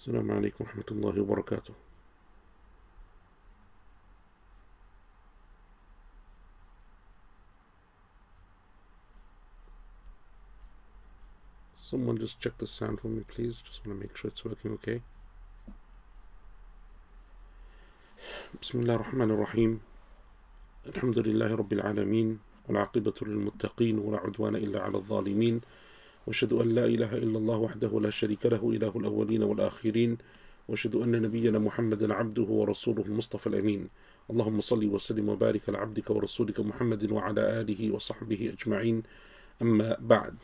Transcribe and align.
السلام 0.00 0.30
عليكم 0.30 0.64
ورحمة 0.64 0.88
الله 0.90 1.20
وبركاته. 1.20 1.74
Someone 11.76 12.16
just 12.16 12.40
check 12.40 12.56
the 12.56 12.66
sound 12.66 13.00
for 13.00 13.08
me 13.08 13.24
please. 13.28 13.60
Just 13.60 13.84
want 13.84 14.00
to 14.00 14.06
make 14.06 14.16
sure 14.16 14.30
it's 14.30 14.42
working 14.42 14.72
okay. 14.72 15.02
بسم 18.62 18.80
الله 18.80 18.94
الرحمن 18.94 19.30
الرحيم 19.30 19.80
الحمد 20.86 21.18
لله 21.18 21.54
رب 21.54 21.72
العالمين 21.72 22.38
والعاقبة 22.68 23.14
للمتقين 23.22 23.98
ولا 23.98 24.18
عدوان 24.18 24.56
إلا 24.56 24.80
على 24.82 24.96
الظالمين 24.96 25.60
واشهد 26.26 26.52
أن 26.52 26.68
لا 26.74 26.84
إله 26.84 27.16
إلا 27.16 27.38
الله 27.38 27.56
وحده 27.56 28.00
لا 28.00 28.10
شريك 28.10 28.46
له 28.46 28.70
إله 28.70 28.92
الأولين 28.96 29.42
والآخرين 29.42 30.18
واشهد 30.68 30.94
أن 30.94 31.22
نبينا 31.22 31.58
محمدا 31.58 32.14
عبده 32.14 32.42
ورسوله 32.42 33.02
المصطفى 33.02 33.46
الأمين 33.46 33.88
اللهم 34.30 34.60
صل 34.60 34.84
وسلم 34.86 35.28
وبارك 35.28 35.68
على 35.68 35.78
عبدك 35.78 36.10
ورسولك 36.10 36.60
محمد 36.60 37.12
وعلى 37.12 37.60
آله 37.60 37.90
وصحبه 37.94 38.54
أجمعين 38.58 39.02
أما 39.62 39.96
بعد 40.00 40.34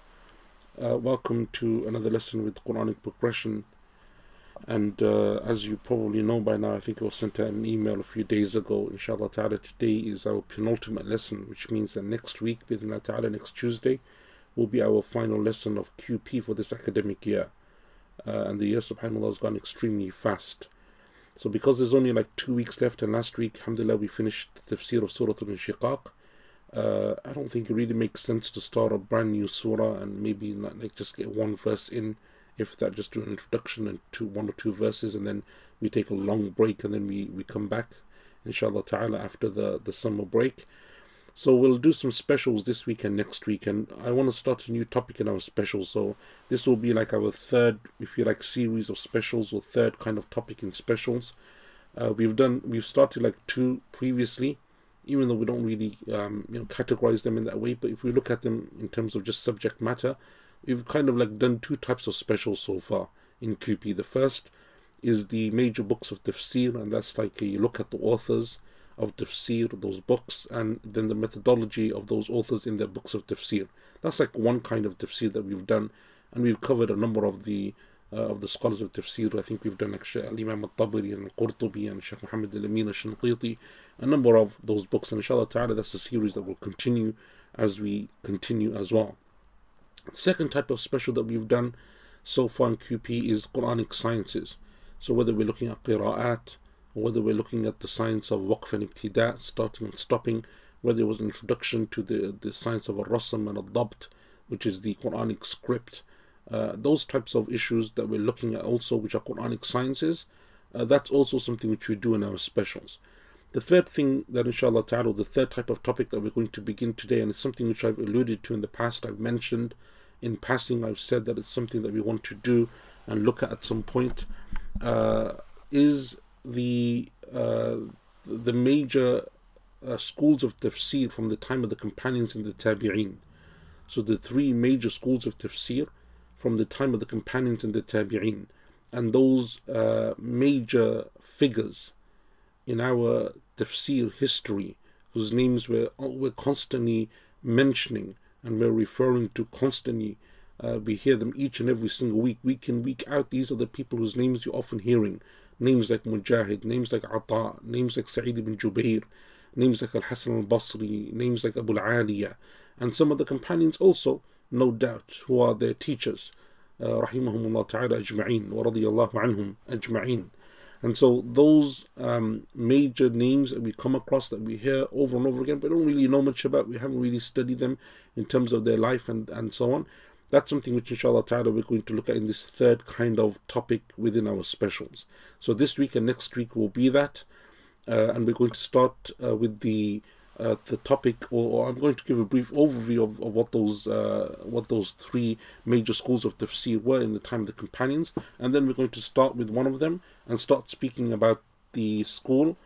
uh, 0.78 0.96
Welcome 0.96 1.48
to 1.52 1.86
another 1.86 2.10
lesson 2.10 2.44
with 2.44 2.64
Quranic 2.64 3.02
progression 3.02 3.64
and 4.66 5.00
uh, 5.02 5.36
as 5.44 5.66
you 5.66 5.76
probably 5.76 6.22
know 6.22 6.40
by 6.40 6.56
now 6.56 6.74
I 6.74 6.80
think 6.80 7.02
I 7.02 7.04
was 7.04 7.14
sent 7.14 7.38
an 7.38 7.66
email 7.66 8.00
a 8.00 8.02
few 8.14 8.24
days 8.24 8.56
ago 8.56 8.88
inshallah 8.90 9.30
ta'ala 9.30 9.58
today 9.58 9.96
is 9.96 10.26
our 10.26 10.40
penultimate 10.40 11.06
lesson 11.06 11.44
which 11.48 11.70
means 11.70 11.92
that 11.94 12.04
next 12.04 12.40
week 12.40 12.60
ta'ala 13.04 13.28
next 13.30 13.54
Tuesday 13.54 14.00
will 14.56 14.66
be 14.66 14.82
our 14.82 15.02
final 15.02 15.40
lesson 15.40 15.78
of 15.78 15.96
QP 15.96 16.42
for 16.42 16.54
this 16.54 16.72
academic 16.72 17.24
year 17.24 17.50
uh, 18.26 18.44
and 18.46 18.58
the 18.58 18.66
year 18.66 18.80
subhanallah 18.80 19.26
has 19.26 19.38
gone 19.38 19.56
extremely 19.56 20.10
fast 20.10 20.66
so 21.36 21.48
because 21.48 21.78
there's 21.78 21.94
only 21.94 22.12
like 22.12 22.34
two 22.34 22.54
weeks 22.54 22.80
left 22.80 23.02
and 23.02 23.12
last 23.12 23.36
week 23.36 23.58
alhamdulillah 23.60 23.96
we 23.96 24.08
finished 24.08 24.48
the 24.66 24.76
tafsir 24.76 25.02
of 25.02 25.12
surah 25.12 25.34
al-inshiqaq 25.40 26.10
uh, 26.74 27.14
I 27.24 27.32
don't 27.32 27.50
think 27.50 27.70
it 27.70 27.74
really 27.74 27.94
makes 27.94 28.22
sense 28.22 28.50
to 28.50 28.60
start 28.60 28.92
a 28.92 28.98
brand 28.98 29.32
new 29.32 29.46
surah 29.46 29.94
and 29.94 30.20
maybe 30.20 30.52
not 30.52 30.78
like 30.78 30.94
just 30.94 31.16
get 31.16 31.34
one 31.34 31.56
verse 31.56 31.88
in, 31.88 32.16
if 32.58 32.76
that 32.78 32.94
just 32.94 33.12
do 33.12 33.22
an 33.22 33.30
introduction 33.30 33.86
and 33.86 34.00
two 34.12 34.26
one 34.26 34.48
or 34.48 34.52
two 34.52 34.72
verses 34.72 35.14
and 35.14 35.26
then 35.26 35.42
we 35.80 35.88
take 35.88 36.10
a 36.10 36.14
long 36.14 36.50
break 36.50 36.82
and 36.84 36.92
then 36.92 37.06
we, 37.06 37.26
we 37.26 37.44
come 37.44 37.68
back 37.68 37.92
inshallah 38.44 38.84
ta'ala 38.84 39.18
after 39.18 39.48
the, 39.48 39.80
the 39.82 39.92
summer 39.92 40.24
break. 40.24 40.66
So 41.38 41.54
we'll 41.54 41.76
do 41.76 41.92
some 41.92 42.12
specials 42.12 42.64
this 42.64 42.86
week 42.86 43.04
and 43.04 43.14
next 43.14 43.44
week 43.46 43.66
and 43.66 43.92
I 44.02 44.10
want 44.10 44.30
to 44.30 44.34
start 44.34 44.66
a 44.68 44.72
new 44.72 44.86
topic 44.86 45.20
in 45.20 45.28
our 45.28 45.38
specials. 45.38 45.90
So 45.90 46.16
this 46.48 46.66
will 46.66 46.76
be 46.76 46.94
like 46.94 47.12
our 47.12 47.30
third, 47.30 47.78
if 48.00 48.16
you 48.16 48.24
like, 48.24 48.42
series 48.42 48.88
of 48.88 48.96
specials 48.96 49.52
or 49.52 49.60
third 49.60 49.98
kind 49.98 50.16
of 50.16 50.30
topic 50.30 50.62
in 50.62 50.72
specials. 50.72 51.34
Uh, 51.94 52.14
we've 52.14 52.36
done 52.36 52.62
we've 52.64 52.86
started 52.86 53.22
like 53.22 53.36
two 53.46 53.82
previously 53.92 54.56
even 55.04 55.28
though 55.28 55.34
we 55.34 55.44
don't 55.44 55.62
really 55.62 55.98
um, 56.10 56.46
you 56.50 56.58
know 56.58 56.64
categorize 56.64 57.22
them 57.22 57.36
in 57.36 57.44
that 57.44 57.60
way 57.60 57.74
but 57.74 57.90
if 57.90 58.02
we 58.02 58.12
look 58.12 58.30
at 58.30 58.40
them 58.40 58.70
in 58.80 58.88
terms 58.88 59.14
of 59.14 59.22
just 59.22 59.42
subject 59.42 59.80
matter 59.80 60.16
we've 60.64 60.84
kind 60.86 61.08
of 61.08 61.16
like 61.16 61.38
done 61.38 61.58
two 61.58 61.76
types 61.76 62.06
of 62.06 62.14
specials 62.14 62.60
so 62.60 62.80
far 62.80 63.08
in 63.40 63.56
QP 63.56 63.96
the 63.96 64.04
first 64.04 64.50
is 65.02 65.28
the 65.28 65.50
major 65.50 65.82
books 65.82 66.10
of 66.10 66.22
tafsir 66.22 66.74
and 66.74 66.92
that's 66.92 67.16
like 67.16 67.40
a 67.40 67.56
look 67.58 67.78
at 67.78 67.90
the 67.90 67.98
authors 67.98 68.58
of 68.98 69.16
tafsir 69.16 69.80
those 69.80 70.00
books 70.00 70.46
and 70.50 70.80
then 70.84 71.08
the 71.08 71.14
methodology 71.14 71.92
of 71.92 72.06
those 72.06 72.30
authors 72.30 72.66
in 72.66 72.76
their 72.78 72.86
books 72.86 73.14
of 73.14 73.26
tafsir 73.26 73.68
that's 74.02 74.20
like 74.20 74.36
one 74.36 74.60
kind 74.60 74.86
of 74.86 74.96
tafsir 74.98 75.32
that 75.32 75.44
we've 75.44 75.66
done 75.66 75.90
and 76.32 76.42
we've 76.42 76.60
covered 76.60 76.90
a 76.90 76.96
number 76.96 77.24
of 77.24 77.44
the 77.44 77.74
uh, 78.12 78.16
of 78.16 78.40
the 78.40 78.48
scholars 78.48 78.80
of 78.80 78.92
tafsir. 78.92 79.36
I 79.36 79.42
think 79.42 79.64
we've 79.64 79.76
done 79.76 79.92
like 79.92 80.06
Imam 80.16 80.64
al-Tabari 80.64 81.12
and 81.12 81.24
al-Qurtubi 81.24 81.90
and 81.90 82.02
Sheikh 82.02 82.22
Muhammad 82.22 82.54
al-Amin 82.54 82.86
al-Shanqiti, 82.86 83.58
a 83.98 84.06
number 84.06 84.36
of 84.36 84.56
those 84.62 84.86
books. 84.86 85.10
And 85.10 85.18
inshallah 85.18 85.48
ta'ala, 85.48 85.74
that's 85.74 85.94
a 85.94 85.98
series 85.98 86.34
that 86.34 86.42
will 86.42 86.54
continue 86.56 87.14
as 87.54 87.80
we 87.80 88.08
continue 88.22 88.74
as 88.74 88.92
well. 88.92 89.16
The 90.10 90.16
second 90.16 90.50
type 90.50 90.70
of 90.70 90.80
special 90.80 91.14
that 91.14 91.24
we've 91.24 91.48
done 91.48 91.74
so 92.22 92.48
far 92.48 92.68
in 92.68 92.76
QP 92.76 93.28
is 93.28 93.46
Quranic 93.46 93.92
sciences. 93.92 94.56
So 95.00 95.12
whether 95.12 95.34
we're 95.34 95.46
looking 95.46 95.68
at 95.68 95.82
qira'at, 95.82 96.56
whether 97.02 97.20
we're 97.20 97.34
looking 97.34 97.66
at 97.66 97.80
the 97.80 97.88
science 97.88 98.30
of 98.30 98.40
waqf 98.40 98.72
and 98.72 98.88
ibtida, 98.88 99.38
starting 99.38 99.86
and 99.86 99.98
stopping, 99.98 100.44
whether 100.80 101.02
it 101.02 101.06
was 101.06 101.20
an 101.20 101.26
introduction 101.26 101.86
to 101.88 102.02
the, 102.02 102.34
the 102.40 102.52
science 102.52 102.88
of 102.88 102.98
al-rasm 102.98 103.46
and 103.48 103.58
al-dabt, 103.58 104.08
which 104.48 104.64
is 104.64 104.80
the 104.80 104.94
Quranic 104.94 105.44
script, 105.44 106.02
uh, 106.50 106.72
those 106.74 107.04
types 107.04 107.34
of 107.34 107.52
issues 107.52 107.92
that 107.92 108.08
we're 108.08 108.20
looking 108.20 108.54
at 108.54 108.62
also, 108.62 108.96
which 108.96 109.14
are 109.14 109.20
Quranic 109.20 109.64
sciences, 109.64 110.24
uh, 110.74 110.84
that's 110.84 111.10
also 111.10 111.38
something 111.38 111.70
which 111.70 111.88
we 111.88 111.96
do 111.96 112.14
in 112.14 112.22
our 112.22 112.38
specials. 112.38 112.98
The 113.52 113.60
third 113.60 113.88
thing 113.88 114.24
that 114.28 114.46
inshallah 114.46 114.86
ta'ala, 114.86 115.12
the 115.12 115.24
third 115.24 115.50
type 115.50 115.70
of 115.70 115.82
topic 115.82 116.10
that 116.10 116.20
we're 116.20 116.30
going 116.30 116.48
to 116.48 116.60
begin 116.60 116.94
today, 116.94 117.20
and 117.20 117.30
it's 117.30 117.38
something 117.38 117.68
which 117.68 117.84
I've 117.84 117.98
alluded 117.98 118.42
to 118.44 118.54
in 118.54 118.60
the 118.60 118.68
past, 118.68 119.04
I've 119.04 119.20
mentioned 119.20 119.74
in 120.22 120.36
passing, 120.36 120.84
I've 120.84 120.98
said 120.98 121.26
that 121.26 121.38
it's 121.38 121.48
something 121.48 121.82
that 121.82 121.92
we 121.92 122.00
want 122.00 122.24
to 122.24 122.34
do 122.34 122.68
and 123.06 123.24
look 123.24 123.42
at 123.42 123.52
at 123.52 123.64
some 123.64 123.82
point, 123.82 124.24
uh, 124.80 125.32
is 125.70 126.16
the 126.46 127.10
uh, 127.34 127.76
the 128.24 128.52
major 128.52 129.28
uh, 129.86 129.96
schools 129.96 130.42
of 130.42 130.56
tafsir 130.58 131.10
from 131.10 131.28
the 131.28 131.36
time 131.36 131.62
of 131.64 131.70
the 131.70 131.76
companions 131.76 132.34
and 132.34 132.44
the 132.44 132.52
tabi'een. 132.52 133.16
So 133.88 134.02
the 134.02 134.18
three 134.18 134.52
major 134.52 134.90
schools 134.90 135.26
of 135.26 135.38
tafsir 135.38 135.88
from 136.36 136.56
the 136.56 136.64
time 136.64 136.94
of 136.94 137.00
the 137.00 137.06
companions 137.06 137.64
and 137.64 137.74
the 137.74 137.82
tabi'een 137.82 138.46
and 138.92 139.12
those 139.12 139.60
uh, 139.68 140.14
major 140.18 141.06
figures 141.20 141.92
in 142.66 142.80
our 142.80 143.32
tafsir 143.56 144.12
history 144.12 144.76
whose 145.12 145.32
names 145.32 145.68
we're, 145.68 145.90
we're 145.98 146.30
constantly 146.30 147.08
mentioning 147.42 148.16
and 148.42 148.60
we're 148.60 148.70
referring 148.70 149.30
to 149.34 149.46
constantly 149.46 150.16
uh, 150.62 150.78
we 150.78 150.94
hear 150.94 151.16
them 151.16 151.32
each 151.36 151.60
and 151.60 151.68
every 151.68 151.88
single 151.88 152.18
week 152.18 152.38
week 152.42 152.68
in 152.68 152.82
week 152.82 153.04
out. 153.06 153.30
These 153.30 153.50
are 153.50 153.56
the 153.56 153.66
people 153.66 153.98
whose 153.98 154.16
names 154.16 154.46
you're 154.46 154.56
often 154.56 154.78
hearing 154.78 155.20
names 155.58 155.90
like 155.90 156.04
Mujahid 156.04 156.64
names 156.64 156.92
like 156.92 157.04
Ata 157.04 157.56
names 157.62 157.96
like 157.96 158.08
Sa'id 158.08 158.38
ibn 158.38 158.56
Jubair 158.56 159.02
names 159.54 159.80
like 159.82 159.94
Al-Hasan 159.94 160.38
al-Basri 160.38 161.12
names 161.12 161.44
like 161.44 161.56
Abu 161.56 161.78
al-Aliya 161.78 162.34
and 162.78 162.94
some 162.94 163.10
of 163.10 163.18
the 163.18 163.24
companions 163.24 163.76
also 163.78 164.22
no 164.50 164.70
doubt, 164.70 165.18
who 165.26 165.40
are 165.40 165.54
their 165.54 165.74
teachers. 165.74 166.32
Uh, 166.80 167.00
rahimahumullah 167.00 167.68
ta'ala 167.68 168.00
ajma'in 168.00 168.50
wa 168.50 168.62
radiyallahu 168.64 169.12
anhum 169.12 169.56
ajma'in. 169.68 170.26
And 170.82 170.96
so 170.96 171.24
those 171.26 171.86
um, 171.96 172.46
major 172.54 173.08
names 173.08 173.50
that 173.50 173.62
we 173.62 173.72
come 173.72 173.94
across 173.94 174.28
that 174.28 174.42
we 174.42 174.56
hear 174.56 174.86
over 174.92 175.16
and 175.16 175.26
over 175.26 175.42
again, 175.42 175.58
but 175.58 175.70
don't 175.70 175.86
really 175.86 176.06
know 176.06 176.20
much 176.20 176.44
about, 176.44 176.68
we 176.68 176.78
haven't 176.78 177.00
really 177.00 177.18
studied 177.18 177.58
them 177.58 177.78
in 178.14 178.26
terms 178.26 178.52
of 178.52 178.64
their 178.66 178.76
life 178.76 179.08
and, 179.08 179.28
and 179.30 179.54
so 179.54 179.72
on. 179.72 179.86
That's 180.30 180.50
something 180.50 180.74
which 180.74 180.90
inshallah 180.90 181.24
ta'ala 181.24 181.50
we're 181.50 181.62
going 181.62 181.82
to 181.82 181.94
look 181.94 182.08
at 182.08 182.16
in 182.16 182.26
this 182.26 182.44
third 182.44 182.84
kind 182.84 183.18
of 183.18 183.38
topic 183.46 183.82
within 183.96 184.26
our 184.26 184.42
specials. 184.44 185.04
So 185.40 185.54
this 185.54 185.78
week 185.78 185.94
and 185.94 186.06
next 186.06 186.34
week 186.36 186.56
will 186.56 186.68
be 186.68 186.88
that. 186.88 187.24
Uh, 187.88 188.12
and 188.12 188.26
we're 188.26 188.32
going 188.32 188.50
to 188.50 188.60
start 188.60 189.10
uh, 189.22 189.36
with 189.36 189.60
the 189.60 190.02
uh, 190.38 190.56
the 190.66 190.76
topic, 190.78 191.24
or, 191.30 191.64
or, 191.64 191.68
I'm 191.68 191.78
going 191.80 191.94
to 191.94 192.04
give 192.04 192.18
a 192.18 192.24
brief 192.24 192.50
overview 192.50 193.02
of, 193.02 193.20
of 193.22 193.34
what 193.34 193.52
those 193.52 193.86
uh, 193.86 194.36
what 194.42 194.68
those 194.68 194.92
three 194.92 195.38
major 195.64 195.94
schools 195.94 196.26
of 196.26 196.36
tafsir 196.36 196.82
were 196.82 197.00
in 197.00 197.14
the 197.14 197.18
time 197.18 197.40
of 197.40 197.46
the 197.46 197.52
companions, 197.54 198.12
and 198.38 198.54
then 198.54 198.66
we're 198.66 198.74
going 198.74 198.90
to 198.90 199.00
start 199.00 199.34
with 199.34 199.48
one 199.48 199.66
of 199.66 199.78
them 199.78 200.02
and 200.28 200.38
start 200.38 200.68
speaking 200.68 201.10
about 201.10 201.42
the 201.72 202.04
school 202.04 202.56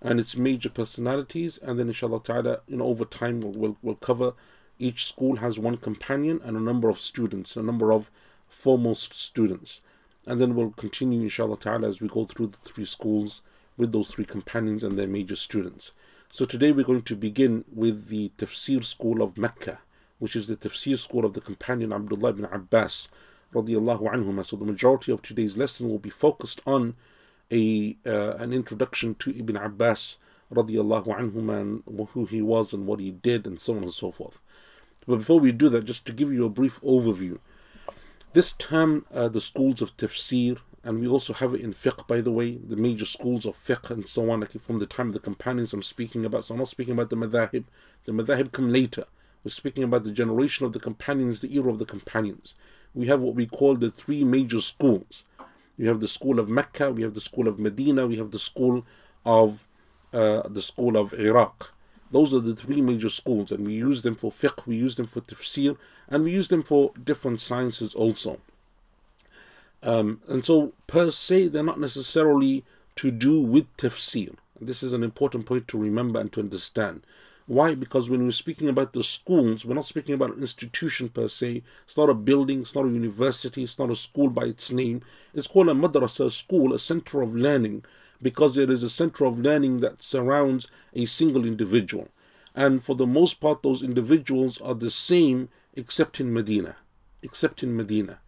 and 0.00 0.20
its 0.20 0.36
major 0.36 0.68
personalities, 0.68 1.58
and 1.58 1.78
then 1.78 1.88
inshallah 1.88 2.22
ta'ala, 2.22 2.60
you 2.66 2.76
know, 2.76 2.84
over 2.84 3.04
time 3.04 3.40
we'll, 3.40 3.52
we'll, 3.52 3.76
we'll 3.82 3.94
cover 3.96 4.32
each 4.78 5.06
school 5.06 5.36
has 5.36 5.58
one 5.58 5.76
companion 5.76 6.40
and 6.44 6.56
a 6.56 6.60
number 6.60 6.88
of 6.88 7.00
students, 7.00 7.56
a 7.56 7.62
number 7.62 7.92
of 7.92 8.10
foremost 8.48 9.14
students, 9.14 9.80
and 10.26 10.40
then 10.40 10.54
we'll 10.54 10.70
continue 10.70 11.22
inshallah 11.22 11.58
ta'ala 11.58 11.88
as 11.88 12.00
we 12.00 12.08
go 12.08 12.24
through 12.24 12.48
the 12.48 12.68
three 12.68 12.84
schools 12.84 13.40
with 13.76 13.92
those 13.92 14.10
three 14.10 14.24
companions 14.24 14.82
and 14.82 14.98
their 14.98 15.06
major 15.06 15.36
students. 15.36 15.92
So 16.30 16.44
today 16.44 16.72
we're 16.72 16.84
going 16.84 17.02
to 17.02 17.16
begin 17.16 17.64
with 17.74 18.08
the 18.08 18.30
Tafsir 18.36 18.84
school 18.84 19.22
of 19.22 19.38
Mecca, 19.38 19.78
which 20.18 20.36
is 20.36 20.46
the 20.46 20.56
Tafsir 20.56 20.98
school 20.98 21.24
of 21.24 21.32
the 21.32 21.40
companion 21.40 21.92
Abdullah 21.92 22.30
ibn 22.30 22.44
Abbas. 22.44 23.08
So 23.54 23.62
the 23.62 24.64
majority 24.66 25.10
of 25.10 25.22
today's 25.22 25.56
lesson 25.56 25.88
will 25.88 25.98
be 25.98 26.10
focused 26.10 26.60
on 26.66 26.96
a 27.50 27.96
uh, 28.04 28.32
an 28.36 28.52
introduction 28.52 29.14
to 29.14 29.30
Ibn 29.38 29.56
Abbas 29.56 30.18
radiallahu 30.52 31.18
and 31.18 32.08
who 32.12 32.26
he 32.26 32.42
was 32.42 32.74
and 32.74 32.86
what 32.86 33.00
he 33.00 33.10
did 33.10 33.46
and 33.46 33.58
so 33.58 33.76
on 33.76 33.84
and 33.84 33.92
so 33.92 34.10
forth. 34.10 34.38
But 35.08 35.20
before 35.20 35.40
we 35.40 35.52
do 35.52 35.70
that, 35.70 35.86
just 35.86 36.04
to 36.06 36.12
give 36.12 36.30
you 36.30 36.44
a 36.44 36.50
brief 36.50 36.78
overview. 36.82 37.38
This 38.34 38.52
term, 38.52 39.06
uh, 39.12 39.28
the 39.28 39.40
schools 39.40 39.80
of 39.80 39.96
tafsir, 39.96 40.58
and 40.84 41.00
we 41.00 41.08
also 41.08 41.32
have 41.32 41.54
it 41.54 41.62
in 41.62 41.72
fiqh, 41.72 42.06
by 42.06 42.20
the 42.20 42.30
way, 42.30 42.58
the 42.58 42.76
major 42.76 43.06
schools 43.06 43.46
of 43.46 43.56
fiqh 43.56 43.90
and 43.90 44.06
so 44.06 44.30
on, 44.30 44.40
like 44.40 44.52
from 44.60 44.80
the 44.80 44.86
time 44.86 45.08
of 45.08 45.14
the 45.14 45.18
companions 45.18 45.72
I'm 45.72 45.82
speaking 45.82 46.26
about. 46.26 46.44
So 46.44 46.52
I'm 46.52 46.58
not 46.58 46.68
speaking 46.68 46.92
about 46.92 47.08
the 47.08 47.16
madhahib. 47.16 47.64
The 48.04 48.12
madhahib 48.12 48.52
come 48.52 48.70
later. 48.70 49.06
We're 49.42 49.50
speaking 49.50 49.82
about 49.82 50.04
the 50.04 50.12
generation 50.12 50.66
of 50.66 50.74
the 50.74 50.78
companions, 50.78 51.40
the 51.40 51.54
era 51.54 51.70
of 51.70 51.78
the 51.78 51.86
companions. 51.86 52.54
We 52.92 53.06
have 53.06 53.20
what 53.20 53.34
we 53.34 53.46
call 53.46 53.76
the 53.76 53.90
three 53.90 54.24
major 54.24 54.60
schools. 54.60 55.24
We 55.78 55.86
have 55.86 56.00
the 56.00 56.08
school 56.08 56.38
of 56.38 56.50
Mecca, 56.50 56.90
we 56.90 57.02
have 57.02 57.14
the 57.14 57.20
school 57.22 57.48
of 57.48 57.58
Medina, 57.58 58.06
we 58.06 58.18
have 58.18 58.30
the 58.30 58.38
school 58.38 58.84
of 59.24 59.66
uh, 60.12 60.46
the 60.48 60.60
school 60.60 60.98
of 60.98 61.14
Iraq. 61.14 61.72
Those 62.10 62.32
are 62.32 62.40
the 62.40 62.54
three 62.54 62.80
major 62.80 63.08
schools, 63.08 63.52
and 63.52 63.66
we 63.66 63.74
use 63.74 64.02
them 64.02 64.14
for 64.14 64.30
fiqh, 64.30 64.66
we 64.66 64.76
use 64.76 64.96
them 64.96 65.06
for 65.06 65.20
tafsir, 65.20 65.76
and 66.08 66.24
we 66.24 66.32
use 66.32 66.48
them 66.48 66.62
for 66.62 66.92
different 67.02 67.40
sciences 67.40 67.94
also. 67.94 68.40
Um, 69.82 70.20
and 70.26 70.44
so, 70.44 70.72
per 70.86 71.10
se, 71.10 71.48
they're 71.48 71.62
not 71.62 71.80
necessarily 71.80 72.64
to 72.96 73.10
do 73.10 73.40
with 73.40 73.74
tafsir. 73.76 74.34
This 74.60 74.82
is 74.82 74.92
an 74.92 75.04
important 75.04 75.46
point 75.46 75.68
to 75.68 75.78
remember 75.78 76.18
and 76.18 76.32
to 76.32 76.40
understand. 76.40 77.02
Why? 77.46 77.74
Because 77.74 78.10
when 78.10 78.24
we're 78.24 78.32
speaking 78.32 78.68
about 78.68 78.92
the 78.92 79.02
schools, 79.02 79.64
we're 79.64 79.74
not 79.74 79.86
speaking 79.86 80.14
about 80.14 80.34
an 80.34 80.42
institution 80.42 81.08
per 81.08 81.28
se. 81.28 81.62
It's 81.86 81.96
not 81.96 82.10
a 82.10 82.14
building, 82.14 82.60
it's 82.60 82.74
not 82.74 82.84
a 82.84 82.90
university, 82.90 83.62
it's 83.62 83.78
not 83.78 83.90
a 83.90 83.96
school 83.96 84.28
by 84.28 84.44
its 84.44 84.70
name. 84.70 85.00
It's 85.32 85.46
called 85.46 85.70
a 85.70 85.72
madrasa, 85.72 86.26
a 86.26 86.30
school, 86.30 86.74
a 86.74 86.78
center 86.78 87.22
of 87.22 87.34
learning, 87.34 87.84
because 88.20 88.56
it 88.56 88.70
is 88.70 88.82
a 88.82 88.90
center 88.90 89.24
of 89.24 89.38
learning 89.38 89.80
that 89.80 90.02
surrounds 90.02 90.68
a 90.94 91.06
single 91.06 91.44
individual. 91.44 92.08
And 92.54 92.82
for 92.82 92.96
the 92.96 93.06
most 93.06 93.40
part, 93.40 93.62
those 93.62 93.82
individuals 93.82 94.60
are 94.60 94.74
the 94.74 94.90
same 94.90 95.48
except 95.74 96.20
in 96.20 96.32
Medina. 96.32 96.76
Except 97.22 97.62
in 97.62 97.76
Medina. 97.76 98.18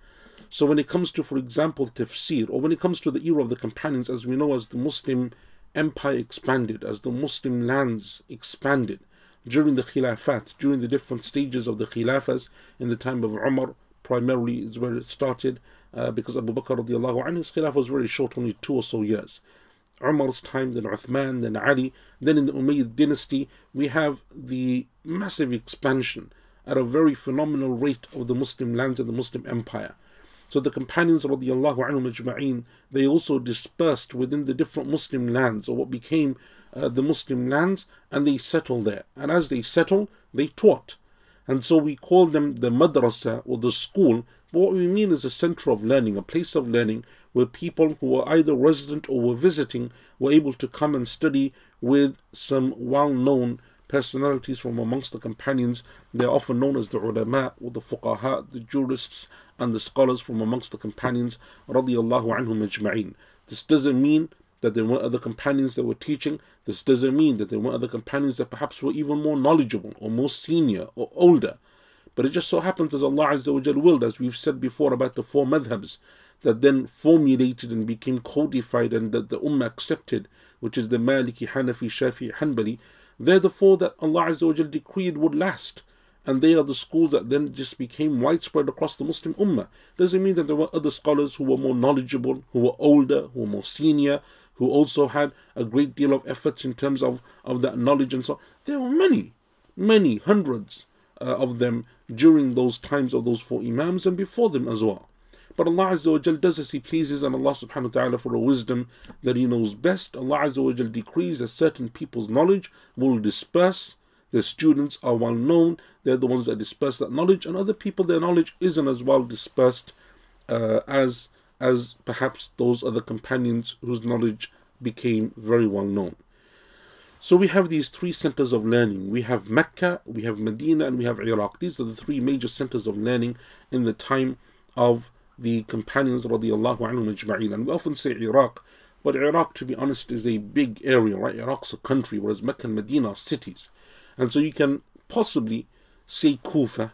So 0.49 0.67
when 0.67 0.79
it 0.79 0.89
comes 0.89 1.13
to, 1.13 1.23
for 1.23 1.39
example, 1.39 1.87
tafsir, 1.87 2.49
or 2.51 2.61
when 2.61 2.73
it 2.73 2.81
comes 2.81 3.01
to 3.01 3.11
the 3.11 3.25
era 3.25 3.43
of 3.43 3.49
the 3.49 3.57
companions, 3.57 4.11
as 4.11 4.27
we 4.27 4.37
know, 4.37 4.55
as 4.55 4.67
the 4.67 4.79
Muslim 4.79 5.33
empire 5.75 6.17
expanded, 6.17 6.83
as 6.83 7.01
the 7.01 7.11
Muslim 7.11 7.67
lands 7.67 8.23
expanded, 8.29 9.01
during 9.47 9.77
the 9.77 9.83
Khilafat, 9.83 10.55
during 10.59 10.81
the 10.81 10.89
different 10.89 11.25
stages 11.25 11.67
of 11.67 11.79
the 11.79 11.87
Khilafas 11.87 12.49
in 12.79 12.89
the 12.89 12.97
time 12.97 13.25
of 13.25 13.35
Umar, 13.35 13.75
primarily 14.03 14.59
is 14.59 14.79
where 14.79 14.97
it 14.97 15.05
started, 15.05 15.61
uh, 15.95 16.11
because 16.11 16.37
Abu 16.37 16.53
Bakr 16.53 16.79
radiallahu 16.79 17.27
anhu, 17.27 17.39
his 17.39 17.51
Khilafah 17.53 17.75
was 17.75 17.87
very 17.89 18.09
short, 18.09 18.37
only 18.37 18.55
two 18.61 18.75
or 18.75 18.83
so 18.83 19.03
years. 19.03 19.41
Umar's 20.03 20.41
time, 20.41 20.73
then 20.73 20.85
Uthman, 20.85 21.43
then 21.43 21.57
Ali, 21.57 21.93
then 22.21 22.39
in 22.39 22.47
the 22.47 22.53
Umayyad 22.53 22.97
dynasty, 22.97 23.49
we 23.75 23.89
have 23.89 24.23
the 24.35 24.87
massive 25.05 25.53
expansion 25.53 26.33
at 26.67 26.77
a 26.77 26.85
very 26.85 27.15
phenomenal 27.15 27.71
rate 27.71 28.07
of 28.15 28.27
the 28.27 28.35
Muslim 28.35 28.75
lands 28.75 29.01
and 29.01 29.09
the 29.09 29.13
Muslim 29.13 29.45
empire. 29.47 29.95
So 30.49 30.59
the 30.59 30.71
companions 30.71 31.25
radiallahu 31.25 31.79
anhum 31.79 32.13
ajma'in, 32.13 32.65
they 32.91 33.07
also 33.07 33.39
dispersed 33.39 34.15
within 34.15 34.47
the 34.47 34.55
different 34.55 34.89
Muslim 34.89 35.29
lands 35.29 35.69
or 35.69 35.77
what 35.77 35.91
became 35.91 36.37
uh, 36.75 36.89
the 36.89 37.03
Muslim 37.03 37.49
lands 37.49 37.87
and 38.11 38.27
they 38.27 38.37
settled 38.37 38.85
there. 38.85 39.05
And 39.17 39.31
as 39.31 39.49
they 39.49 39.63
settled, 39.63 40.09
they 40.35 40.49
taught. 40.49 40.97
And 41.47 41.65
so 41.65 41.77
we 41.77 41.97
call 41.97 42.27
them 42.27 42.57
the 42.57 42.71
madrasa 42.71 43.43
or 43.45 43.59
the 43.59 43.73
school. 43.73 44.27
But 44.53 44.61
what 44.61 44.73
we 44.73 44.87
mean 44.87 45.13
is 45.13 45.25
a 45.25 45.31
center 45.31 45.71
of 45.71 45.85
learning, 45.85 46.17
a 46.17 46.23
place 46.23 46.55
of 46.55 46.69
learning 46.69 47.05
where 47.33 47.47
people 47.47 47.97
who 48.01 48.07
were 48.07 48.29
either 48.29 48.55
resident 48.55 49.09
or 49.09 49.21
were 49.21 49.35
visiting 49.35 49.91
were 50.19 50.33
able 50.33 50.53
to 50.53 50.69
come 50.69 50.95
and 50.95 51.07
study 51.07 51.53
with 51.81 52.17
some 52.33 52.75
well 52.77 53.11
known 53.11 53.61
personalities 53.89 54.59
from 54.61 54.79
amongst 54.79 55.13
the 55.13 55.19
companions. 55.19 55.83
They're 56.15 56.31
often 56.31 56.61
known 56.61 56.77
as 56.77 56.89
the 56.89 56.99
ulama 56.99 57.55
or 57.61 57.71
the 57.73 57.81
fuqaha, 57.81 58.51
the 58.53 58.61
jurists 58.61 59.27
and 59.59 59.75
the 59.75 59.81
scholars 59.81 60.21
from 60.21 60.41
amongst 60.41 60.71
the 60.71 60.79
companions. 60.79 61.39
This 63.47 63.63
doesn't 63.65 64.01
mean 64.01 64.29
that 64.61 64.75
there 64.75 64.85
weren't 64.85 65.03
other 65.03 65.19
companions 65.19 65.75
that 65.75 65.85
were 65.85 65.95
teaching. 65.95 66.39
This 66.67 66.83
doesn't 66.83 67.17
mean 67.17 67.39
that 67.39 67.49
there 67.49 67.59
weren't 67.59 67.75
other 67.75 67.89
companions 67.89 68.37
that 68.37 68.51
perhaps 68.51 68.83
were 68.83 68.93
even 68.93 69.23
more 69.23 69.37
knowledgeable 69.37 69.95
or 69.99 70.11
more 70.11 70.29
senior 70.29 70.89
or 70.95 71.11
older. 71.15 71.59
But 72.15 72.27
it 72.27 72.31
just 72.31 72.49
so 72.49 72.61
happens 72.61 72.93
as 72.95 73.03
Allah 73.03 73.29
Azza 73.29 73.53
wa 73.53 73.81
willed, 73.81 74.05
as 74.05 74.19
we've 74.19 74.37
said 74.37 74.61
before 74.61 74.93
about 74.93 75.15
the 75.15 75.23
four 75.23 75.47
madhabs 75.47 75.99
that 76.43 76.61
then 76.61 76.87
formulated 76.87 77.71
and 77.71 77.87
became 77.87 78.19
codified 78.21 78.93
and 78.93 79.13
that 79.13 79.29
the 79.29 79.39
Ummah 79.41 79.67
accepted, 79.67 80.29
which 80.61 80.79
is 80.79 80.89
the 80.89 80.97
Maliki, 80.97 81.49
Hanafi, 81.49 81.89
Shafi, 81.89 82.33
Hanbali. 82.35 82.79
They're 83.19 83.39
the 83.39 83.51
four 83.51 83.77
that 83.79 83.95
Allah 84.01 84.27
Azza 84.27 84.71
decreed 84.71 85.19
would 85.19 85.35
last. 85.35 85.83
And 86.27 86.43
they 86.43 86.55
are 86.55 86.63
the 86.63 86.75
schools 86.75 87.13
that 87.13 87.31
then 87.31 87.53
just 87.53 87.79
became 87.79 88.21
widespread 88.21 88.69
across 88.69 88.97
the 88.97 89.05
Muslim 89.05 89.35
Ummah. 89.35 89.69
Doesn't 89.97 90.23
mean 90.23 90.35
that 90.35 90.47
there 90.47 90.57
were 90.57 90.75
other 90.75 90.91
scholars 90.91 91.35
who 91.35 91.45
were 91.45 91.57
more 91.57 91.75
knowledgeable, 91.75 92.45
who 92.53 92.61
were 92.61 92.77
older, 92.79 93.29
who 93.29 93.41
were 93.41 93.47
more 93.47 93.65
senior, 93.65 94.21
who 94.55 94.69
also 94.71 95.09
had 95.09 95.33
a 95.57 95.65
great 95.65 95.95
deal 95.95 96.13
of 96.13 96.27
efforts 96.27 96.65
in 96.65 96.75
terms 96.75 97.03
of, 97.03 97.23
of 97.45 97.63
that 97.63 97.79
knowledge 97.79 98.13
and 98.13 98.25
so 98.25 98.35
on. 98.35 98.41
There 98.67 98.79
were 98.79 98.91
many, 98.91 99.33
many 99.77 100.19
hundreds 100.19 100.85
uh, 101.21 101.37
of 101.37 101.59
them 101.59 101.87
during 102.15 102.55
those 102.55 102.79
times 102.79 103.15
of 103.15 103.25
those 103.25 103.41
four 103.41 103.63
Imams 103.63 104.07
and 104.07 104.17
before 104.17 104.51
them 104.51 104.69
as 104.69 104.85
well. 104.85 105.10
But 105.61 105.69
Allah 105.69 105.91
Azza 105.91 106.11
wa 106.11 106.19
Jal 106.19 106.37
does 106.37 106.59
as 106.59 106.71
He 106.71 106.79
pleases, 106.79 107.23
and 107.23 107.35
Allah 107.35 107.51
subhanahu 107.51 107.95
wa 107.95 108.01
ta'ala, 108.01 108.17
for 108.17 108.35
a 108.35 108.39
wisdom 108.39 108.89
that 109.23 109.37
He 109.37 109.45
knows 109.45 109.75
best, 109.75 110.17
Allah 110.17 110.39
Azza 110.39 110.65
wa 110.65 110.73
Jal 110.73 110.89
decrees 110.89 111.41
that 111.41 111.49
certain 111.49 111.91
people's 111.91 112.31
knowledge 112.31 112.73
will 112.97 113.19
disperse. 113.19 113.97
Their 114.31 114.41
students 114.41 114.99
are 115.03 115.15
well 115.17 115.35
known, 115.35 115.77
they're 116.03 116.17
the 116.17 116.27
ones 116.27 116.47
that 116.47 116.57
disperse 116.57 116.97
that 116.97 117.13
knowledge, 117.13 117.45
and 117.45 117.59
other 117.59 117.75
people, 117.75 118.07
their 118.07 118.21
knowledge 118.21 118.57
isn't 118.59 118.89
as 118.89 119.03
well 119.03 119.23
dispersed 119.23 119.93
uh, 120.49 120.81
as 120.89 121.29
as 121.61 121.95
perhaps 122.07 122.53
those 122.57 122.83
other 122.83 123.03
companions 123.03 123.77
whose 123.83 124.03
knowledge 124.03 124.51
became 124.81 125.35
very 125.37 125.67
well 125.67 125.85
known. 125.85 126.17
So 127.21 127.37
we 127.37 127.49
have 127.49 127.69
these 127.69 127.91
three 127.91 128.13
centers 128.13 128.55
of 128.55 128.65
learning. 128.65 129.11
We 129.11 129.21
have 129.23 129.51
Mecca, 129.51 130.01
we 130.07 130.23
have 130.23 130.39
Medina, 130.39 130.87
and 130.87 130.97
we 130.97 131.05
have 131.05 131.21
Iraq. 131.21 131.59
These 131.59 131.79
are 131.79 131.85
the 131.85 131.95
three 131.95 132.19
major 132.19 132.49
centers 132.49 132.87
of 132.87 132.97
learning 132.97 133.37
in 133.71 133.85
the 133.85 133.93
time 133.93 134.39
of 134.75 135.11
the 135.41 135.63
companions 135.65 136.25
radiallahu 136.25 136.79
anhum 136.79 137.13
ajma'in. 137.15 137.53
And 137.53 137.67
we 137.67 137.73
often 137.73 137.95
say 137.95 138.13
Iraq, 138.13 138.65
but 139.03 139.17
Iraq, 139.17 139.55
to 139.55 139.65
be 139.65 139.75
honest, 139.75 140.13
is 140.13 140.27
a 140.27 140.39
big 140.39 140.81
area, 140.85 141.17
right? 141.17 141.35
Iraq's 141.35 141.73
a 141.73 141.79
country, 141.79 142.19
whereas 142.19 142.43
Mecca 142.43 142.67
and 142.67 142.77
Medina 142.77 143.09
are 143.09 143.17
cities. 143.17 143.71
And 144.19 144.33
so 144.33 144.39
you 144.39 144.53
can 144.53 144.83
possibly 145.09 145.67
say 146.07 146.39
Kufa 146.45 146.93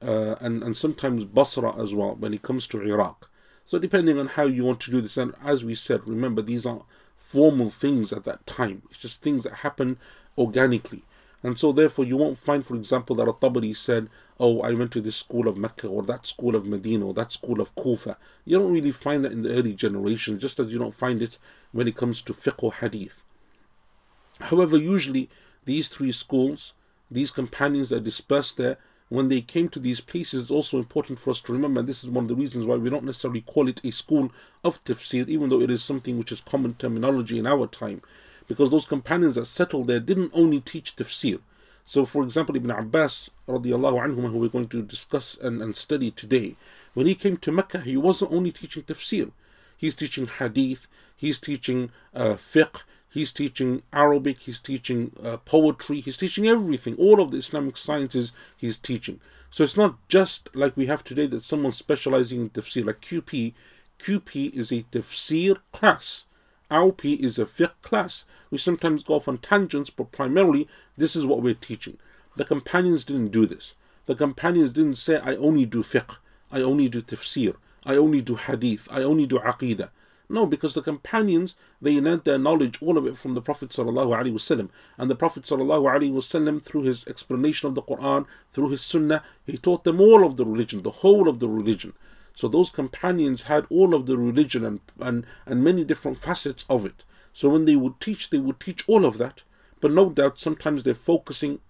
uh, 0.00 0.36
and, 0.40 0.62
and 0.62 0.76
sometimes 0.76 1.24
Basra 1.24 1.74
as 1.80 1.94
well 1.94 2.14
when 2.14 2.32
it 2.32 2.42
comes 2.42 2.66
to 2.68 2.82
Iraq. 2.82 3.28
So 3.64 3.78
depending 3.78 4.18
on 4.18 4.28
how 4.28 4.44
you 4.44 4.64
want 4.64 4.80
to 4.80 4.90
do 4.90 5.00
this, 5.00 5.16
and 5.16 5.34
as 5.44 5.64
we 5.64 5.74
said, 5.74 6.06
remember 6.06 6.42
these 6.42 6.66
are 6.66 6.82
formal 7.16 7.70
things 7.70 8.12
at 8.12 8.24
that 8.24 8.46
time. 8.46 8.82
It's 8.90 8.98
just 8.98 9.22
things 9.22 9.44
that 9.44 9.54
happen 9.54 9.98
organically. 10.36 11.02
And 11.42 11.58
so 11.58 11.72
therefore 11.72 12.04
you 12.04 12.16
won't 12.16 12.38
find, 12.38 12.64
for 12.64 12.74
example, 12.74 13.16
that 13.16 13.28
a 13.28 13.32
Tabi'i 13.32 13.76
said, 13.76 14.08
Oh, 14.40 14.60
I 14.60 14.72
went 14.72 14.92
to 14.92 15.00
this 15.00 15.16
school 15.16 15.46
of 15.46 15.56
Mecca 15.56 15.86
or 15.86 16.02
that 16.04 16.26
school 16.26 16.56
of 16.56 16.66
Medina 16.66 17.06
or 17.06 17.14
that 17.14 17.32
school 17.32 17.60
of 17.60 17.74
Kufa. 17.74 18.16
You 18.44 18.58
don't 18.58 18.72
really 18.72 18.92
find 18.92 19.24
that 19.24 19.32
in 19.32 19.42
the 19.42 19.52
early 19.52 19.74
generations, 19.74 20.40
just 20.40 20.58
as 20.58 20.72
you 20.72 20.78
don't 20.78 20.94
find 20.94 21.22
it 21.22 21.38
when 21.70 21.86
it 21.86 21.96
comes 21.96 22.22
to 22.22 22.32
fiqh 22.32 22.62
or 22.62 22.72
hadith. 22.72 23.22
However, 24.40 24.76
usually 24.76 25.28
these 25.64 25.88
three 25.88 26.12
schools, 26.12 26.72
these 27.10 27.30
companions 27.30 27.92
are 27.92 28.00
dispersed 28.00 28.56
there, 28.56 28.78
when 29.12 29.28
they 29.28 29.42
came 29.42 29.68
to 29.68 29.78
these 29.78 30.00
places, 30.00 30.40
it's 30.40 30.50
also 30.50 30.78
important 30.78 31.18
for 31.18 31.32
us 31.32 31.42
to 31.42 31.52
remember, 31.52 31.80
and 31.80 31.88
this 31.88 32.02
is 32.02 32.08
one 32.08 32.24
of 32.24 32.28
the 32.28 32.34
reasons 32.34 32.64
why 32.64 32.76
we 32.76 32.88
don't 32.88 33.04
necessarily 33.04 33.42
call 33.42 33.68
it 33.68 33.78
a 33.84 33.90
school 33.90 34.32
of 34.64 34.82
tafsir, 34.84 35.28
even 35.28 35.50
though 35.50 35.60
it 35.60 35.70
is 35.70 35.84
something 35.84 36.16
which 36.16 36.32
is 36.32 36.40
common 36.40 36.72
terminology 36.72 37.38
in 37.38 37.46
our 37.46 37.66
time, 37.66 38.00
because 38.48 38.70
those 38.70 38.86
companions 38.86 39.34
that 39.34 39.44
settled 39.44 39.88
there 39.88 40.00
didn't 40.00 40.30
only 40.32 40.60
teach 40.60 40.96
tafsir. 40.96 41.40
So, 41.84 42.04
for 42.04 42.22
example, 42.22 42.56
Ibn 42.56 42.70
Abbas, 42.70 43.30
radiallahu 43.48 44.14
who 44.30 44.38
we're 44.38 44.48
going 44.48 44.68
to 44.68 44.82
discuss 44.82 45.36
and, 45.42 45.60
and 45.60 45.76
study 45.76 46.10
today, 46.10 46.56
when 46.94 47.06
he 47.06 47.14
came 47.14 47.36
to 47.38 47.52
Mecca, 47.52 47.80
he 47.80 47.96
wasn't 47.96 48.32
only 48.32 48.52
teaching 48.52 48.82
tafsir, 48.82 49.32
he's 49.76 49.94
teaching 49.94 50.26
hadith, 50.26 50.86
he's 51.16 51.38
teaching 51.38 51.90
uh, 52.14 52.34
fiqh, 52.34 52.82
He's 53.12 53.30
teaching 53.30 53.82
Arabic, 53.92 54.40
he's 54.40 54.58
teaching 54.58 55.12
uh, 55.22 55.36
poetry, 55.36 56.00
he's 56.00 56.16
teaching 56.16 56.46
everything. 56.46 56.96
All 56.96 57.20
of 57.20 57.30
the 57.30 57.36
Islamic 57.36 57.76
sciences 57.76 58.32
he's 58.56 58.78
teaching. 58.78 59.20
So 59.50 59.62
it's 59.64 59.76
not 59.76 59.96
just 60.08 60.48
like 60.54 60.78
we 60.78 60.86
have 60.86 61.04
today 61.04 61.26
that 61.26 61.42
someone's 61.42 61.76
specializing 61.76 62.40
in 62.40 62.48
tafsir, 62.48 62.86
like 62.86 63.02
QP. 63.02 63.52
QP 63.98 64.54
is 64.54 64.72
a 64.72 64.84
tafsir 64.84 65.58
class. 65.72 66.24
RP 66.72 67.20
is 67.20 67.38
a 67.38 67.44
fiqh 67.44 67.74
class. 67.82 68.24
We 68.50 68.56
sometimes 68.56 69.02
go 69.02 69.14
off 69.14 69.28
on 69.28 69.38
tangents, 69.38 69.90
but 69.90 70.10
primarily 70.10 70.66
this 70.96 71.14
is 71.14 71.26
what 71.26 71.42
we're 71.42 71.52
teaching. 71.52 71.98
The 72.34 72.46
companions 72.46 73.04
didn't 73.04 73.28
do 73.28 73.44
this. 73.44 73.74
The 74.06 74.14
companions 74.14 74.72
didn't 74.72 74.96
say, 74.96 75.18
I 75.18 75.36
only 75.36 75.66
do 75.66 75.82
fiqh, 75.82 76.16
I 76.50 76.62
only 76.62 76.88
do 76.88 77.02
tafsir, 77.02 77.56
I 77.84 77.96
only 77.96 78.22
do 78.22 78.36
hadith, 78.36 78.88
I 78.90 79.02
only 79.02 79.26
do 79.26 79.38
aqidah. 79.38 79.90
No, 80.30 80.46
because 80.46 80.72
the 80.72 80.80
companions 80.80 81.54
they 81.82 82.00
learned 82.00 82.24
their 82.24 82.38
knowledge, 82.38 82.80
all 82.80 82.96
of 82.96 83.06
it 83.06 83.18
from 83.18 83.34
the 83.34 83.42
Prophet 83.42 83.68
ﷺ. 83.68 84.70
And 84.96 85.10
the 85.10 85.14
Prophet 85.14 85.42
ﷺ, 85.42 86.62
through 86.62 86.82
his 86.84 87.06
explanation 87.06 87.68
of 87.68 87.74
the 87.74 87.82
Quran, 87.82 88.24
through 88.50 88.70
his 88.70 88.80
Sunnah, 88.80 89.22
he 89.44 89.58
taught 89.58 89.84
them 89.84 90.00
all 90.00 90.24
of 90.24 90.38
the 90.38 90.46
religion, 90.46 90.82
the 90.82 90.90
whole 90.90 91.28
of 91.28 91.38
the 91.38 91.50
religion. 91.50 91.92
So 92.34 92.48
those 92.48 92.70
companions 92.70 93.42
had 93.42 93.66
all 93.68 93.94
of 93.94 94.06
the 94.06 94.16
religion 94.16 94.64
and, 94.64 94.80
and, 94.98 95.26
and 95.46 95.62
many 95.62 95.84
different 95.84 96.18
facets 96.18 96.64
of 96.68 96.86
it. 96.86 97.04
So 97.32 97.48
when 97.48 97.64
they 97.64 97.76
would 97.76 98.00
teach, 98.00 98.30
they 98.30 98.38
would 98.38 98.60
teach 98.60 98.88
all 98.88 99.04
of 99.04 99.18
that. 99.18 99.42
But 99.80 99.92
no 99.92 100.10
doubt 100.10 100.38
sometimes 100.38 100.82
they're 100.82 100.94
focusing 100.94 101.60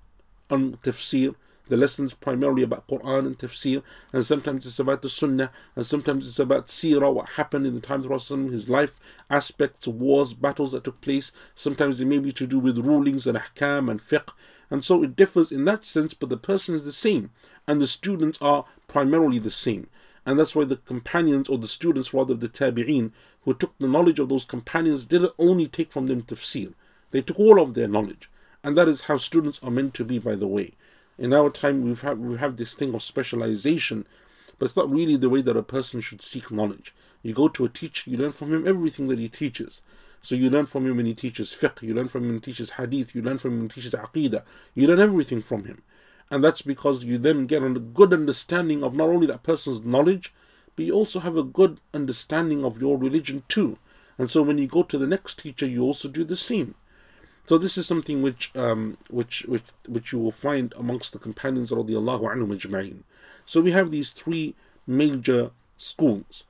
on 0.50 0.74
tafsir, 0.82 1.34
the 1.68 1.76
lessons 1.76 2.12
primarily 2.12 2.62
about 2.62 2.86
Quran 2.86 3.26
and 3.26 3.38
tafsir, 3.38 3.82
and 4.12 4.26
sometimes 4.26 4.66
it's 4.66 4.78
about 4.78 5.00
the 5.00 5.08
Sunnah, 5.08 5.50
and 5.74 5.86
sometimes 5.86 6.28
it's 6.28 6.38
about 6.38 6.66
seerah, 6.66 7.12
what 7.14 7.30
happened 7.30 7.66
in 7.66 7.74
the 7.74 7.80
times 7.80 8.04
of 8.04 8.10
Rasul, 8.10 8.50
his 8.50 8.68
life, 8.68 9.00
aspects, 9.30 9.86
wars, 9.88 10.34
battles 10.34 10.72
that 10.72 10.84
took 10.84 11.00
place. 11.00 11.32
Sometimes 11.54 12.00
it 12.00 12.06
may 12.06 12.18
be 12.18 12.32
to 12.32 12.46
do 12.46 12.58
with 12.58 12.78
rulings 12.78 13.26
and 13.26 13.38
ahkam 13.38 13.90
and 13.90 14.02
fiqh, 14.02 14.34
and 14.70 14.84
so 14.84 15.02
it 15.02 15.16
differs 15.16 15.50
in 15.50 15.64
that 15.64 15.86
sense, 15.86 16.12
but 16.12 16.28
the 16.28 16.36
person 16.36 16.74
is 16.74 16.84
the 16.84 16.92
same, 16.92 17.30
and 17.66 17.80
the 17.80 17.86
students 17.86 18.38
are 18.42 18.66
primarily 18.88 19.38
the 19.38 19.50
same. 19.50 19.88
And 20.24 20.38
that's 20.38 20.54
why 20.54 20.64
the 20.64 20.76
companions, 20.76 21.48
or 21.48 21.58
the 21.58 21.66
students 21.66 22.14
rather, 22.14 22.34
the 22.34 22.48
tabi'een, 22.48 23.10
who 23.42 23.54
took 23.54 23.76
the 23.78 23.88
knowledge 23.88 24.18
of 24.18 24.28
those 24.28 24.44
companions, 24.44 25.06
didn't 25.06 25.32
only 25.38 25.66
take 25.66 25.90
from 25.90 26.06
them 26.06 26.22
tafsir, 26.22 26.74
they 27.10 27.20
took 27.20 27.38
all 27.38 27.60
of 27.60 27.74
their 27.74 27.88
knowledge. 27.88 28.30
And 28.62 28.76
that 28.76 28.88
is 28.88 29.02
how 29.02 29.16
students 29.16 29.58
are 29.62 29.70
meant 29.70 29.94
to 29.94 30.04
be, 30.04 30.18
by 30.18 30.36
the 30.36 30.46
way. 30.46 30.74
In 31.18 31.32
our 31.32 31.50
time, 31.50 31.82
we've 31.82 32.00
had, 32.00 32.18
we 32.18 32.38
have 32.38 32.56
this 32.56 32.74
thing 32.74 32.94
of 32.94 33.02
specialization, 33.02 34.06
but 34.58 34.66
it's 34.66 34.76
not 34.76 34.90
really 34.90 35.16
the 35.16 35.28
way 35.28 35.42
that 35.42 35.56
a 35.56 35.62
person 35.62 36.00
should 36.00 36.22
seek 36.22 36.50
knowledge. 36.50 36.94
You 37.22 37.34
go 37.34 37.48
to 37.48 37.64
a 37.64 37.68
teacher, 37.68 38.08
you 38.08 38.16
learn 38.16 38.32
from 38.32 38.52
him 38.52 38.66
everything 38.66 39.08
that 39.08 39.18
he 39.18 39.28
teaches. 39.28 39.80
So 40.22 40.36
you 40.36 40.50
learn 40.50 40.66
from 40.66 40.86
him 40.86 40.96
when 40.96 41.06
he 41.06 41.14
teaches 41.14 41.52
fiqh, 41.52 41.82
you 41.82 41.94
learn 41.94 42.06
from 42.06 42.22
him 42.22 42.28
when 42.28 42.36
he 42.36 42.40
teaches 42.40 42.70
hadith, 42.70 43.14
you 43.14 43.22
learn 43.22 43.38
from 43.38 43.52
him 43.52 43.58
when 43.58 43.70
he 43.70 43.74
teaches 43.74 43.92
aqidah, 43.92 44.44
you 44.74 44.86
learn 44.86 45.00
everything 45.00 45.42
from 45.42 45.64
him. 45.64 45.82
And 46.30 46.42
that's 46.42 46.62
because 46.62 47.04
you 47.04 47.18
then 47.18 47.46
get 47.46 47.62
a 47.62 47.70
good 47.70 48.12
understanding 48.12 48.82
of 48.82 48.94
not 48.94 49.08
only 49.08 49.26
that 49.26 49.42
person's 49.42 49.82
knowledge, 49.84 50.32
but 50.76 50.84
you 50.86 50.94
also 50.94 51.20
have 51.20 51.36
a 51.36 51.42
good 51.42 51.80
understanding 51.92 52.64
of 52.64 52.80
your 52.80 52.96
religion 52.96 53.42
too. 53.48 53.78
And 54.18 54.30
so 54.30 54.42
when 54.42 54.58
you 54.58 54.66
go 54.66 54.82
to 54.82 54.98
the 54.98 55.06
next 55.06 55.38
teacher, 55.38 55.66
you 55.66 55.82
also 55.82 56.08
do 56.08 56.24
the 56.24 56.36
same. 56.36 56.74
So 57.46 57.58
this 57.58 57.76
is 57.76 57.86
something 57.86 58.22
which 58.22 58.50
um, 58.54 58.98
which 59.10 59.44
which 59.48 59.64
which 59.88 60.12
you 60.12 60.18
will 60.18 60.32
find 60.32 60.72
amongst 60.76 61.12
the 61.12 61.18
companions 61.18 61.70
radiallahu 61.70 62.22
anhum. 62.22 63.02
So 63.44 63.60
we 63.60 63.72
have 63.72 63.90
these 63.90 64.10
three 64.10 64.54
major 64.86 65.50
schools. 65.76 66.44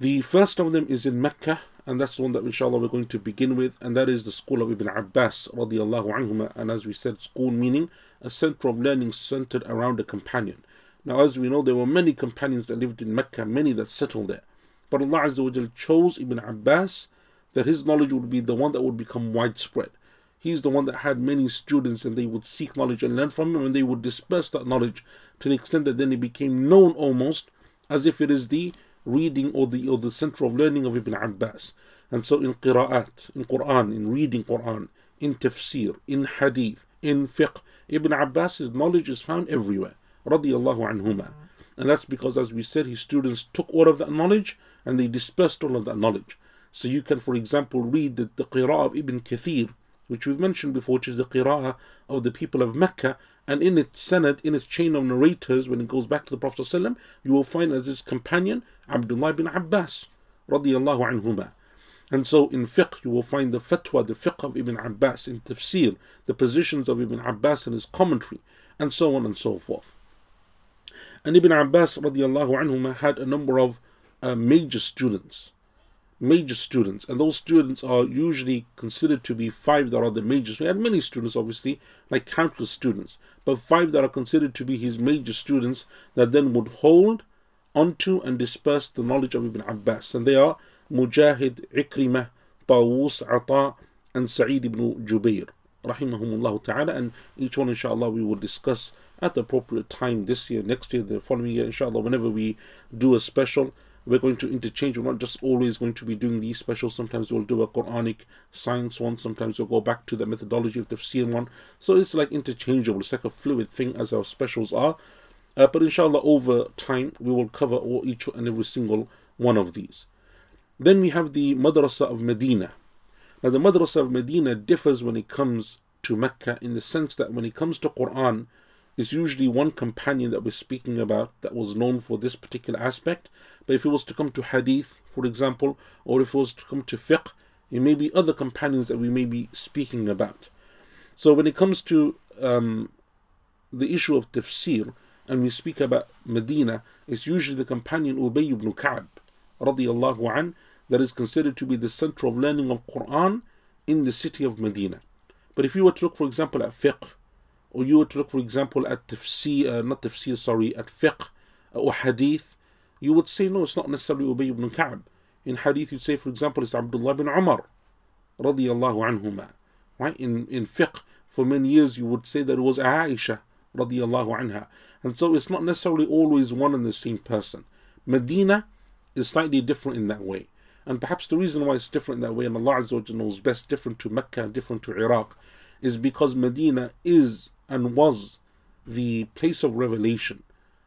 The 0.00 0.20
first 0.22 0.58
of 0.58 0.72
them 0.72 0.86
is 0.88 1.06
in 1.06 1.22
Mecca, 1.22 1.60
and 1.86 2.00
that's 2.00 2.16
the 2.16 2.22
one 2.22 2.32
that 2.32 2.44
inshallah 2.44 2.78
we're 2.78 2.88
going 2.88 3.06
to 3.06 3.18
begin 3.18 3.56
with, 3.56 3.76
and 3.80 3.96
that 3.96 4.08
is 4.08 4.24
the 4.24 4.32
school 4.32 4.62
of 4.62 4.70
Ibn 4.70 4.88
Abbas 4.88 5.48
radiallahu 5.52 6.12
anhuma, 6.12 6.52
and 6.56 6.70
as 6.70 6.86
we 6.86 6.92
said, 6.92 7.20
school 7.20 7.50
meaning 7.50 7.90
a 8.22 8.30
center 8.30 8.68
of 8.68 8.80
learning 8.80 9.12
centered 9.12 9.62
around 9.66 10.00
a 10.00 10.04
companion. 10.04 10.64
Now, 11.04 11.20
as 11.20 11.38
we 11.38 11.50
know, 11.50 11.60
there 11.60 11.74
were 11.74 11.86
many 11.86 12.14
companions 12.14 12.68
that 12.68 12.78
lived 12.78 13.02
in 13.02 13.14
Mecca, 13.14 13.44
many 13.44 13.72
that 13.74 13.88
settled 13.88 14.28
there. 14.28 14.42
But 14.88 15.02
Allah 15.02 15.28
Azza 15.28 15.74
chose 15.74 16.18
Ibn 16.18 16.38
Abbas 16.38 17.08
that 17.52 17.66
his 17.66 17.84
knowledge 17.84 18.12
would 18.12 18.30
be 18.30 18.40
the 18.40 18.54
one 18.54 18.72
that 18.72 18.82
would 18.82 18.96
become 18.96 19.32
widespread. 19.32 19.90
He's 20.38 20.62
the 20.62 20.70
one 20.70 20.84
that 20.84 20.96
had 20.96 21.18
many 21.20 21.48
students 21.48 22.04
and 22.04 22.16
they 22.16 22.26
would 22.26 22.44
seek 22.44 22.76
knowledge 22.76 23.02
and 23.02 23.16
learn 23.16 23.30
from 23.30 23.54
him 23.54 23.64
and 23.64 23.74
they 23.74 23.82
would 23.82 24.02
disperse 24.02 24.50
that 24.50 24.66
knowledge 24.66 25.04
to 25.40 25.48
the 25.48 25.54
extent 25.54 25.84
that 25.86 25.98
then 25.98 26.12
it 26.12 26.20
became 26.20 26.68
known 26.68 26.92
almost 26.92 27.50
as 27.88 28.06
if 28.06 28.20
it 28.20 28.30
is 28.30 28.48
the 28.48 28.72
reading 29.04 29.52
or 29.52 29.66
the 29.66 29.88
or 29.88 29.98
the 29.98 30.10
center 30.10 30.44
of 30.44 30.54
learning 30.54 30.84
of 30.86 30.96
Ibn 30.96 31.14
Abbas. 31.14 31.72
And 32.10 32.24
so 32.24 32.40
in 32.40 32.54
qira'at, 32.54 33.34
in 33.34 33.44
Quran, 33.44 33.94
in 33.94 34.10
reading 34.10 34.44
Quran, 34.44 34.88
in 35.20 35.34
tafsir, 35.34 35.96
in 36.06 36.24
hadith, 36.24 36.86
in 37.02 37.26
fiqh, 37.26 37.60
Ibn 37.88 38.12
Abbas's 38.12 38.72
knowledge 38.72 39.08
is 39.08 39.20
found 39.20 39.48
everywhere. 39.48 39.94
Radiallahu 40.26 40.90
anhuma. 40.90 41.32
And 41.76 41.90
that's 41.90 42.04
because 42.04 42.38
as 42.38 42.52
we 42.52 42.62
said, 42.62 42.86
his 42.86 43.00
students 43.00 43.44
took 43.52 43.68
all 43.72 43.88
of 43.88 43.98
that 43.98 44.12
knowledge 44.12 44.58
and 44.84 44.98
they 44.98 45.08
dispersed 45.08 45.64
all 45.64 45.76
of 45.76 45.84
that 45.84 45.98
knowledge. 45.98 46.38
So 46.72 46.88
you 46.88 47.02
can, 47.02 47.20
for 47.20 47.34
example, 47.34 47.82
read 47.82 48.16
the, 48.16 48.30
the 48.36 48.44
Qira'ah 48.44 48.86
of 48.86 48.96
Ibn 48.96 49.20
Kathir, 49.20 49.70
which 50.08 50.26
we've 50.26 50.40
mentioned 50.40 50.74
before, 50.74 50.94
which 50.94 51.08
is 51.08 51.16
the 51.16 51.24
Qira'ah 51.24 51.76
of 52.08 52.22
the 52.22 52.30
people 52.30 52.62
of 52.62 52.74
Mecca, 52.74 53.16
and 53.46 53.62
in 53.62 53.76
its 53.76 54.08
sanad, 54.08 54.40
in 54.42 54.54
its 54.54 54.66
chain 54.66 54.94
of 54.94 55.04
narrators, 55.04 55.68
when 55.68 55.80
it 55.80 55.88
goes 55.88 56.06
back 56.06 56.24
to 56.24 56.30
the 56.30 56.38
Prophet 56.38 56.62
ﷺ, 56.62 56.96
you 57.22 57.32
will 57.32 57.44
find 57.44 57.72
as 57.72 57.86
his 57.86 58.02
companion 58.02 58.62
Abdullah 58.88 59.30
ibn 59.30 59.46
Abbas, 59.46 60.06
radiallahu 60.48 61.22
anhuma. 61.22 61.52
And 62.10 62.26
so 62.26 62.48
in 62.48 62.66
fiqh, 62.66 63.02
you 63.04 63.10
will 63.10 63.22
find 63.22 63.52
the 63.52 63.60
fatwa, 63.60 64.06
the 64.06 64.14
fiqh 64.14 64.44
of 64.44 64.56
Ibn 64.56 64.76
Abbas, 64.78 65.26
in 65.26 65.40
tafsir, 65.40 65.96
the 66.26 66.34
positions 66.34 66.88
of 66.88 67.00
Ibn 67.00 67.20
Abbas 67.20 67.66
and 67.66 67.74
his 67.74 67.86
commentary, 67.86 68.40
and 68.78 68.92
so 68.92 69.14
on 69.16 69.24
and 69.24 69.36
so 69.36 69.58
forth. 69.58 69.94
And 71.24 71.36
Ibn 71.36 71.52
Abbas 71.52 71.98
radiallahu 71.98 72.50
anhuma 72.50 72.96
had 72.96 73.18
a 73.18 73.26
number 73.26 73.58
of 73.58 73.80
uh, 74.22 74.34
major 74.34 74.78
students 74.78 75.50
major 76.24 76.54
students, 76.54 77.04
and 77.08 77.20
those 77.20 77.36
students 77.36 77.84
are 77.84 78.04
usually 78.04 78.66
considered 78.76 79.22
to 79.24 79.34
be 79.34 79.48
five 79.50 79.90
that 79.90 80.02
are 80.02 80.10
the 80.10 80.22
majors. 80.22 80.58
We 80.58 80.66
had 80.66 80.78
many 80.78 81.00
students, 81.00 81.36
obviously, 81.36 81.80
like 82.10 82.26
countless 82.26 82.70
students, 82.70 83.18
but 83.44 83.58
five 83.58 83.92
that 83.92 84.04
are 84.04 84.08
considered 84.08 84.54
to 84.56 84.64
be 84.64 84.76
his 84.78 84.98
major 84.98 85.32
students 85.32 85.84
that 86.14 86.32
then 86.32 86.52
would 86.52 86.68
hold 86.68 87.22
onto 87.74 88.20
and 88.20 88.38
disperse 88.38 88.88
the 88.88 89.02
knowledge 89.02 89.34
of 89.34 89.44
Ibn 89.44 89.62
Abbas, 89.62 90.14
and 90.14 90.26
they 90.26 90.36
are 90.36 90.56
Mujahid, 90.90 91.66
Ikrimah, 91.74 92.28
Tawus, 92.68 93.22
Ata, 93.22 93.74
and 94.14 94.30
Sa'id 94.30 94.64
ibn 94.64 95.04
Jubair, 95.04 95.48
rahimahumullah 95.84 96.62
ta'ala, 96.62 96.92
and 96.94 97.12
each 97.36 97.58
one, 97.58 97.68
inshallah, 97.68 98.10
we 98.10 98.22
will 98.22 98.36
discuss 98.36 98.92
at 99.20 99.34
the 99.34 99.40
appropriate 99.40 99.90
time 99.90 100.26
this 100.26 100.50
year, 100.50 100.62
next 100.62 100.92
year, 100.92 101.02
the 101.02 101.20
following 101.20 101.52
year, 101.52 101.64
inshallah, 101.64 102.00
whenever 102.00 102.30
we 102.30 102.56
do 102.96 103.14
a 103.14 103.20
special 103.20 103.72
we're 104.06 104.18
going 104.18 104.36
to 104.36 104.52
interchange. 104.52 104.98
We're 104.98 105.10
not 105.10 105.20
just 105.20 105.42
always 105.42 105.78
going 105.78 105.94
to 105.94 106.04
be 106.04 106.14
doing 106.14 106.40
these 106.40 106.58
specials. 106.58 106.94
Sometimes 106.94 107.32
we'll 107.32 107.44
do 107.44 107.62
a 107.62 107.68
Quranic 107.68 108.18
science 108.52 109.00
one. 109.00 109.16
Sometimes 109.18 109.58
we'll 109.58 109.68
go 109.68 109.80
back 109.80 110.06
to 110.06 110.16
the 110.16 110.26
methodology 110.26 110.78
of 110.78 110.88
the 110.88 110.96
tafsir 110.96 111.26
one. 111.26 111.48
So 111.78 111.96
it's 111.96 112.14
like 112.14 112.30
interchangeable. 112.30 113.00
It's 113.00 113.12
like 113.12 113.24
a 113.24 113.30
fluid 113.30 113.70
thing 113.70 113.96
as 113.96 114.12
our 114.12 114.24
specials 114.24 114.72
are. 114.72 114.96
Uh, 115.56 115.66
but 115.66 115.82
inshallah, 115.82 116.20
over 116.22 116.66
time, 116.76 117.12
we 117.18 117.32
will 117.32 117.48
cover 117.48 117.76
all, 117.76 118.02
each 118.04 118.28
and 118.34 118.46
every 118.46 118.64
single 118.64 119.08
one 119.36 119.56
of 119.56 119.72
these. 119.72 120.06
Then 120.78 121.00
we 121.00 121.10
have 121.10 121.32
the 121.32 121.54
Madrasa 121.54 122.10
of 122.10 122.20
Medina. 122.20 122.72
Now, 123.42 123.50
the 123.50 123.58
Madrasa 123.58 124.00
of 124.00 124.10
Medina 124.10 124.54
differs 124.54 125.02
when 125.02 125.16
it 125.16 125.28
comes 125.28 125.78
to 126.02 126.16
Mecca 126.16 126.58
in 126.60 126.74
the 126.74 126.80
sense 126.80 127.14
that 127.14 127.32
when 127.32 127.44
it 127.44 127.54
comes 127.54 127.78
to 127.78 127.88
Quran, 127.88 128.46
it's 128.96 129.12
usually 129.12 129.48
one 129.48 129.70
companion 129.70 130.30
that 130.30 130.44
we're 130.44 130.50
speaking 130.50 131.00
about 131.00 131.32
that 131.40 131.54
was 131.54 131.74
known 131.74 132.00
for 132.00 132.18
this 132.18 132.36
particular 132.36 132.78
aspect. 132.78 133.28
But 133.66 133.74
if 133.74 133.84
it 133.84 133.88
was 133.88 134.04
to 134.04 134.14
come 134.14 134.30
to 134.32 134.42
hadith, 134.42 134.98
for 135.04 135.26
example, 135.26 135.78
or 136.04 136.20
if 136.20 136.34
it 136.34 136.38
was 136.38 136.52
to 136.54 136.64
come 136.64 136.82
to 136.82 136.96
fiqh, 136.96 137.32
it 137.70 137.80
may 137.80 137.94
be 137.94 138.14
other 138.14 138.32
companions 138.32 138.88
that 138.88 138.98
we 138.98 139.08
may 139.08 139.24
be 139.24 139.48
speaking 139.52 140.08
about. 140.08 140.48
So 141.16 141.32
when 141.32 141.46
it 141.46 141.56
comes 141.56 141.80
to 141.82 142.16
um, 142.40 142.90
the 143.72 143.92
issue 143.92 144.16
of 144.16 144.30
tafsir, 144.30 144.94
and 145.26 145.42
we 145.42 145.50
speak 145.50 145.80
about 145.80 146.08
Medina, 146.24 146.82
it's 147.08 147.26
usually 147.26 147.56
the 147.56 147.64
companion 147.64 148.16
Ubay 148.16 148.52
ibn 148.52 148.72
Ka'b, 148.72 149.08
an, 149.60 150.54
that 150.90 151.00
is 151.00 151.12
considered 151.12 151.56
to 151.56 151.66
be 151.66 151.76
the 151.76 151.88
center 151.88 152.26
of 152.26 152.36
learning 152.36 152.70
of 152.70 152.86
Quran 152.86 153.42
in 153.86 154.04
the 154.04 154.12
city 154.12 154.44
of 154.44 154.58
Medina. 154.58 155.00
But 155.54 155.64
if 155.64 155.74
you 155.74 155.84
were 155.84 155.92
to 155.92 156.04
look, 156.04 156.16
for 156.16 156.26
example, 156.26 156.62
at 156.62 156.78
fiqh, 156.78 157.08
or 157.74 157.84
you 157.84 157.98
were 157.98 158.04
to 158.06 158.18
look, 158.18 158.30
for 158.30 158.38
example, 158.38 158.86
at 158.86 159.06
tafsir, 159.08 159.68
uh, 159.68 159.82
not 159.82 160.00
tafsir, 160.00 160.38
sorry, 160.38 160.74
at 160.76 160.86
fiqh 160.86 161.28
or 161.72 161.92
hadith, 161.92 162.56
you 163.00 163.12
would 163.12 163.28
say, 163.28 163.48
no, 163.48 163.64
it's 163.64 163.76
not 163.76 163.90
necessarily 163.90 164.24
Ubay 164.24 164.50
ibn 164.50 164.70
Ka'b. 164.70 165.02
In 165.44 165.56
hadith, 165.56 165.90
you'd 165.90 166.00
say, 166.00 166.16
for 166.16 166.28
example, 166.28 166.62
it's 166.62 166.74
Abdullah 166.74 167.10
ibn 167.10 167.28
Umar, 167.28 167.64
radiallahu 168.38 169.20
anhuma. 169.20 169.50
Right? 169.98 170.16
In, 170.18 170.46
in 170.46 170.66
fiqh, 170.66 171.00
for 171.26 171.44
many 171.44 171.68
years, 171.70 171.98
you 171.98 172.06
would 172.06 172.26
say 172.26 172.44
that 172.44 172.58
it 172.58 172.62
was 172.62 172.78
Aisha, 172.78 173.40
radiallahu 173.76 174.40
anha. 174.40 174.68
And 175.02 175.18
so 175.18 175.34
it's 175.34 175.50
not 175.50 175.64
necessarily 175.64 176.06
always 176.06 176.52
one 176.52 176.74
and 176.74 176.86
the 176.86 176.92
same 176.92 177.18
person. 177.18 177.64
Medina 178.06 178.66
is 179.16 179.28
slightly 179.28 179.60
different 179.60 179.98
in 179.98 180.06
that 180.06 180.22
way. 180.22 180.46
And 180.86 181.00
perhaps 181.00 181.26
the 181.26 181.36
reason 181.36 181.66
why 181.66 181.74
it's 181.74 181.88
different 181.88 182.18
in 182.18 182.28
that 182.28 182.34
way, 182.34 182.46
and 182.46 182.56
Allah 182.56 182.76
Azza 182.76 182.92
wa 182.92 183.16
knows 183.16 183.40
best, 183.40 183.68
different 183.68 183.98
to 183.98 184.08
Mecca, 184.08 184.46
different 184.46 184.84
to 184.84 184.92
Iraq, 184.92 185.36
is 185.82 185.96
because 185.96 186.36
Medina 186.36 186.92
is 187.02 187.50
and 187.67 187.95
was 187.95 188.37
the 188.85 189.25
place 189.35 189.63
of 189.63 189.77
revelation 189.77 190.43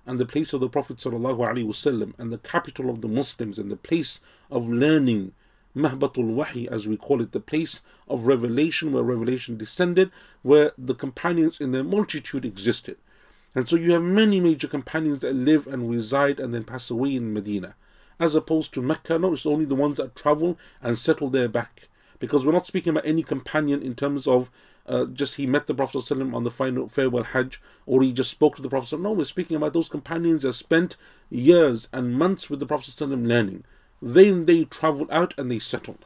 and 0.07 0.19
the 0.19 0.27
place 0.27 0.53
of 0.53 0.61
the 0.61 0.69
Prophet 0.69 0.97
وسلم, 0.97 2.13
and 2.19 2.33
the 2.33 2.39
capital 2.39 2.91
of 2.91 3.01
the 3.01 3.09
Muslims 3.09 3.59
and 3.59 3.71
the 3.71 3.77
place 3.77 4.21
of 4.51 4.69
learning, 4.69 5.33
Mahbatul 5.77 6.35
Wahi 6.35 6.69
as 6.69 6.89
we 6.89 6.97
call 6.97 7.21
it, 7.23 7.33
the 7.33 7.41
place 7.41 7.81
of 8.09 8.27
revelation 8.27 8.93
where 8.93 9.03
revelation 9.03 9.57
descended, 9.57 10.11
where 10.43 10.73
the 10.77 10.95
companions 10.95 11.61
in 11.61 11.73
their 11.73 11.85
multitude 11.85 12.45
existed. 12.45 12.97
And 13.55 13.69
so 13.69 13.77
you 13.77 13.93
have 13.93 14.03
many 14.03 14.41
major 14.41 14.67
companions 14.67 15.21
that 15.21 15.35
live 15.35 15.67
and 15.67 15.89
reside 15.89 16.41
and 16.41 16.53
then 16.53 16.65
pass 16.65 16.91
away 16.91 17.15
in 17.15 17.33
Medina. 17.33 17.75
As 18.19 18.35
opposed 18.35 18.73
to 18.75 18.83
Mecca, 18.83 19.19
no, 19.19 19.35
it's 19.35 19.47
only 19.47 19.65
the 19.65 19.75
ones 19.75 19.99
that 19.99 20.17
travel 20.17 20.59
and 20.83 20.99
settle 20.99 21.29
there 21.29 21.49
back. 21.49 21.89
Because 22.19 22.45
we're 22.45 22.53
not 22.53 22.67
speaking 22.67 22.91
about 22.91 23.07
any 23.07 23.23
companion 23.23 23.83
in 23.83 23.95
terms 23.95 24.27
of 24.27 24.51
uh, 24.87 25.05
just 25.07 25.37
he 25.37 25.47
met 25.47 25.67
the 25.67 25.75
Prophet 25.75 25.99
ﷺ 25.99 26.35
on 26.35 26.45
the 26.45 26.51
final 26.51 26.89
farewell 26.89 27.23
Hajj, 27.23 27.61
or 27.87 28.03
he 28.03 28.13
just 28.13 28.31
spoke 28.31 28.57
to 28.57 28.63
the 28.63 28.69
Prophet. 28.69 28.97
ﷺ. 28.97 29.01
No, 29.01 29.13
we're 29.13 29.25
speaking 29.25 29.57
about 29.57 29.73
those 29.73 29.89
companions 29.89 30.43
that 30.43 30.55
spent 30.55 30.97
years 31.31 31.89
and 31.93 32.19
months 32.19 32.51
with 32.51 32.61
the 32.61 32.67
Prophet 32.67 32.95
ﷺ 32.97 33.27
learning. 33.27 33.65
Then 34.01 34.47
they 34.47 34.65
traveled 34.65 35.11
out 35.11 35.35
and 35.39 35.51
they 35.51 35.61
settled. 35.61 36.05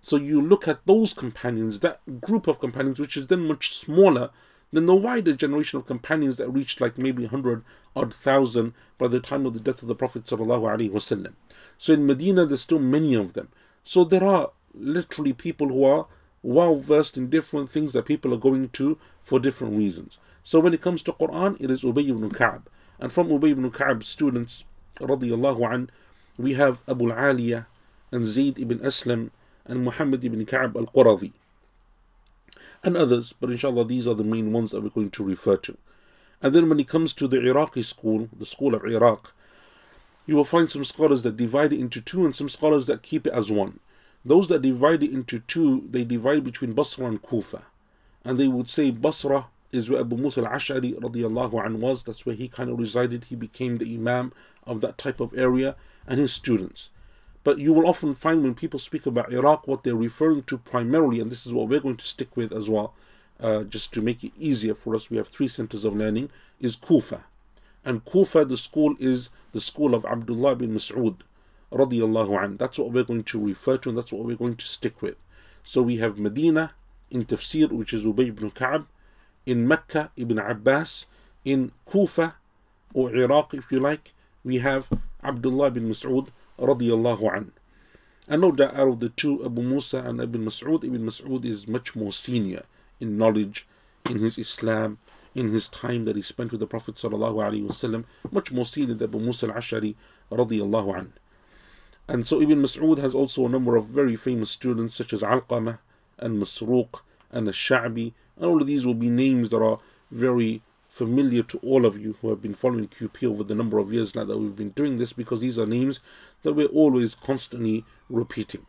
So 0.00 0.16
you 0.16 0.42
look 0.42 0.66
at 0.66 0.84
those 0.84 1.12
companions, 1.12 1.80
that 1.80 2.20
group 2.20 2.48
of 2.48 2.58
companions, 2.58 2.98
which 2.98 3.16
is 3.16 3.28
then 3.28 3.46
much 3.46 3.72
smaller 3.72 4.30
than 4.72 4.86
the 4.86 4.94
wider 4.96 5.34
generation 5.34 5.78
of 5.78 5.86
companions 5.86 6.38
that 6.38 6.48
reached 6.48 6.80
like 6.80 6.98
maybe 6.98 7.22
100 7.22 7.62
odd 7.94 8.12
thousand 8.12 8.74
by 8.98 9.06
the 9.06 9.20
time 9.20 9.46
of 9.46 9.54
the 9.54 9.60
death 9.60 9.80
of 9.82 9.88
the 9.88 9.94
Prophet. 9.94 10.24
ﷺ. 10.24 11.32
So 11.78 11.92
in 11.92 12.06
Medina, 12.06 12.46
there's 12.46 12.62
still 12.62 12.80
many 12.80 13.14
of 13.14 13.34
them. 13.34 13.48
So 13.84 14.02
there 14.02 14.24
are 14.24 14.50
literally 14.74 15.32
people 15.32 15.68
who 15.68 15.84
are 15.84 16.06
well 16.47 16.77
versed 16.77 17.17
in 17.17 17.29
different 17.29 17.69
things 17.69 17.91
that 17.91 18.05
people 18.05 18.33
are 18.33 18.37
going 18.37 18.69
to 18.69 18.97
for 19.21 19.37
different 19.37 19.77
reasons. 19.77 20.17
So 20.43 20.61
when 20.61 20.73
it 20.73 20.81
comes 20.81 21.01
to 21.03 21.11
Quran, 21.11 21.57
it 21.59 21.69
is 21.69 21.83
Ubay 21.83 22.09
ibn 22.09 22.29
Ka'b. 22.29 22.67
And 22.99 23.11
from 23.11 23.27
Ubay 23.27 23.51
ibn 23.51 23.69
Ka'b's 23.69 24.07
students, 24.07 24.63
an, 25.01 25.89
we 26.37 26.53
have 26.53 26.81
Abu 26.87 27.11
al-Aliya 27.11 27.65
and 28.11 28.25
Zayd 28.25 28.57
ibn 28.57 28.79
Aslam 28.79 29.31
and 29.65 29.83
Muhammad 29.83 30.23
ibn 30.23 30.45
Ka'b 30.45 30.77
al-Quradi 30.77 31.33
and 32.81 32.95
others, 32.95 33.33
but 33.41 33.49
inshallah 33.49 33.85
these 33.85 34.07
are 34.07 34.13
the 34.13 34.23
main 34.23 34.53
ones 34.53 34.71
that 34.71 34.81
we're 34.81 34.89
going 34.89 35.11
to 35.11 35.23
refer 35.23 35.57
to. 35.57 35.77
And 36.41 36.55
then 36.55 36.69
when 36.69 36.79
it 36.79 36.87
comes 36.87 37.13
to 37.15 37.27
the 37.27 37.45
Iraqi 37.45 37.83
school, 37.83 38.29
the 38.37 38.45
school 38.45 38.73
of 38.73 38.85
Iraq, 38.85 39.33
you 40.25 40.37
will 40.37 40.45
find 40.45 40.71
some 40.71 40.85
scholars 40.85 41.23
that 41.23 41.35
divide 41.35 41.73
it 41.73 41.79
into 41.79 41.99
two 41.99 42.23
and 42.23 42.33
some 42.33 42.47
scholars 42.47 42.85
that 42.87 43.03
keep 43.03 43.27
it 43.27 43.33
as 43.33 43.51
one. 43.51 43.81
Those 44.27 44.49
that 44.49 44.61
divide 44.61 45.03
it 45.03 45.13
into 45.13 45.39
two, 45.39 45.87
they 45.89 46.03
divide 46.03 46.43
between 46.43 46.73
Basra 46.73 47.05
and 47.05 47.23
Kufa. 47.23 47.63
And 48.25 48.37
they 48.37 48.49
would 48.49 48.69
say 48.69 48.91
Basra 48.91 49.47
is 49.71 49.89
where 49.89 50.01
Abu 50.01 50.17
Musa 50.17 50.41
al-Ash'ari 50.41 50.99
radiallahu 50.99 51.79
was. 51.79 52.03
That's 52.03 52.25
where 52.25 52.35
he 52.35 52.49
kind 52.49 52.69
of 52.69 52.77
resided. 52.77 53.23
He 53.23 53.37
became 53.37 53.77
the 53.77 53.95
imam 53.95 54.33
of 54.65 54.81
that 54.81 54.97
type 54.97 55.21
of 55.21 55.33
area 55.37 55.77
and 56.05 56.19
his 56.19 56.33
students. 56.33 56.89
But 57.45 57.59
you 57.59 57.71
will 57.71 57.87
often 57.87 58.13
find 58.13 58.43
when 58.43 58.53
people 58.53 58.81
speak 58.81 59.05
about 59.05 59.31
Iraq, 59.31 59.65
what 59.65 59.85
they're 59.85 59.95
referring 59.95 60.43
to 60.43 60.57
primarily, 60.57 61.21
and 61.21 61.31
this 61.31 61.45
is 61.45 61.53
what 61.53 61.69
we're 61.69 61.79
going 61.79 61.95
to 61.95 62.05
stick 62.05 62.35
with 62.35 62.51
as 62.51 62.69
well, 62.69 62.93
uh, 63.39 63.63
just 63.63 63.93
to 63.93 64.01
make 64.01 64.25
it 64.25 64.33
easier 64.37 64.75
for 64.75 64.93
us, 64.93 65.09
we 65.09 65.15
have 65.15 65.29
three 65.29 65.47
centers 65.47 65.85
of 65.85 65.95
learning, 65.95 66.29
is 66.59 66.75
Kufa. 66.75 67.23
And 67.85 68.03
Kufa, 68.03 68.43
the 68.43 68.57
school 68.57 68.97
is 68.99 69.29
the 69.53 69.61
school 69.61 69.95
of 69.95 70.03
Abdullah 70.03 70.57
bin 70.57 70.73
Mas'ud, 70.73 71.21
radiallahu 71.71 72.43
an. 72.43 72.57
That's 72.57 72.79
what 72.79 72.91
we're 72.91 73.03
going 73.03 73.23
to 73.23 73.45
refer 73.45 73.77
to, 73.79 73.89
and 73.89 73.97
that's 73.97 74.11
what 74.11 74.25
we're 74.25 74.35
going 74.35 74.55
to 74.55 74.65
stick 74.65 75.01
with. 75.01 75.15
So 75.63 75.81
we 75.81 75.97
have 75.97 76.17
Medina 76.17 76.71
in 77.09 77.25
Tafsir, 77.25 77.71
which 77.71 77.93
is 77.93 78.03
Ubay 78.03 78.29
ibn 78.29 78.51
Ka'b, 78.51 78.87
in 79.45 79.67
Mecca, 79.67 80.11
Ibn 80.15 80.39
Abbas, 80.39 81.05
in 81.45 81.71
Kufa, 81.89 82.35
or 82.93 83.15
Iraq 83.15 83.53
if 83.53 83.71
you 83.71 83.79
like, 83.79 84.13
we 84.43 84.59
have 84.59 84.87
Abdullah 85.23 85.71
bin 85.71 85.89
Mas'ud, 85.89 86.29
radiallahu 86.59 87.35
an. 87.35 87.51
And 88.27 88.41
no 88.41 88.51
doubt 88.51 88.75
out 88.75 88.87
of 88.89 88.99
the 88.99 89.09
two, 89.09 89.45
Abu 89.45 89.61
Musa 89.61 89.99
and 89.99 90.19
Ibn 90.19 90.45
Mas'ud, 90.45 90.83
Ibn 90.83 91.05
Mas'ud 91.05 91.45
is 91.45 91.67
much 91.67 91.95
more 91.95 92.11
senior 92.11 92.63
in 92.99 93.17
knowledge, 93.17 93.65
in 94.09 94.19
his 94.19 94.37
Islam, 94.37 94.97
in 95.35 95.49
his 95.49 95.67
time 95.67 96.05
that 96.05 96.15
he 96.15 96.21
spent 96.21 96.51
with 96.51 96.59
the 96.59 96.67
Prophet 96.67 96.95
sallallahu 96.95 97.35
alaihi 97.35 97.67
wasallam, 97.67 98.05
much 98.31 98.51
more 98.51 98.65
senior 98.65 98.95
than 98.95 99.09
Abu 99.09 99.19
Musa 99.19 99.47
al-Ash'ari 99.47 99.95
radiallahu 100.31 100.97
an. 100.97 101.13
And 102.07 102.27
so 102.27 102.41
Ibn 102.41 102.61
Mas'ud 102.61 102.99
has 102.99 103.13
also 103.13 103.45
a 103.45 103.49
number 103.49 103.75
of 103.75 103.87
very 103.87 104.15
famous 104.15 104.49
students 104.49 104.95
such 104.95 105.11
as 105.13 105.21
Alqamah 105.21 105.79
and 106.17 106.41
Masruq 106.41 107.01
and 107.31 107.47
Al-Sha'bi 107.47 108.13
and 108.37 108.45
all 108.45 108.61
of 108.61 108.67
these 108.67 108.85
will 108.85 108.93
be 108.93 109.09
names 109.09 109.49
that 109.49 109.61
are 109.61 109.79
very 110.11 110.61
familiar 110.85 111.43
to 111.43 111.57
all 111.59 111.85
of 111.85 111.99
you 111.99 112.15
who 112.21 112.29
have 112.29 112.41
been 112.41 112.53
following 112.53 112.87
QP 112.87 113.23
over 113.29 113.43
the 113.43 113.55
number 113.55 113.77
of 113.77 113.93
years 113.93 114.15
now 114.15 114.23
that 114.23 114.37
we've 114.37 114.55
been 114.55 114.71
doing 114.71 114.97
this 114.97 115.13
because 115.13 115.41
these 115.41 115.59
are 115.59 115.65
names 115.65 115.99
that 116.43 116.53
we're 116.53 116.67
always 116.67 117.13
constantly 117.13 117.85
repeating. 118.09 118.65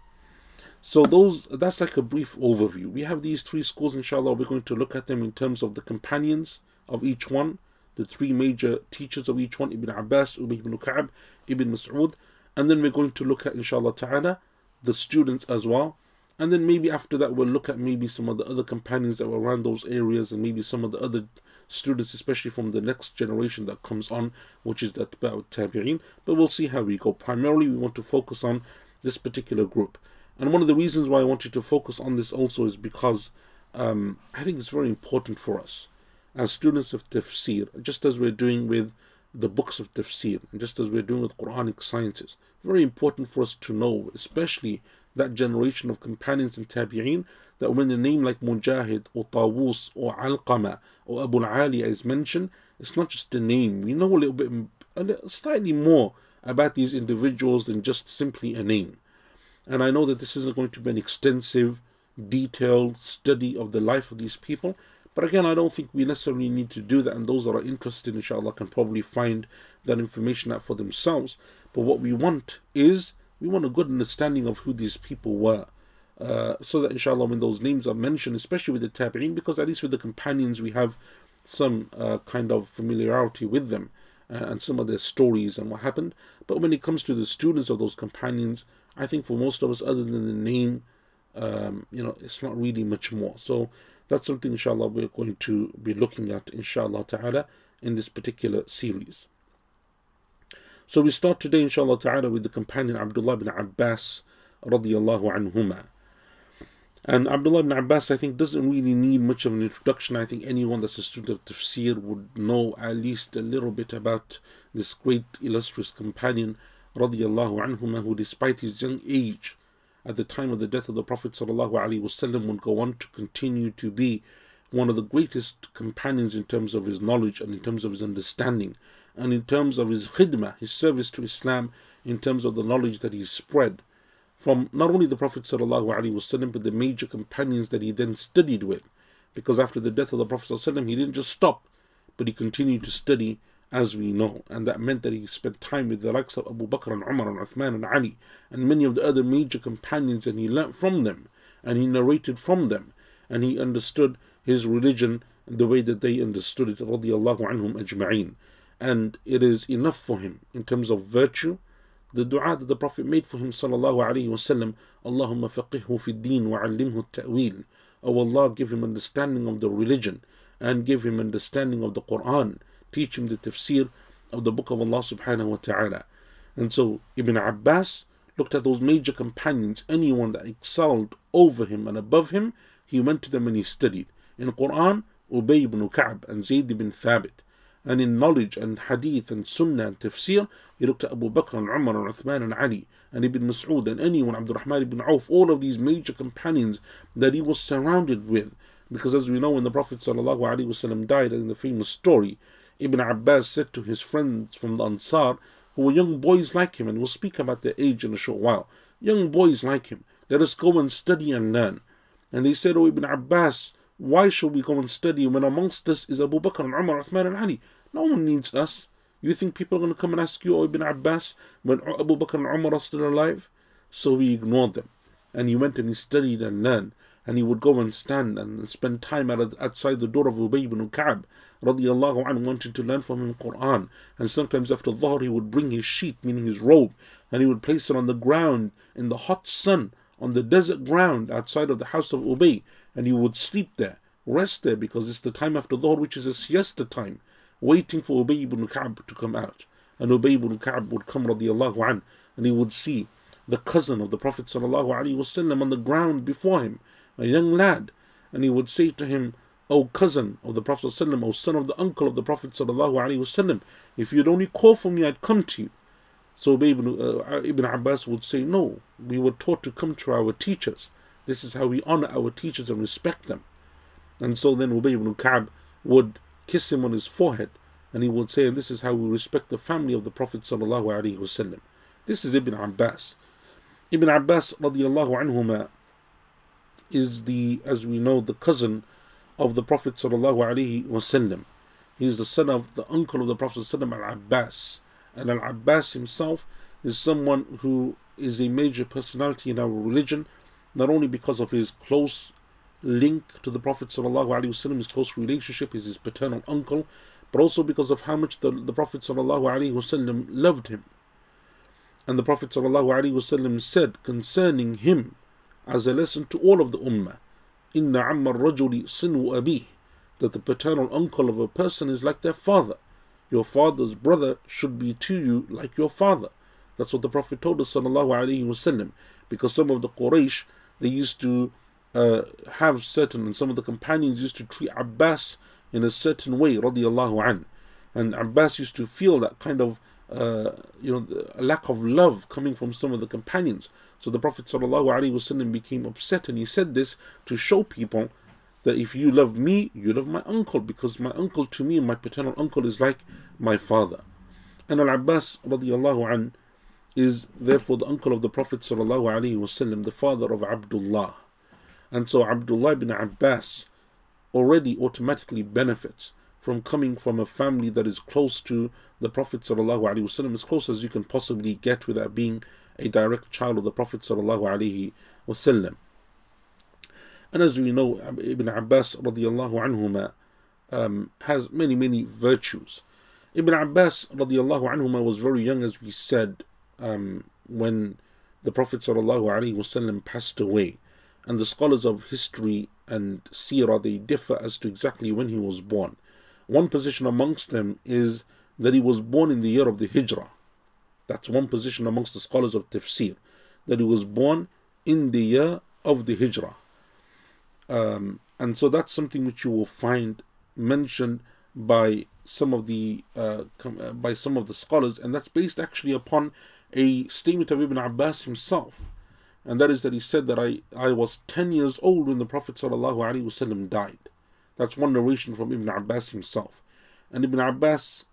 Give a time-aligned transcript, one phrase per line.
[0.81, 2.91] So those that's like a brief overview.
[2.91, 4.35] We have these three schools, inshallah.
[4.35, 7.59] We're going to look at them in terms of the companions of each one,
[7.97, 11.11] the three major teachers of each one, Ibn Abbas, Ubay ibn Ka'b,
[11.47, 12.15] Ibn Mas'ud,
[12.59, 14.41] and then we're going to look at, inshallah ta'ala,
[14.83, 15.97] the students as well.
[16.41, 19.29] And then maybe after that we'll look at maybe some of the other companions that
[19.29, 21.29] were around those areas and maybe some of the other
[21.69, 24.33] students, especially from the next generation that comes on,
[24.65, 26.01] which is the Atba' Tabi'in.
[26.25, 27.13] But we'll see how we go.
[27.13, 28.63] Primarily, we want to focus on
[29.03, 29.97] this particular group.
[30.37, 33.31] And one of the reasons why I wanted to focus on this also is because
[33.73, 35.87] um, I think it's very important for us
[36.35, 38.91] as students of tafsir, just as we're doing with
[39.39, 42.37] the books of tafsir, just as we're doing with Quranic sciences.
[42.65, 44.83] Very important for us to know, especially
[45.15, 47.25] that generation of companions and tabi'een,
[47.61, 52.51] that when a name like Mujahid or Tawus or Alqama or Abu Ali is mentioned,
[52.81, 53.83] it's not just a name.
[53.83, 54.51] We know a little bit,
[54.97, 58.97] a little, slightly more about these individuals than just simply a name.
[59.67, 61.81] And I know that this isn't going to be an extensive,
[62.29, 64.77] detailed study of the life of these people.
[65.19, 67.13] But again, I don't think we necessarily need to do that.
[67.13, 69.49] And those that are interested, inshallah, can probably find
[69.85, 71.37] that information out for themselves.
[71.73, 75.67] But what we want is we want a good understanding of who these people were.
[76.21, 79.67] Uh, so that inshallah when those names are mentioned, especially with the tabi'in, because at
[79.67, 80.97] least with the companions we have
[81.45, 83.91] some uh, kind of familiarity with them
[84.31, 86.15] uh, and some of their stories and what happened.
[86.47, 88.65] But when it comes to the students of those companions,
[88.97, 90.85] I think for most of us, other than the name,
[91.35, 93.35] um, you know, it's not really much more.
[93.37, 93.69] So
[94.09, 97.47] that's something inshallah we're going to be looking at inshallah ta'ala
[97.83, 99.27] in this particular series.
[100.87, 104.23] So we start today, inshallah ta'ala, with the companion Abdullah ibn Abbas
[104.65, 105.85] radiallahu anhuma.
[107.05, 110.17] And Abdullah ibn Abbas, I think, doesn't really need much of an introduction.
[110.17, 113.93] I think anyone that's a student of tafsir would know at least a little bit
[113.93, 114.39] about
[114.73, 116.57] this great illustrious companion
[116.97, 119.58] radiallahu anhuma, who despite his young age,
[120.09, 123.71] at the time of the death of the Prophet wasallam, would go on to continue
[123.73, 124.23] to be
[124.71, 128.03] one of the greatest companions in terms of his knowledge and in terms of his
[128.03, 128.75] understanding
[129.19, 131.73] and in terms of his khidmah, his service to Islam,
[132.05, 133.83] in terms of the knowledge that he spread
[134.37, 138.85] from not only the Prophet ﷺ, but the major companions that he then studied with.
[139.35, 141.67] Because after the death of the Prophet ﷺ, he didn't just stop,
[142.17, 144.43] but he continued to study as we know.
[144.49, 147.29] And that meant that he spent time with the likes of Abu Bakr and Umar
[147.29, 148.17] and Uthman and Ali
[148.51, 151.29] and many of the other major companions, and he learnt from them
[151.63, 152.93] and he narrated from them
[153.29, 156.79] and he understood his religion the way that they understood it.
[156.79, 158.35] Radiallahu anhum ajma'een
[158.81, 161.59] and it is enough for him in terms of virtue.
[162.15, 166.49] The dua that the Prophet made for him, sallallahu alaihi wasallam, Allahumma faqihhu fi din
[166.49, 167.65] wa allimhu ta'wil.
[168.03, 170.23] Oh Allah, give him understanding of the religion
[170.61, 172.59] and give him understanding of the Quran.
[172.93, 173.91] Teach him the tafsir
[174.33, 176.05] of the book of Allah subhanahu wa ta'ala.
[176.57, 178.05] And so Ibn Abbas
[178.37, 182.53] looked at those major companions, anyone that excelled over him and above him,
[182.87, 184.07] he went to them and he studied.
[184.39, 187.43] In Quran, Ubay ibn Ka'b and Zayd ibn Thabit.
[187.85, 190.49] And in knowledge and hadith and sunnah and tafsir,
[190.79, 194.01] he looked at Abu Bakr and Umar and Uthman and Ali and Ibn Mas'ud and
[194.01, 196.81] anyone, Abdurrahman ibn Auf, all of these major companions
[197.17, 198.55] that he was surrounded with.
[198.91, 202.39] Because as we know, when the Prophet ﷺ died, in the famous story,
[202.79, 205.39] Ibn Abbas said to his friends from the Ansar,
[205.75, 208.39] who were young boys like him, and we'll speak about their age in a short
[208.39, 208.69] while,
[209.01, 211.81] young boys like him, let us go and study and learn.
[212.33, 216.07] And they said, O Ibn Abbas, why should we go and study when amongst us
[216.09, 217.61] is Abu Bakr and Umar, Uthman and Ali?
[217.93, 218.87] No one needs us.
[219.21, 222.17] You think people are going to come and ask you, O Ibn Abbas, when Abu
[222.17, 223.49] Bakr and Umar are still alive?
[223.91, 224.89] So he ignored them.
[225.35, 226.93] And he went and he studied and learned.
[227.27, 230.89] And he would go and stand and spend time outside the door of Ubay ibn
[230.89, 231.25] Ka'b,
[231.63, 233.89] radiallahu anhu, wanting to learn from him Quran.
[234.19, 236.93] And sometimes after Dhuhr, he would bring his sheet, meaning his robe,
[237.33, 240.85] and he would place it on the ground in the hot sun, on the desert
[240.85, 242.63] ground outside of the house of Ubay,
[242.95, 246.27] and he would sleep there, rest there, because it's the time after Dhuhr, which is
[246.27, 247.21] a siesta time
[247.61, 249.65] waiting for Ubay ibn Ka'b to come out.
[249.99, 252.03] And Ubay ibn Ka'b would come radiallahu an,
[252.37, 253.09] and he would see
[253.49, 256.81] the cousin of the Prophet sallallahu alaihi wasallam on the ground before him,
[257.17, 257.91] a young lad,
[258.33, 259.35] and he would say to him,
[259.71, 262.59] O cousin of the Prophet O son of the uncle of the Prophet
[263.97, 265.71] if you'd only call for me, I'd come to you.
[266.35, 270.33] So ibn, uh, ibn Abbas would say, No, we were taught to come to our
[270.33, 270.91] teachers.
[271.27, 273.45] This is how we honor our teachers and respect them.
[274.21, 275.51] And so then Ubay ibn Ka'b
[275.85, 277.51] would kiss him on his forehead,
[277.93, 280.43] and he would say, and this is how we respect the family of the Prophet
[280.43, 281.61] Sallallahu Alaihi wasallam.
[282.07, 283.17] This is Ibn Abbas.
[283.91, 285.69] Ibn Abbas radiallahu
[286.91, 288.83] is the, as we know, the cousin
[289.38, 291.46] of the Prophet wasallam.
[292.00, 294.80] He is the son of the uncle of the Prophet wasallam, Al-Abbas.
[295.16, 296.46] And Al-Abbas himself
[296.84, 300.26] is someone who is a major personality in our religion,
[300.76, 302.34] not only because of his close
[302.82, 306.86] link to the Prophet ﷺ, his close relationship, is his paternal uncle,
[307.32, 310.84] but also because of how much the, the Prophet ﷺ loved him.
[312.06, 315.16] And the Prophet ﷺ said concerning him,
[315.66, 317.18] as a lesson to all of the Ummah,
[317.76, 319.66] إِنَّ عَمَّ الرَّجُلِ صِنُوا أَبِيهِ
[320.20, 322.76] That the paternal uncle of a person is like their father.
[323.30, 326.30] Your father's brother should be to you like your father.
[326.78, 328.92] That's what the Prophet told us, sallallahu
[329.30, 330.44] because some of the Quraysh,
[330.80, 331.52] they used to
[331.96, 335.38] uh, have certain, and some of the companions used to treat Abbas
[335.72, 337.46] in a certain way, radiallahu an.
[337.96, 339.80] And Abbas used to feel that kind of,
[340.12, 340.52] uh,
[340.82, 343.70] you know, lack of love coming from some of the companions.
[344.00, 348.10] So the Prophet ﷺ became upset and he said this to show people
[348.64, 351.96] that if you love me, you love my uncle, because my uncle to me, my
[351.96, 353.00] paternal uncle, is like
[353.38, 354.02] my father.
[354.70, 356.36] And Al Abbas radiallahu an
[356.96, 361.16] is therefore the uncle of the Prophet ﷺ, the father of Abdullah.
[361.92, 363.66] And so Abdullah ibn Abbas
[364.34, 370.34] already automatically benefits from coming from a family that is close to the Prophet ﷺ,
[370.34, 372.44] as close as you can possibly get without being
[372.79, 374.93] a direct child of the Prophet sallallahu alaihi
[375.27, 375.77] wasallam,
[377.33, 380.13] And as we know, Ibn Abbas radiallahu anhuma
[380.71, 382.83] um, has many, many virtues.
[383.35, 386.45] Ibn Abbas radiallahu anhuma was very young, as we said,
[386.79, 387.99] um, when
[388.43, 390.79] the Prophet sallallahu alaihi wasallam passed away
[391.27, 395.61] and the scholars of history and seerah they differ as to exactly when he was
[395.61, 395.97] born.
[396.47, 398.25] One position amongst them is
[398.59, 400.31] that he was born in the year of the Hijrah.
[401.09, 403.17] That's one position amongst the scholars of tafsir,
[403.67, 404.47] that he was born
[404.87, 406.55] in the year of the Hijrah.
[407.69, 410.23] Um, and so that's something which you will find
[410.55, 411.21] mentioned
[411.57, 415.93] by some of the uh, uh by some of the scholars, and that's based actually
[415.93, 416.31] upon
[416.73, 418.83] a statement of Ibn Abbas himself
[419.49, 422.27] and that is that he said that I, I was 10 years old when the
[422.27, 423.99] Prophet ﷺ died.
[424.59, 426.63] That's one narration from Ibn Abbas himself.
[427.11, 428.05] And Ibn Abbas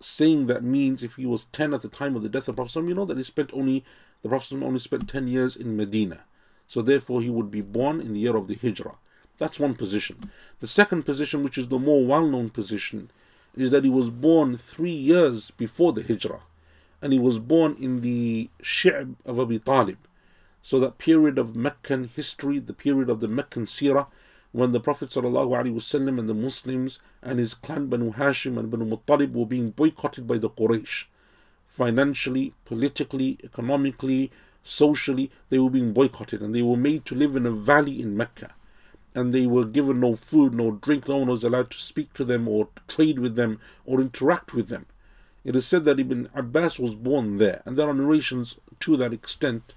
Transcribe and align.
saying 0.00 0.46
that 0.46 0.62
means 0.62 1.02
if 1.02 1.16
he 1.16 1.26
was 1.26 1.46
10 1.46 1.74
at 1.74 1.82
the 1.82 1.88
time 1.88 2.14
of 2.14 2.22
the 2.22 2.28
death 2.28 2.48
of 2.48 2.56
Prophet, 2.56 2.84
you 2.84 2.94
know 2.94 3.04
that 3.04 3.16
he 3.16 3.22
spent 3.22 3.50
only, 3.52 3.84
the 4.22 4.28
Prophet 4.28 4.62
only 4.62 4.78
spent 4.78 5.08
10 5.08 5.28
years 5.28 5.56
in 5.56 5.76
Medina. 5.76 6.20
So 6.66 6.82
therefore 6.82 7.22
he 7.22 7.30
would 7.30 7.50
be 7.50 7.62
born 7.62 8.00
in 8.00 8.12
the 8.12 8.20
year 8.20 8.36
of 8.36 8.46
the 8.46 8.54
Hijrah. 8.54 8.96
That's 9.38 9.60
one 9.60 9.74
position. 9.74 10.30
The 10.60 10.66
second 10.66 11.04
position, 11.04 11.42
which 11.42 11.58
is 11.58 11.68
the 11.68 11.78
more 11.78 12.04
well-known 12.04 12.50
position, 12.50 13.10
is 13.56 13.70
that 13.70 13.84
he 13.84 13.90
was 13.90 14.10
born 14.10 14.56
three 14.56 14.90
years 14.90 15.50
before 15.52 15.92
the 15.92 16.02
Hijrah. 16.02 16.42
And 17.00 17.12
he 17.12 17.18
was 17.18 17.38
born 17.38 17.76
in 17.80 18.00
the 18.00 18.50
Shi'b 18.62 19.14
of 19.24 19.38
Abi 19.38 19.60
Talib. 19.60 19.98
So 20.62 20.80
that 20.80 20.98
period 20.98 21.38
of 21.38 21.56
Meccan 21.56 22.10
history, 22.14 22.58
the 22.58 22.72
period 22.72 23.08
of 23.08 23.20
the 23.20 23.28
Meccan 23.28 23.64
seerah, 23.64 24.08
when 24.52 24.72
the 24.72 24.80
Prophet 24.80 25.10
ﷺ 25.10 26.18
and 26.18 26.28
the 26.28 26.34
Muslims 26.34 26.98
and 27.22 27.38
his 27.38 27.54
clan 27.54 27.86
Banu 27.88 28.12
Hashim 28.12 28.58
and 28.58 28.70
Banu 28.70 28.84
Muttalib 28.86 29.32
were 29.32 29.46
being 29.46 29.70
boycotted 29.70 30.26
by 30.26 30.38
the 30.38 30.48
Quraysh. 30.48 31.04
Financially, 31.66 32.54
politically, 32.64 33.38
economically, 33.44 34.30
socially, 34.62 35.30
they 35.50 35.58
were 35.58 35.70
being 35.70 35.92
boycotted 35.92 36.40
and 36.40 36.54
they 36.54 36.62
were 36.62 36.76
made 36.76 37.04
to 37.04 37.14
live 37.14 37.36
in 37.36 37.46
a 37.46 37.52
valley 37.52 38.00
in 38.00 38.16
Mecca. 38.16 38.54
And 39.14 39.34
they 39.34 39.46
were 39.46 39.64
given 39.64 40.00
no 40.00 40.14
food, 40.14 40.54
no 40.54 40.72
drink, 40.72 41.08
no 41.08 41.18
one 41.18 41.28
was 41.28 41.44
allowed 41.44 41.70
to 41.72 41.78
speak 41.78 42.14
to 42.14 42.24
them 42.24 42.48
or 42.48 42.68
trade 42.86 43.18
with 43.18 43.36
them 43.36 43.60
or 43.84 44.00
interact 44.00 44.54
with 44.54 44.68
them. 44.68 44.86
It 45.44 45.56
is 45.56 45.66
said 45.66 45.84
that 45.84 46.00
Ibn 46.00 46.28
Abbas 46.34 46.78
was 46.78 46.94
born 46.94 47.38
there, 47.38 47.62
and 47.64 47.76
there 47.76 47.88
are 47.88 47.94
narrations 47.94 48.56
to 48.80 48.96
that 48.96 49.12
extent 49.12 49.72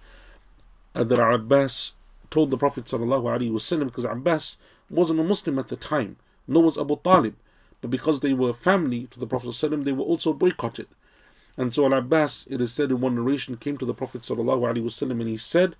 that 0.93 1.11
Abbas 1.11 1.93
told 2.30 2.50
the 2.50 2.58
Prophet 2.58 2.84
وسلم, 2.84 3.86
because 3.86 4.04
Abbas 4.04 4.56
wasn't 4.90 5.20
a 5.20 5.24
Muslim 5.24 5.58
at 5.58 5.68
the 5.68 5.76
time. 5.76 6.16
nor 6.46 6.62
was 6.62 6.78
Abu 6.78 6.98
Talib. 7.02 7.34
But 7.80 7.90
because 7.90 8.20
they 8.20 8.32
were 8.32 8.52
family 8.52 9.06
to 9.10 9.20
the 9.20 9.26
Prophet 9.26 9.48
ﷺ, 9.48 9.84
they 9.84 9.92
were 9.92 10.04
also 10.04 10.32
boycotted. 10.32 10.86
And 11.56 11.72
so 11.72 11.84
Al 11.84 11.94
Abbas, 11.94 12.46
it 12.50 12.60
is 12.60 12.72
said 12.72 12.90
in 12.90 13.00
one 13.00 13.14
narration, 13.14 13.56
came 13.56 13.78
to 13.78 13.86
the 13.86 13.94
Prophet 13.94 14.22
ﷺ 14.22 15.10
and 15.10 15.28
he 15.28 15.36
said 15.36 15.76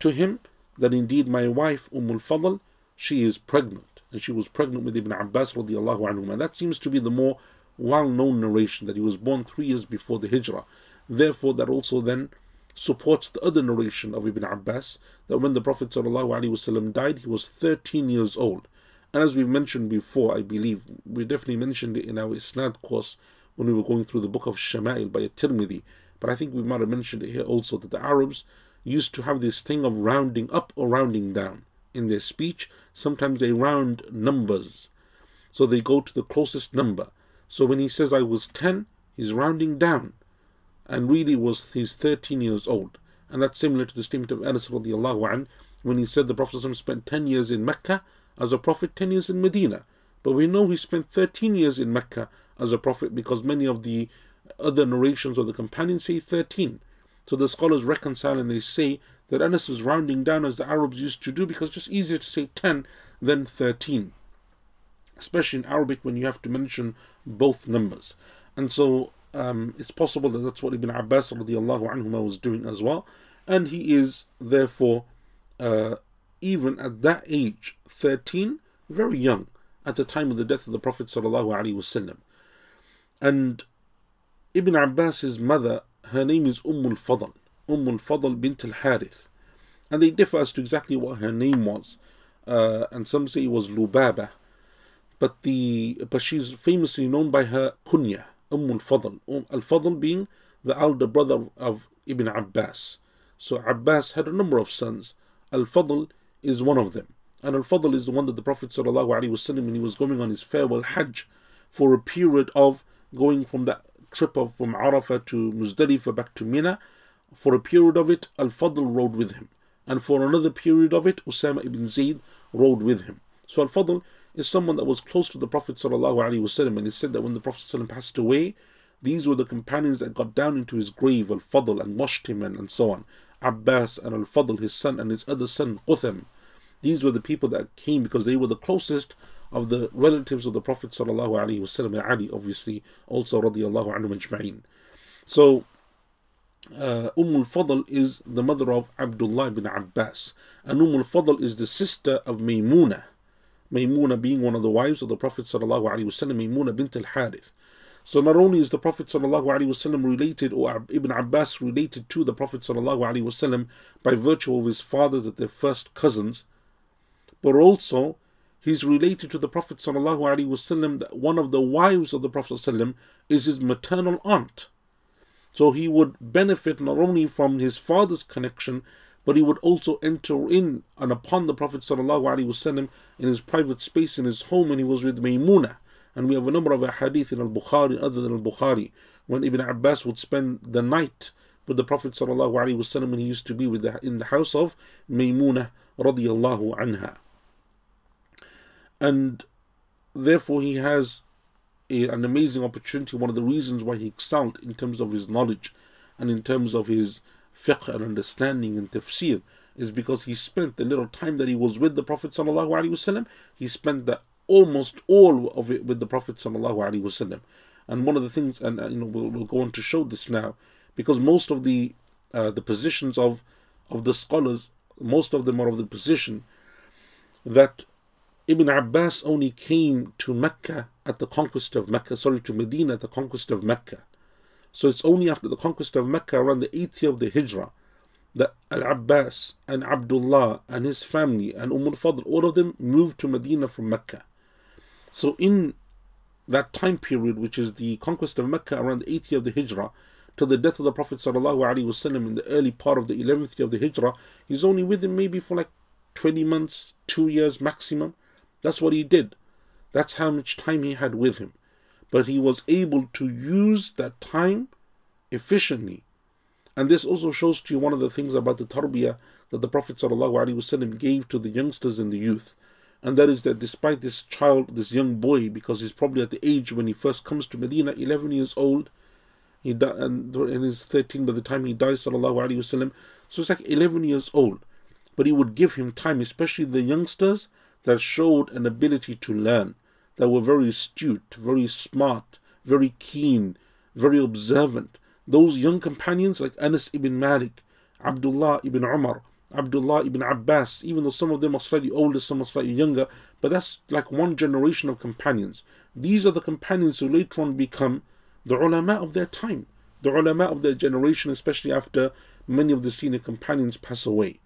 to 0.00 0.10
him 0.10 0.40
that 0.78 0.94
indeed 0.94 1.28
my 1.28 1.48
wife, 1.48 1.88
Umm 1.94 2.10
al 2.10 2.18
Fadl, 2.18 2.60
she 2.96 3.24
is 3.24 3.38
pregnant. 3.38 4.00
And 4.12 4.22
she 4.22 4.32
was 4.32 4.48
pregnant 4.48 4.84
with 4.84 4.96
Ibn 4.96 5.12
Abbas 5.12 5.54
radiallahu 5.54 6.00
anhu. 6.10 6.30
And 6.30 6.40
that 6.40 6.56
seems 6.56 6.78
to 6.80 6.90
be 6.90 6.98
the 6.98 7.10
more 7.10 7.38
well 7.78 8.08
known 8.08 8.40
narration 8.40 8.86
that 8.86 8.96
he 8.96 9.02
was 9.02 9.16
born 9.16 9.44
three 9.44 9.66
years 9.66 9.84
before 9.84 10.18
the 10.18 10.28
Hijrah. 10.28 10.64
Therefore, 11.08 11.54
that 11.54 11.68
also 11.68 12.00
then 12.00 12.30
supports 12.73 13.29
the 13.29 13.41
other 13.41 13.61
narration 13.61 14.13
of 14.13 14.27
Ibn 14.27 14.43
Abbas 14.43 14.99
that 15.27 15.39
when 15.39 15.53
the 15.53 15.61
Prophet 15.61 15.89
ﷺ 15.89 16.93
died, 16.93 17.19
he 17.19 17.27
was 17.27 17.47
13 17.47 18.09
years 18.09 18.37
old. 18.37 18.67
And 19.13 19.21
as 19.23 19.35
we've 19.35 19.47
mentioned 19.47 19.89
before, 19.89 20.37
I 20.37 20.41
believe, 20.41 20.83
we 21.05 21.25
definitely 21.25 21.57
mentioned 21.57 21.97
it 21.97 22.05
in 22.05 22.17
our 22.17 22.35
Isnad 22.35 22.81
course 22.81 23.17
when 23.55 23.67
we 23.67 23.73
were 23.73 23.83
going 23.83 24.05
through 24.05 24.21
the 24.21 24.29
book 24.29 24.45
of 24.45 24.55
Shama'il 24.55 25.11
by 25.11 25.27
Tirmidhi. 25.27 25.83
But 26.19 26.29
I 26.29 26.35
think 26.35 26.53
we 26.53 26.63
might 26.63 26.79
have 26.79 26.89
mentioned 26.89 27.23
it 27.23 27.31
here 27.31 27.41
also 27.41 27.77
that 27.77 27.91
the 27.91 28.01
Arabs 28.01 28.45
used 28.83 29.13
to 29.15 29.23
have 29.23 29.41
this 29.41 29.61
thing 29.61 29.83
of 29.83 29.97
rounding 29.97 30.49
up 30.51 30.71
or 30.75 30.87
rounding 30.87 31.33
down 31.33 31.65
in 31.93 32.07
their 32.07 32.19
speech. 32.19 32.69
Sometimes 32.93 33.39
they 33.39 33.51
round 33.51 34.03
numbers. 34.11 34.89
So 35.51 35.65
they 35.65 35.81
go 35.81 35.99
to 36.01 36.13
the 36.13 36.23
closest 36.23 36.73
number. 36.73 37.09
So 37.47 37.65
when 37.65 37.79
he 37.79 37.87
says 37.87 38.13
I 38.13 38.21
was 38.21 38.47
10, 38.47 38.85
he's 39.17 39.33
rounding 39.33 39.77
down. 39.77 40.13
And 40.91 41.09
really 41.09 41.37
was 41.37 41.71
he's 41.71 41.93
13 41.93 42.41
years 42.41 42.67
old. 42.67 42.97
And 43.29 43.41
that's 43.41 43.57
similar 43.57 43.85
to 43.85 43.95
the 43.95 44.03
statement 44.03 44.31
of 44.31 44.43
Anas 44.43 44.67
radiallahu 44.67 45.33
an, 45.33 45.47
when 45.83 45.97
he 45.97 46.05
said 46.05 46.27
the 46.27 46.35
Prophet 46.35 46.75
spent 46.75 47.05
10 47.05 47.27
years 47.27 47.49
in 47.49 47.63
Mecca 47.63 48.03
as 48.37 48.51
a 48.51 48.57
prophet, 48.57 48.93
10 48.93 49.11
years 49.11 49.29
in 49.29 49.39
Medina. 49.39 49.85
But 50.21 50.33
we 50.33 50.47
know 50.47 50.67
he 50.67 50.75
spent 50.75 51.09
13 51.09 51.55
years 51.55 51.79
in 51.79 51.93
Mecca 51.93 52.27
as 52.59 52.73
a 52.73 52.77
prophet 52.77 53.15
because 53.15 53.41
many 53.41 53.65
of 53.65 53.83
the 53.83 54.09
other 54.59 54.85
narrations 54.85 55.37
of 55.37 55.47
the 55.47 55.53
companions 55.53 56.03
say 56.03 56.19
13. 56.19 56.81
So 57.25 57.37
the 57.37 57.47
scholars 57.47 57.85
reconcile 57.85 58.37
and 58.37 58.51
they 58.51 58.59
say 58.59 58.99
that 59.29 59.41
Anas 59.41 59.69
is 59.69 59.81
rounding 59.81 60.25
down 60.25 60.43
as 60.43 60.57
the 60.57 60.67
Arabs 60.67 60.99
used 60.99 61.23
to 61.23 61.31
do 61.31 61.45
because 61.45 61.69
it's 61.69 61.75
just 61.75 61.89
easier 61.89 62.17
to 62.17 62.29
say 62.29 62.49
10 62.53 62.85
than 63.21 63.45
13. 63.45 64.11
Especially 65.17 65.59
in 65.59 65.65
Arabic 65.65 65.99
when 66.03 66.17
you 66.17 66.25
have 66.25 66.41
to 66.41 66.49
mention 66.49 66.95
both 67.25 67.65
numbers. 67.67 68.13
And 68.57 68.73
so 68.73 69.13
um, 69.33 69.75
it's 69.77 69.91
possible 69.91 70.29
that 70.29 70.39
that's 70.39 70.61
what 70.61 70.73
Ibn 70.73 70.89
Abbas 70.89 71.31
was 71.31 72.37
doing 72.37 72.65
as 72.65 72.81
well. 72.81 73.05
And 73.47 73.69
he 73.69 73.93
is 73.93 74.25
therefore, 74.39 75.05
uh, 75.59 75.95
even 76.41 76.79
at 76.79 77.01
that 77.01 77.23
age, 77.27 77.77
13, 77.89 78.59
very 78.89 79.17
young, 79.17 79.47
at 79.85 79.95
the 79.95 80.03
time 80.03 80.31
of 80.31 80.37
the 80.37 80.45
death 80.45 80.67
of 80.67 80.73
the 80.73 80.79
Prophet 80.79 81.07
wasallam. 81.07 82.17
And 83.19 83.63
Ibn 84.53 84.75
Abbas's 84.75 85.39
mother, 85.39 85.81
her 86.05 86.25
name 86.25 86.45
is 86.45 86.61
Umm 86.65 86.85
al-Fadl, 86.85 87.33
Umm 87.69 87.87
al-Fadl 87.87 88.39
bint 88.39 88.65
al-Harith. 88.65 89.27
And 89.89 90.01
they 90.01 90.11
differ 90.11 90.39
as 90.39 90.51
to 90.53 90.61
exactly 90.61 90.95
what 90.95 91.19
her 91.19 91.31
name 91.31 91.65
was. 91.65 91.97
Uh, 92.47 92.85
and 92.91 93.07
some 93.07 93.27
say 93.27 93.43
it 93.43 93.51
was 93.51 93.67
Lubaba. 93.69 94.29
But 95.19 95.43
the 95.43 96.03
but 96.09 96.21
she's 96.21 96.51
famously 96.51 97.07
known 97.07 97.29
by 97.29 97.43
her 97.43 97.73
kunya, 97.85 98.23
Umm 98.51 98.69
al-Fadl. 98.71 99.19
Al-Fadl 99.27 99.99
being 99.99 100.27
the 100.63 100.77
elder 100.77 101.07
brother 101.07 101.45
of 101.57 101.87
Ibn 102.05 102.27
Abbas. 102.27 102.97
So 103.37 103.57
Abbas 103.57 104.13
had 104.13 104.27
a 104.27 104.33
number 104.33 104.57
of 104.57 104.69
sons. 104.69 105.13
Al-Fadl 105.51 106.09
is 106.43 106.61
one 106.61 106.77
of 106.77 106.93
them. 106.93 107.07
And 107.43 107.55
Al-Fadl 107.55 107.95
is 107.95 108.05
the 108.05 108.11
one 108.11 108.27
that 108.27 108.35
the 108.35 108.41
Prophet 108.41 108.69
ﷺ, 108.69 109.65
when 109.65 109.73
he 109.75 109.81
was 109.81 109.95
going 109.95 110.21
on 110.21 110.29
his 110.29 110.43
farewell 110.43 110.83
Hajj 110.83 111.27
for 111.69 111.93
a 111.93 111.99
period 111.99 112.51
of 112.55 112.83
going 113.15 113.45
from 113.45 113.65
that 113.65 113.81
trip 114.11 114.37
of 114.37 114.53
from 114.53 114.73
Arafah 114.73 115.25
to 115.25 115.51
Muzdalifah 115.53 116.13
back 116.13 116.35
to 116.35 116.45
Mina, 116.45 116.77
for 117.33 117.55
a 117.55 117.59
period 117.59 117.97
of 117.97 118.09
it, 118.09 118.27
Al 118.37 118.49
Fadl 118.49 118.93
rode 118.93 119.15
with 119.15 119.31
him. 119.33 119.49
And 119.87 120.03
for 120.03 120.23
another 120.25 120.49
period 120.51 120.93
of 120.93 121.07
it, 121.07 121.25
Usama 121.25 121.65
ibn 121.65 121.87
Zayd 121.87 122.19
rode 122.53 122.81
with 122.81 123.05
him. 123.05 123.21
So 123.47 123.61
Al 123.63 123.69
Fadl 123.69 124.03
is 124.34 124.46
someone 124.46 124.76
that 124.76 124.84
was 124.84 125.00
close 125.00 125.28
to 125.30 125.38
the 125.38 125.46
Prophet 125.46 125.76
ﷺ, 125.76 126.66
and 126.66 126.86
he 126.86 126.90
said 126.90 127.12
that 127.12 127.22
when 127.22 127.32
the 127.34 127.40
Prophet 127.40 127.62
ﷺ 127.62 127.88
passed 127.88 128.18
away, 128.18 128.54
these 129.02 129.26
were 129.26 129.34
the 129.34 129.44
companions 129.44 130.00
that 130.00 130.14
got 130.14 130.34
down 130.34 130.56
into 130.56 130.76
his 130.76 130.90
grave, 130.90 131.30
Al 131.30 131.38
Fadl, 131.38 131.80
and 131.80 131.98
washed 131.98 132.26
him, 132.28 132.42
and, 132.42 132.56
and 132.56 132.70
so 132.70 132.90
on. 132.90 133.04
Abbas 133.42 133.98
and 133.98 134.14
Al 134.14 134.22
Fadl, 134.22 134.58
his 134.60 134.74
son, 134.74 135.00
and 135.00 135.10
his 135.10 135.24
other 135.28 135.46
son, 135.46 135.80
Qutham. 135.86 136.24
These 136.82 137.02
were 137.02 137.10
the 137.10 137.20
people 137.20 137.48
that 137.50 137.74
came 137.76 138.02
because 138.02 138.24
they 138.24 138.36
were 138.36 138.46
the 138.46 138.56
closest 138.56 139.14
of 139.52 139.68
the 139.68 139.88
relatives 139.92 140.44
of 140.44 140.52
the 140.52 140.60
Prophet 140.60 140.90
ﷺ, 140.90 141.86
and 141.86 141.98
Ali, 141.98 142.30
obviously, 142.32 142.82
also 143.06 143.40
radiallahu 143.40 143.96
anhu 143.96 144.08
majma'in. 144.14 144.60
So, 145.24 145.64
uh, 146.76 147.10
Umm 147.16 147.36
al-Fadl 147.36 147.84
is 147.88 148.22
the 148.26 148.42
mother 148.42 148.72
of 148.72 148.88
Abdullah 148.98 149.48
ibn 149.48 149.66
Abbas, 149.66 150.34
and 150.64 150.80
Umm 150.82 150.94
al-Fadl 150.94 151.40
is 151.42 151.56
the 151.56 151.66
sister 151.66 152.16
of 152.26 152.38
Maymuna. 152.38 153.04
Maymuna 153.71 154.19
being 154.21 154.41
one 154.41 154.55
of 154.55 154.61
the 154.61 154.69
wives 154.69 155.01
of 155.01 155.09
the 155.09 155.15
Prophet 155.17 155.45
sallallahu 155.45 155.89
alaihi 155.89 156.05
wasallam, 156.05 156.37
Maymuna 156.37 156.75
bint 156.75 156.95
al-Harith. 156.95 157.51
So 158.03 158.19
not 158.19 158.35
only 158.35 158.59
is 158.59 158.71
the 158.71 158.79
Prophet 158.79 159.07
sallallahu 159.07 159.45
alaihi 159.45 159.67
wasallam 159.67 160.03
related, 160.03 160.53
or 160.53 160.83
Ibn 160.89 161.11
Abbas 161.11 161.61
related 161.61 162.09
to 162.09 162.23
the 162.23 162.33
Prophet 162.33 162.61
sallallahu 162.61 162.99
alaihi 162.99 163.23
wasallam 163.23 163.67
by 164.03 164.15
virtue 164.15 164.57
of 164.57 164.65
his 164.65 164.81
father 164.81 165.19
that 165.21 165.37
they're 165.37 165.47
first 165.47 165.93
cousins, 165.93 166.43
but 167.41 167.55
also 167.55 168.17
he's 168.59 168.83
related 168.83 169.29
to 169.31 169.37
the 169.37 169.47
Prophet 169.47 169.77
sallallahu 169.77 170.19
alaihi 170.19 170.47
wasallam 170.47 170.99
that 170.99 171.17
one 171.17 171.37
of 171.37 171.51
the 171.51 171.61
wives 171.61 172.13
of 172.13 172.21
the 172.21 172.29
Prophet 172.29 172.55
sallallahu 172.55 172.95
is 173.29 173.45
his 173.45 173.59
maternal 173.59 174.19
aunt. 174.23 174.67
So 175.53 175.71
he 175.71 175.87
would 175.87 176.15
benefit 176.19 176.79
not 176.79 176.97
only 176.97 177.27
from 177.27 177.59
his 177.59 177.77
father's 177.77 178.23
connection, 178.23 178.83
but 179.25 179.35
he 179.35 179.41
would 179.41 179.57
also 179.59 179.97
enter 179.97 180.49
in 180.49 180.83
and 180.97 181.11
upon 181.11 181.45
the 181.45 181.53
Prophet 181.53 181.81
ﷺ 181.81 182.89
in 183.19 183.27
his 183.27 183.41
private 183.41 183.81
space 183.81 184.17
in 184.17 184.25
his 184.25 184.43
home 184.43 184.69
when 184.69 184.79
he 184.79 184.83
was 184.83 185.03
with 185.03 185.21
Maymuna. 185.21 185.77
And 186.15 186.27
we 186.27 186.35
have 186.35 186.47
a 186.47 186.51
number 186.51 186.73
of 186.73 186.81
hadith 186.95 187.31
in 187.31 187.39
Al 187.39 187.47
Bukhari, 187.47 188.01
other 188.01 188.21
than 188.21 188.33
Al 188.33 188.39
Bukhari, 188.39 188.91
when 189.27 189.43
Ibn 189.43 189.61
Abbas 189.61 190.05
would 190.05 190.17
spend 190.17 190.59
the 190.63 190.81
night 190.81 191.31
with 191.67 191.77
the 191.77 191.83
Prophet 191.83 192.13
ﷺ 192.13 193.09
when 193.09 193.19
he 193.19 193.25
used 193.25 193.47
to 193.47 193.53
be 193.53 193.67
with 193.67 193.83
the, 193.83 193.99
in 194.03 194.17
the 194.17 194.25
house 194.25 194.55
of 194.55 194.75
Maymuna 195.09 195.69
radiallahu 195.97 196.75
anha. 196.77 197.15
And 198.99 199.43
therefore 200.15 200.61
he 200.61 200.75
has 200.75 201.21
a, 201.89 202.07
an 202.07 202.25
amazing 202.25 202.63
opportunity, 202.63 203.15
one 203.17 203.29
of 203.29 203.35
the 203.35 203.43
reasons 203.43 203.83
why 203.83 203.97
he 203.97 204.07
excelled 204.07 204.57
in 204.63 204.73
terms 204.73 204.99
of 204.99 205.11
his 205.11 205.29
knowledge 205.29 205.73
and 206.17 206.29
in 206.29 206.41
terms 206.43 206.73
of 206.73 206.87
his 206.87 207.21
fiqh 207.55 207.87
and 207.87 208.03
understanding 208.03 208.77
and 208.77 208.91
tafsir 208.91 209.41
is 209.75 209.91
because 209.91 210.23
he 210.23 210.35
spent 210.35 210.77
the 210.77 210.85
little 210.85 211.07
time 211.07 211.37
that 211.37 211.47
he 211.47 211.55
was 211.55 211.79
with 211.79 211.95
the 211.95 212.03
Prophet 212.03 212.31
ﷺ, 212.31 213.25
he 213.55 213.67
spent 213.67 214.05
the, 214.05 214.19
almost 214.47 214.99
all 215.07 215.49
of 215.51 215.71
it 215.71 215.85
with 215.85 215.99
the 215.99 216.05
Prophet 216.05 216.35
ﷺ. 216.35 217.39
And 217.87 218.05
one 218.05 218.17
of 218.17 218.23
the 218.23 218.29
things, 218.29 218.61
and 218.61 218.79
uh, 218.79 218.87
you 218.87 218.97
know, 218.97 219.05
we'll, 219.05 219.29
we'll 219.29 219.45
go 219.45 219.61
on 219.61 219.71
to 219.71 219.81
show 219.81 220.03
this 220.03 220.29
now, 220.29 220.55
because 220.95 221.19
most 221.19 221.51
of 221.51 221.63
the 221.63 221.93
uh, 222.33 222.51
the 222.51 222.61
positions 222.61 223.17
of 223.17 223.43
of 223.89 224.03
the 224.03 224.13
scholars, 224.13 224.69
most 224.99 225.33
of 225.33 225.45
them 225.45 225.59
are 225.59 225.67
of 225.67 225.77
the 225.77 225.85
position 225.85 226.43
that 227.45 227.83
Ibn 228.47 228.69
Abbas 228.69 229.23
only 229.23 229.51
came 229.51 230.13
to 230.19 230.33
Mecca 230.33 230.89
at 231.05 231.19
the 231.19 231.27
conquest 231.27 231.75
of 231.75 231.89
Mecca, 231.89 232.15
sorry, 232.15 232.39
to 232.41 232.53
Medina 232.53 232.93
at 232.93 233.01
the 233.01 233.07
conquest 233.07 233.51
of 233.51 233.63
Mecca. 233.63 234.03
So 234.71 234.87
it's 234.87 235.03
only 235.03 235.29
after 235.29 235.47
the 235.47 235.55
conquest 235.55 235.95
of 235.95 236.07
Mecca, 236.07 236.37
around 236.37 236.59
the 236.59 236.69
8th 236.69 237.01
year 237.01 237.11
of 237.11 237.19
the 237.19 237.29
Hijrah, 237.29 237.71
that 238.33 238.53
Al 238.69 238.83
Abbas 238.83 239.55
and 239.67 239.83
Abdullah 239.83 240.61
and 240.67 240.85
his 240.85 241.03
family 241.03 241.53
and 241.53 241.71
Umm 241.71 241.87
al 241.87 241.93
Fadl, 241.93 242.25
all 242.25 242.45
of 242.45 242.55
them 242.55 242.75
moved 242.79 243.19
to 243.19 243.27
Medina 243.27 243.67
from 243.67 243.89
Mecca. 243.89 244.23
So 245.11 245.35
in 245.37 245.73
that 246.47 246.71
time 246.71 246.97
period, 246.97 247.37
which 247.37 247.57
is 247.57 247.73
the 247.73 247.97
conquest 247.97 248.39
of 248.39 248.47
Mecca 248.47 248.79
around 248.79 248.99
the 248.99 249.19
8th 249.19 249.31
year 249.31 249.39
of 249.39 249.43
the 249.43 249.51
Hijrah, 249.51 249.91
to 250.37 250.45
the 250.45 250.57
death 250.57 250.79
of 250.79 250.85
the 250.85 250.93
Prophet 250.93 251.19
ﷺ 251.19 252.15
in 252.15 252.35
the 252.35 252.45
early 252.47 252.71
part 252.71 252.97
of 252.97 253.07
the 253.07 253.21
11th 253.21 253.59
year 253.59 253.65
of 253.65 253.71
the 253.71 253.79
Hijrah, 253.79 254.13
he's 254.47 254.63
only 254.63 254.83
with 254.83 255.03
him 255.03 255.15
maybe 255.15 255.39
for 255.39 255.57
like 255.57 255.69
20 256.15 256.43
months, 256.45 256.93
two 257.07 257.27
years 257.27 257.59
maximum. 257.59 258.13
That's 258.61 258.81
what 258.81 258.93
he 258.93 259.03
did. 259.03 259.35
That's 259.91 260.15
how 260.15 260.31
much 260.31 260.55
time 260.55 260.83
he 260.83 260.93
had 260.93 261.15
with 261.15 261.39
him. 261.39 261.53
But 262.11 262.27
he 262.27 262.39
was 262.39 262.61
able 262.67 263.07
to 263.13 263.27
use 263.27 263.91
that 263.93 264.21
time 264.21 264.67
efficiently. 265.31 266.03
And 266.75 266.89
this 266.89 267.03
also 267.03 267.31
shows 267.31 267.61
to 267.61 267.73
you 267.73 267.79
one 267.79 267.93
of 267.93 267.99
the 267.99 268.09
things 268.09 268.33
about 268.33 268.57
the 268.57 268.65
tarbiyah 268.65 269.17
that 269.49 269.61
the 269.61 269.67
Prophet 269.67 269.97
ﷺ 269.97 270.97
gave 270.97 271.27
to 271.29 271.39
the 271.39 271.49
youngsters 271.49 271.99
and 271.99 272.11
the 272.11 272.17
youth. 272.17 272.53
And 273.03 273.17
that 273.17 273.29
is 273.29 273.43
that 273.43 273.59
despite 273.59 274.01
this 274.01 274.21
child, 274.21 274.75
this 274.75 274.91
young 274.91 275.15
boy, 275.15 275.49
because 275.49 275.81
he's 275.81 275.91
probably 275.91 276.21
at 276.21 276.29
the 276.29 276.39
age 276.43 276.71
when 276.71 276.87
he 276.87 276.93
first 276.93 277.23
comes 277.23 277.47
to 277.47 277.57
Medina, 277.57 277.93
11 277.93 278.31
years 278.31 278.53
old, 278.55 278.89
he 279.61 279.73
di- 279.73 279.89
and, 279.89 280.35
and 280.35 280.65
he's 280.65 280.83
13 280.83 281.25
by 281.25 281.33
the 281.33 281.41
time 281.41 281.65
he 281.65 281.73
dies, 281.73 282.03
Wasallam. 282.03 282.91
So 283.27 283.41
it's 283.41 283.49
like 283.49 283.67
11 283.67 284.03
years 284.03 284.29
old. 284.33 284.59
But 285.15 285.25
he 285.25 285.31
would 285.31 285.55
give 285.55 285.75
him 285.75 285.91
time, 285.91 286.21
especially 286.21 286.65
the 286.65 286.81
youngsters 286.81 287.47
that 287.83 287.99
showed 287.99 288.49
an 288.51 288.65
ability 288.65 289.15
to 289.15 289.33
learn 289.33 289.75
that 290.21 290.29
were 290.29 290.39
very 290.39 290.69
astute, 290.69 291.35
very 291.39 291.65
smart, 291.65 292.37
very 292.63 292.93
keen, 292.99 293.57
very 293.95 294.19
observant. 294.19 294.99
Those 295.27 295.57
young 295.57 295.79
companions 295.79 296.39
like 296.39 296.53
Anas 296.61 296.91
ibn 296.93 297.17
Malik, 297.17 297.63
Abdullah 298.05 298.61
ibn 298.63 298.83
Umar, 298.83 299.23
Abdullah 299.51 300.05
ibn 300.05 300.21
Abbas, 300.21 300.83
even 300.83 301.03
though 301.03 301.09
some 301.09 301.31
of 301.31 301.41
them 301.41 301.55
are 301.55 301.59
slightly 301.59 301.89
older, 301.89 302.19
some 302.19 302.39
are 302.39 302.45
slightly 302.45 302.71
younger, 302.71 303.07
but 303.41 303.49
that's 303.49 303.79
like 303.89 304.11
one 304.11 304.35
generation 304.35 304.89
of 304.89 304.99
companions. 304.99 305.63
These 305.95 306.27
are 306.27 306.31
the 306.31 306.39
companions 306.39 306.99
who 306.99 307.09
later 307.09 307.41
on 307.41 307.57
become 307.57 308.03
the 308.45 308.59
ulama 308.59 309.01
of 309.01 309.13
their 309.13 309.25
time, 309.25 309.65
the 310.03 310.15
ulama 310.15 310.45
of 310.45 310.61
their 310.61 310.75
generation, 310.75 311.31
especially 311.31 311.71
after 311.71 312.11
many 312.47 312.71
of 312.71 312.83
the 312.83 312.91
senior 312.91 313.17
companions 313.17 313.75
pass 313.75 314.05
away. 314.05 314.39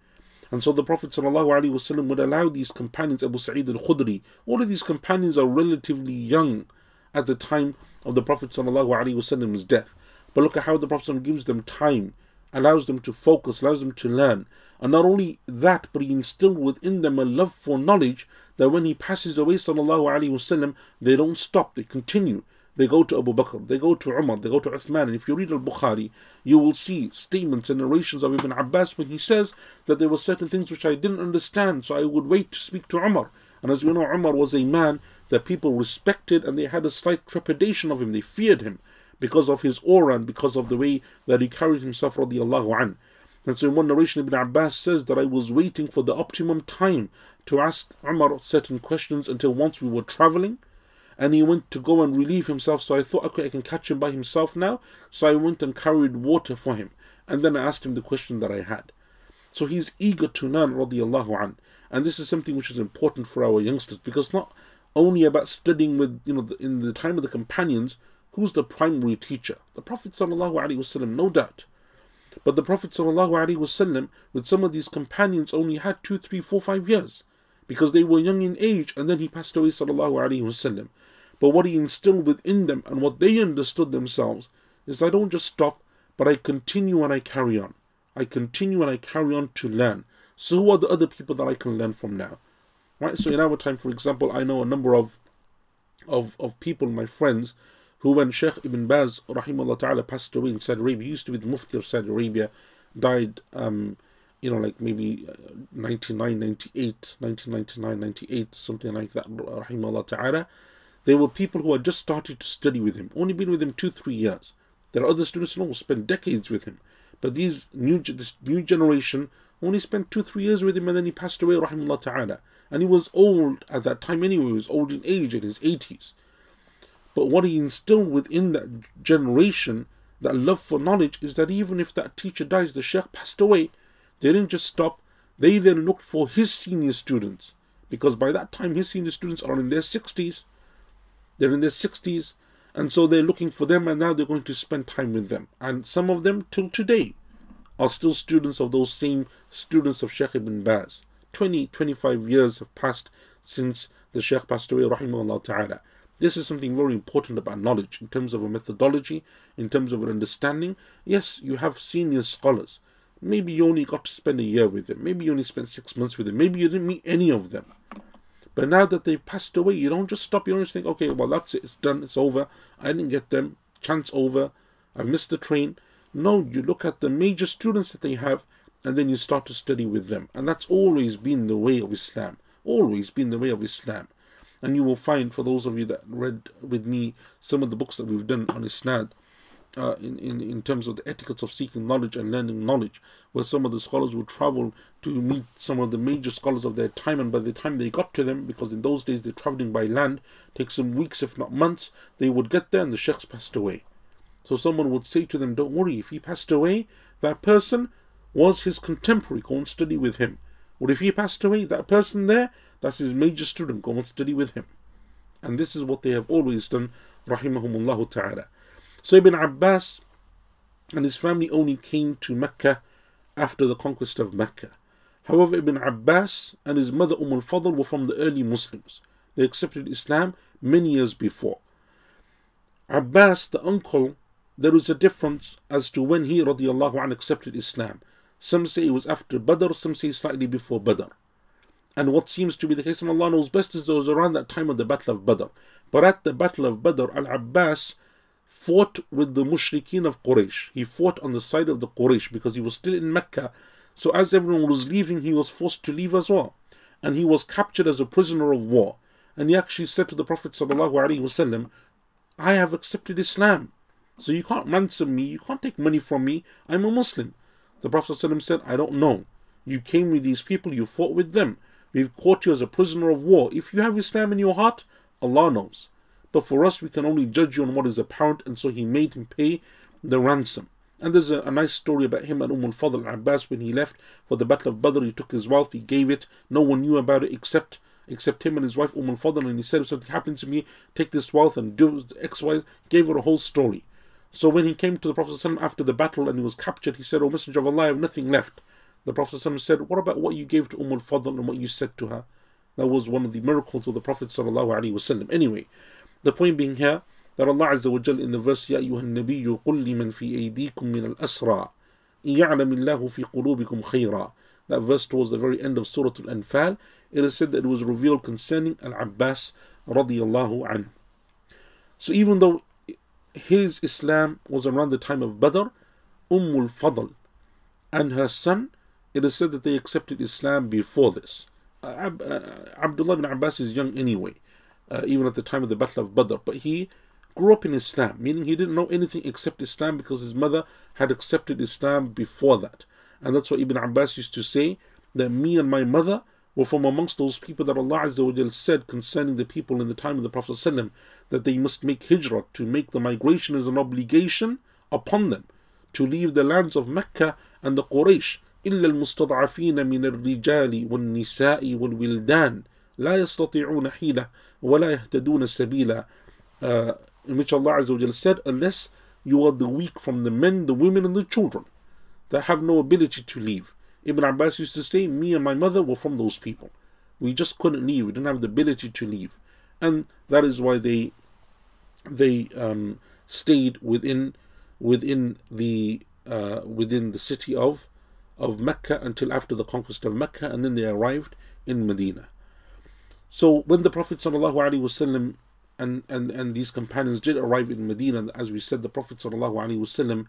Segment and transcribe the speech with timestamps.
[0.54, 4.68] And so the Prophet ﷺ would allow these companions, Abu Sa'id al Khudri, all of
[4.68, 6.66] these companions are relatively young
[7.14, 9.94] at the time of the Prophet ﷺ's death.
[10.34, 12.14] But look at how the Prophet gives them time,
[12.52, 14.46] allows them to focus, allows them to learn.
[14.80, 18.84] And not only that, but he instilled within them a love for knowledge that when
[18.84, 22.42] he passes away, وسلم, they don't stop, they continue.
[22.77, 25.03] They go to Abu Bakr, they go to Umar, they go to Uthman.
[25.03, 26.11] And if you read Al Bukhari,
[26.43, 29.53] you will see statements and narrations of Ibn Abbas when he says
[29.85, 32.87] that there were certain things which I didn't understand, so I would wait to speak
[32.89, 33.31] to Umar.
[33.61, 36.91] And as we know, Umar was a man that people respected and they had a
[36.91, 38.79] slight trepidation of him, they feared him
[39.19, 42.97] because of his aura and because of the way that he carried himself, radiallahu an.
[43.45, 46.61] And so in one narration, Ibn Abbas says that I was waiting for the optimum
[46.61, 47.09] time
[47.45, 50.57] to ask Umar certain questions until once we were traveling
[51.17, 52.81] and he went to go and relieve himself.
[52.81, 54.81] So I thought, okay, I can catch him by himself now.
[55.11, 56.91] So I went and carried water for him.
[57.27, 58.91] And then I asked him the question that I had.
[59.51, 61.57] So he's eager to learn, radiallahu an.
[61.89, 64.53] And this is something which is important for our youngsters because not
[64.95, 67.97] only about studying with, you know, in the time of the companions,
[68.33, 69.57] who's the primary teacher?
[69.73, 71.65] The Prophet sallallahu alaihi wasallam, no doubt.
[72.43, 76.89] But the Prophet ﷺ, with some of these companions, only had two, three, four, five
[76.89, 77.23] years
[77.67, 79.69] because they were young in age and then he passed away.
[79.69, 80.87] ﷺ.
[81.39, 84.49] But what he instilled within them and what they understood themselves
[84.87, 85.81] is I don't just stop,
[86.17, 87.73] but I continue and I carry on.
[88.15, 90.05] I continue and I carry on to learn.
[90.35, 92.37] So who are the other people that I can learn from now?
[92.99, 93.17] Right?
[93.17, 95.17] So in our time, for example, I know a number of
[96.07, 97.53] of, of people, my friends,
[97.99, 101.39] who when Sheikh Ibn Baz rahimahullah ta'ala passed away in Saudi Arabia, used to be
[101.39, 102.51] the Mufti of Saudi Arabia,
[102.97, 103.97] died um,
[104.45, 105.33] you know, like maybe uh,
[105.71, 110.47] 99, 98, 1999, 98, something like that, ta'ala.
[111.05, 113.73] There were people who had just started to study with him, only been with him
[113.73, 114.53] two, three years.
[114.91, 116.79] There are other students who spent decades with him.
[117.21, 119.29] But these new this new generation
[119.63, 122.39] only spent two, three years with him and then he passed away, rahimahullah ta'ala.
[122.69, 125.57] And he was old at that time anyway, he was old in age, in his
[125.59, 126.13] 80s.
[127.15, 129.87] But what he instilled within that generation,
[130.21, 133.71] that love for knowledge, is that even if that teacher dies, the sheikh passed away,
[134.19, 135.01] they didn't just stop.
[135.37, 137.53] They then looked for his senior students.
[137.89, 140.43] Because by that time, his senior students are in their 60s.
[141.37, 142.33] They're in their 60s.
[142.73, 145.47] And so they're looking for them, and now they're going to spend time with them.
[145.61, 147.13] And some of them, till today,
[147.79, 151.01] are still students of those same students of Sheikh ibn Baz.
[151.33, 153.09] 20, 25 years have passed
[153.43, 155.81] since the Sheikh passed away, rahimahullah ta'ala.
[156.19, 159.23] This is something very important about knowledge in terms of a methodology,
[159.57, 160.77] in terms of an understanding.
[161.03, 162.79] Yes, you have senior scholars.
[163.21, 165.03] Maybe you only got to spend a year with them.
[165.03, 166.37] Maybe you only spent six months with them.
[166.37, 167.65] Maybe you didn't meet any of them.
[168.53, 170.47] But now that they've passed away, you don't just stop.
[170.47, 171.63] You don't just think, okay, well, that's it.
[171.63, 172.03] It's done.
[172.03, 172.47] It's over.
[172.79, 173.57] I didn't get them.
[173.81, 174.51] Chance over.
[174.95, 175.77] I've missed the train.
[176.13, 178.43] No, you look at the major students that they have
[178.85, 180.29] and then you start to study with them.
[180.33, 182.37] And that's always been the way of Islam.
[182.63, 184.07] Always been the way of Islam.
[184.61, 187.75] And you will find, for those of you that read with me some of the
[187.75, 189.11] books that we've done on Isnad,
[189.77, 193.43] uh, in, in, in terms of the etiquettes of seeking knowledge and learning knowledge, where
[193.43, 196.87] some of the scholars would travel to meet some of the major scholars of their
[196.87, 199.71] time, and by the time they got to them, because in those days they're traveling
[199.71, 200.21] by land,
[200.53, 203.83] takes some weeks, if not months, they would get there and the sheikhs passed away.
[204.43, 206.87] So someone would say to them, Don't worry, if he passed away,
[207.21, 207.89] that person
[208.33, 210.37] was his contemporary, go and study with him.
[210.79, 213.81] Or if he passed away, that person there, that's his major student.
[213.81, 214.65] Go and study with him.
[215.41, 216.91] And this is what they have always done,
[217.27, 218.47] rahimahumullah ta'ala.
[219.05, 220.01] So Ibn Abbas
[220.91, 222.81] and his family only came to Mecca
[223.37, 224.71] after the conquest of Mecca.
[225.25, 229.01] However, Ibn Abbas and his mother Umm al-Fadl were from the early Muslims.
[229.35, 231.59] They accepted Islam many years before.
[232.89, 234.15] Abbas, the uncle,
[234.57, 238.01] there is a difference as to when he radiallahu anh, accepted Islam.
[238.39, 241.13] Some say it was after Badr, some say slightly before Badr.
[241.95, 244.33] And what seems to be the case, and Allah knows best, is it was around
[244.33, 245.51] that time of the Battle of Badr.
[245.91, 247.93] But at the Battle of Badr, Al Abbas
[248.55, 250.69] fought with the mushrikeen of Quraysh.
[250.73, 253.51] He fought on the side of the Quraysh because he was still in Mecca.
[253.93, 256.55] So as everyone was leaving, he was forced to leave as well.
[257.03, 258.95] And he was captured as a prisoner of war.
[259.37, 261.69] And he actually said to the Prophet ﷺ,
[262.39, 263.71] I have accepted Islam.
[264.17, 267.35] So you can't ransom me, you can't take money from me, I'm a Muslim.
[267.81, 269.25] The Prophet ﷺ said, I don't know.
[269.65, 271.57] You came with these people, you fought with them.
[271.93, 273.49] We've caught you as a prisoner of war.
[273.53, 274.85] If you have Islam in your heart,
[275.21, 275.89] Allah knows.
[276.35, 278.83] But for us, we can only judge you on what is apparent, and so he
[278.83, 279.61] made him pay
[280.03, 280.67] the ransom.
[280.99, 283.95] And there's a, a nice story about him and Umm al-Fadl Abbas when he left
[284.27, 285.05] for the Battle of Badr.
[285.05, 286.27] He took his wealth, he gave it.
[286.49, 287.79] No one knew about it except
[288.09, 289.49] except him and his wife Umm al-Fadl.
[289.49, 292.63] And he said, if something happens to me, take this wealth and do X, Y.
[292.89, 293.85] Gave her a whole story.
[294.33, 297.03] So when he came to the Prophet after the battle and he was captured, he
[297.03, 298.59] said, O Messenger of Allah, I have nothing left.
[299.05, 301.97] The Prophet said, What about what you gave to Umm al-Fadl and what you said
[301.99, 302.25] to her?
[302.75, 304.37] That was one of the miracles of the Prophet.
[305.31, 305.67] Anyway,
[306.24, 307.02] the point being here,
[307.36, 310.86] that Allah Azza wa Jal in the verse يا أيها النبي قل لمن في أيديكم
[310.86, 311.70] من الأسرى
[312.26, 314.32] إن يعلم الله في قلوبكم خيرا
[314.68, 316.76] That verse towards the very end of Surah Al-Anfal
[317.12, 319.52] it is said that it was revealed concerning Al-Abbas
[319.88, 320.86] radiallahu anhu.
[321.98, 322.62] So even though
[323.34, 325.64] his Islam was around the time of Badr,
[326.30, 327.14] Umm al-Fadl
[327.92, 328.70] and her son,
[329.14, 331.46] it is said that they accepted Islam before this.
[331.82, 334.34] Uh, uh, Abdullah ibn Abbas is young anyway,
[334.90, 336.88] uh, even at the time of the Battle of Badr, but he
[337.34, 341.10] grew up in Islam, meaning he didn't know anything except Islam because his mother had
[341.10, 342.84] accepted Islam before that.
[343.20, 344.78] And that's what Ibn Abbas used to say
[345.14, 346.22] that me and my mother
[346.54, 350.16] were from amongst those people that Allah Azza said concerning the people in the time
[350.16, 350.90] of the Prophet ﷺ,
[351.28, 354.58] that they must make hijrah, to make the migration as an obligation
[354.90, 355.44] upon them,
[355.92, 362.62] to leave the lands of Mecca and the Quraysh, إلا المستضعفين من الرجال والنساء والولدان
[362.98, 364.28] لا يستطيعون حيلة
[364.62, 366.04] ولا يهتدون سبيلا
[366.62, 366.92] uh,
[367.26, 368.88] in which Allah Azza said, unless
[369.24, 371.64] you are the weak from the men, the women, and the children
[372.30, 373.74] that have no ability to leave.
[374.04, 376.70] Ibn Abbas used to say, Me and my mother were from those people.
[377.18, 378.06] We just couldn't leave.
[378.06, 379.36] We didn't have the ability to leave.
[379.80, 381.12] And that is why they
[382.10, 384.34] they um, stayed within
[384.78, 387.86] within the uh, within the city of
[388.38, 391.36] of Mecca until after the conquest of Mecca, and then they arrived
[391.66, 392.28] in Medina.
[393.34, 395.34] So when the Prophet ﷺ
[395.80, 398.28] and, and, and these companions did arrive in Medina.
[398.34, 400.26] As we said, the Prophet ﷺ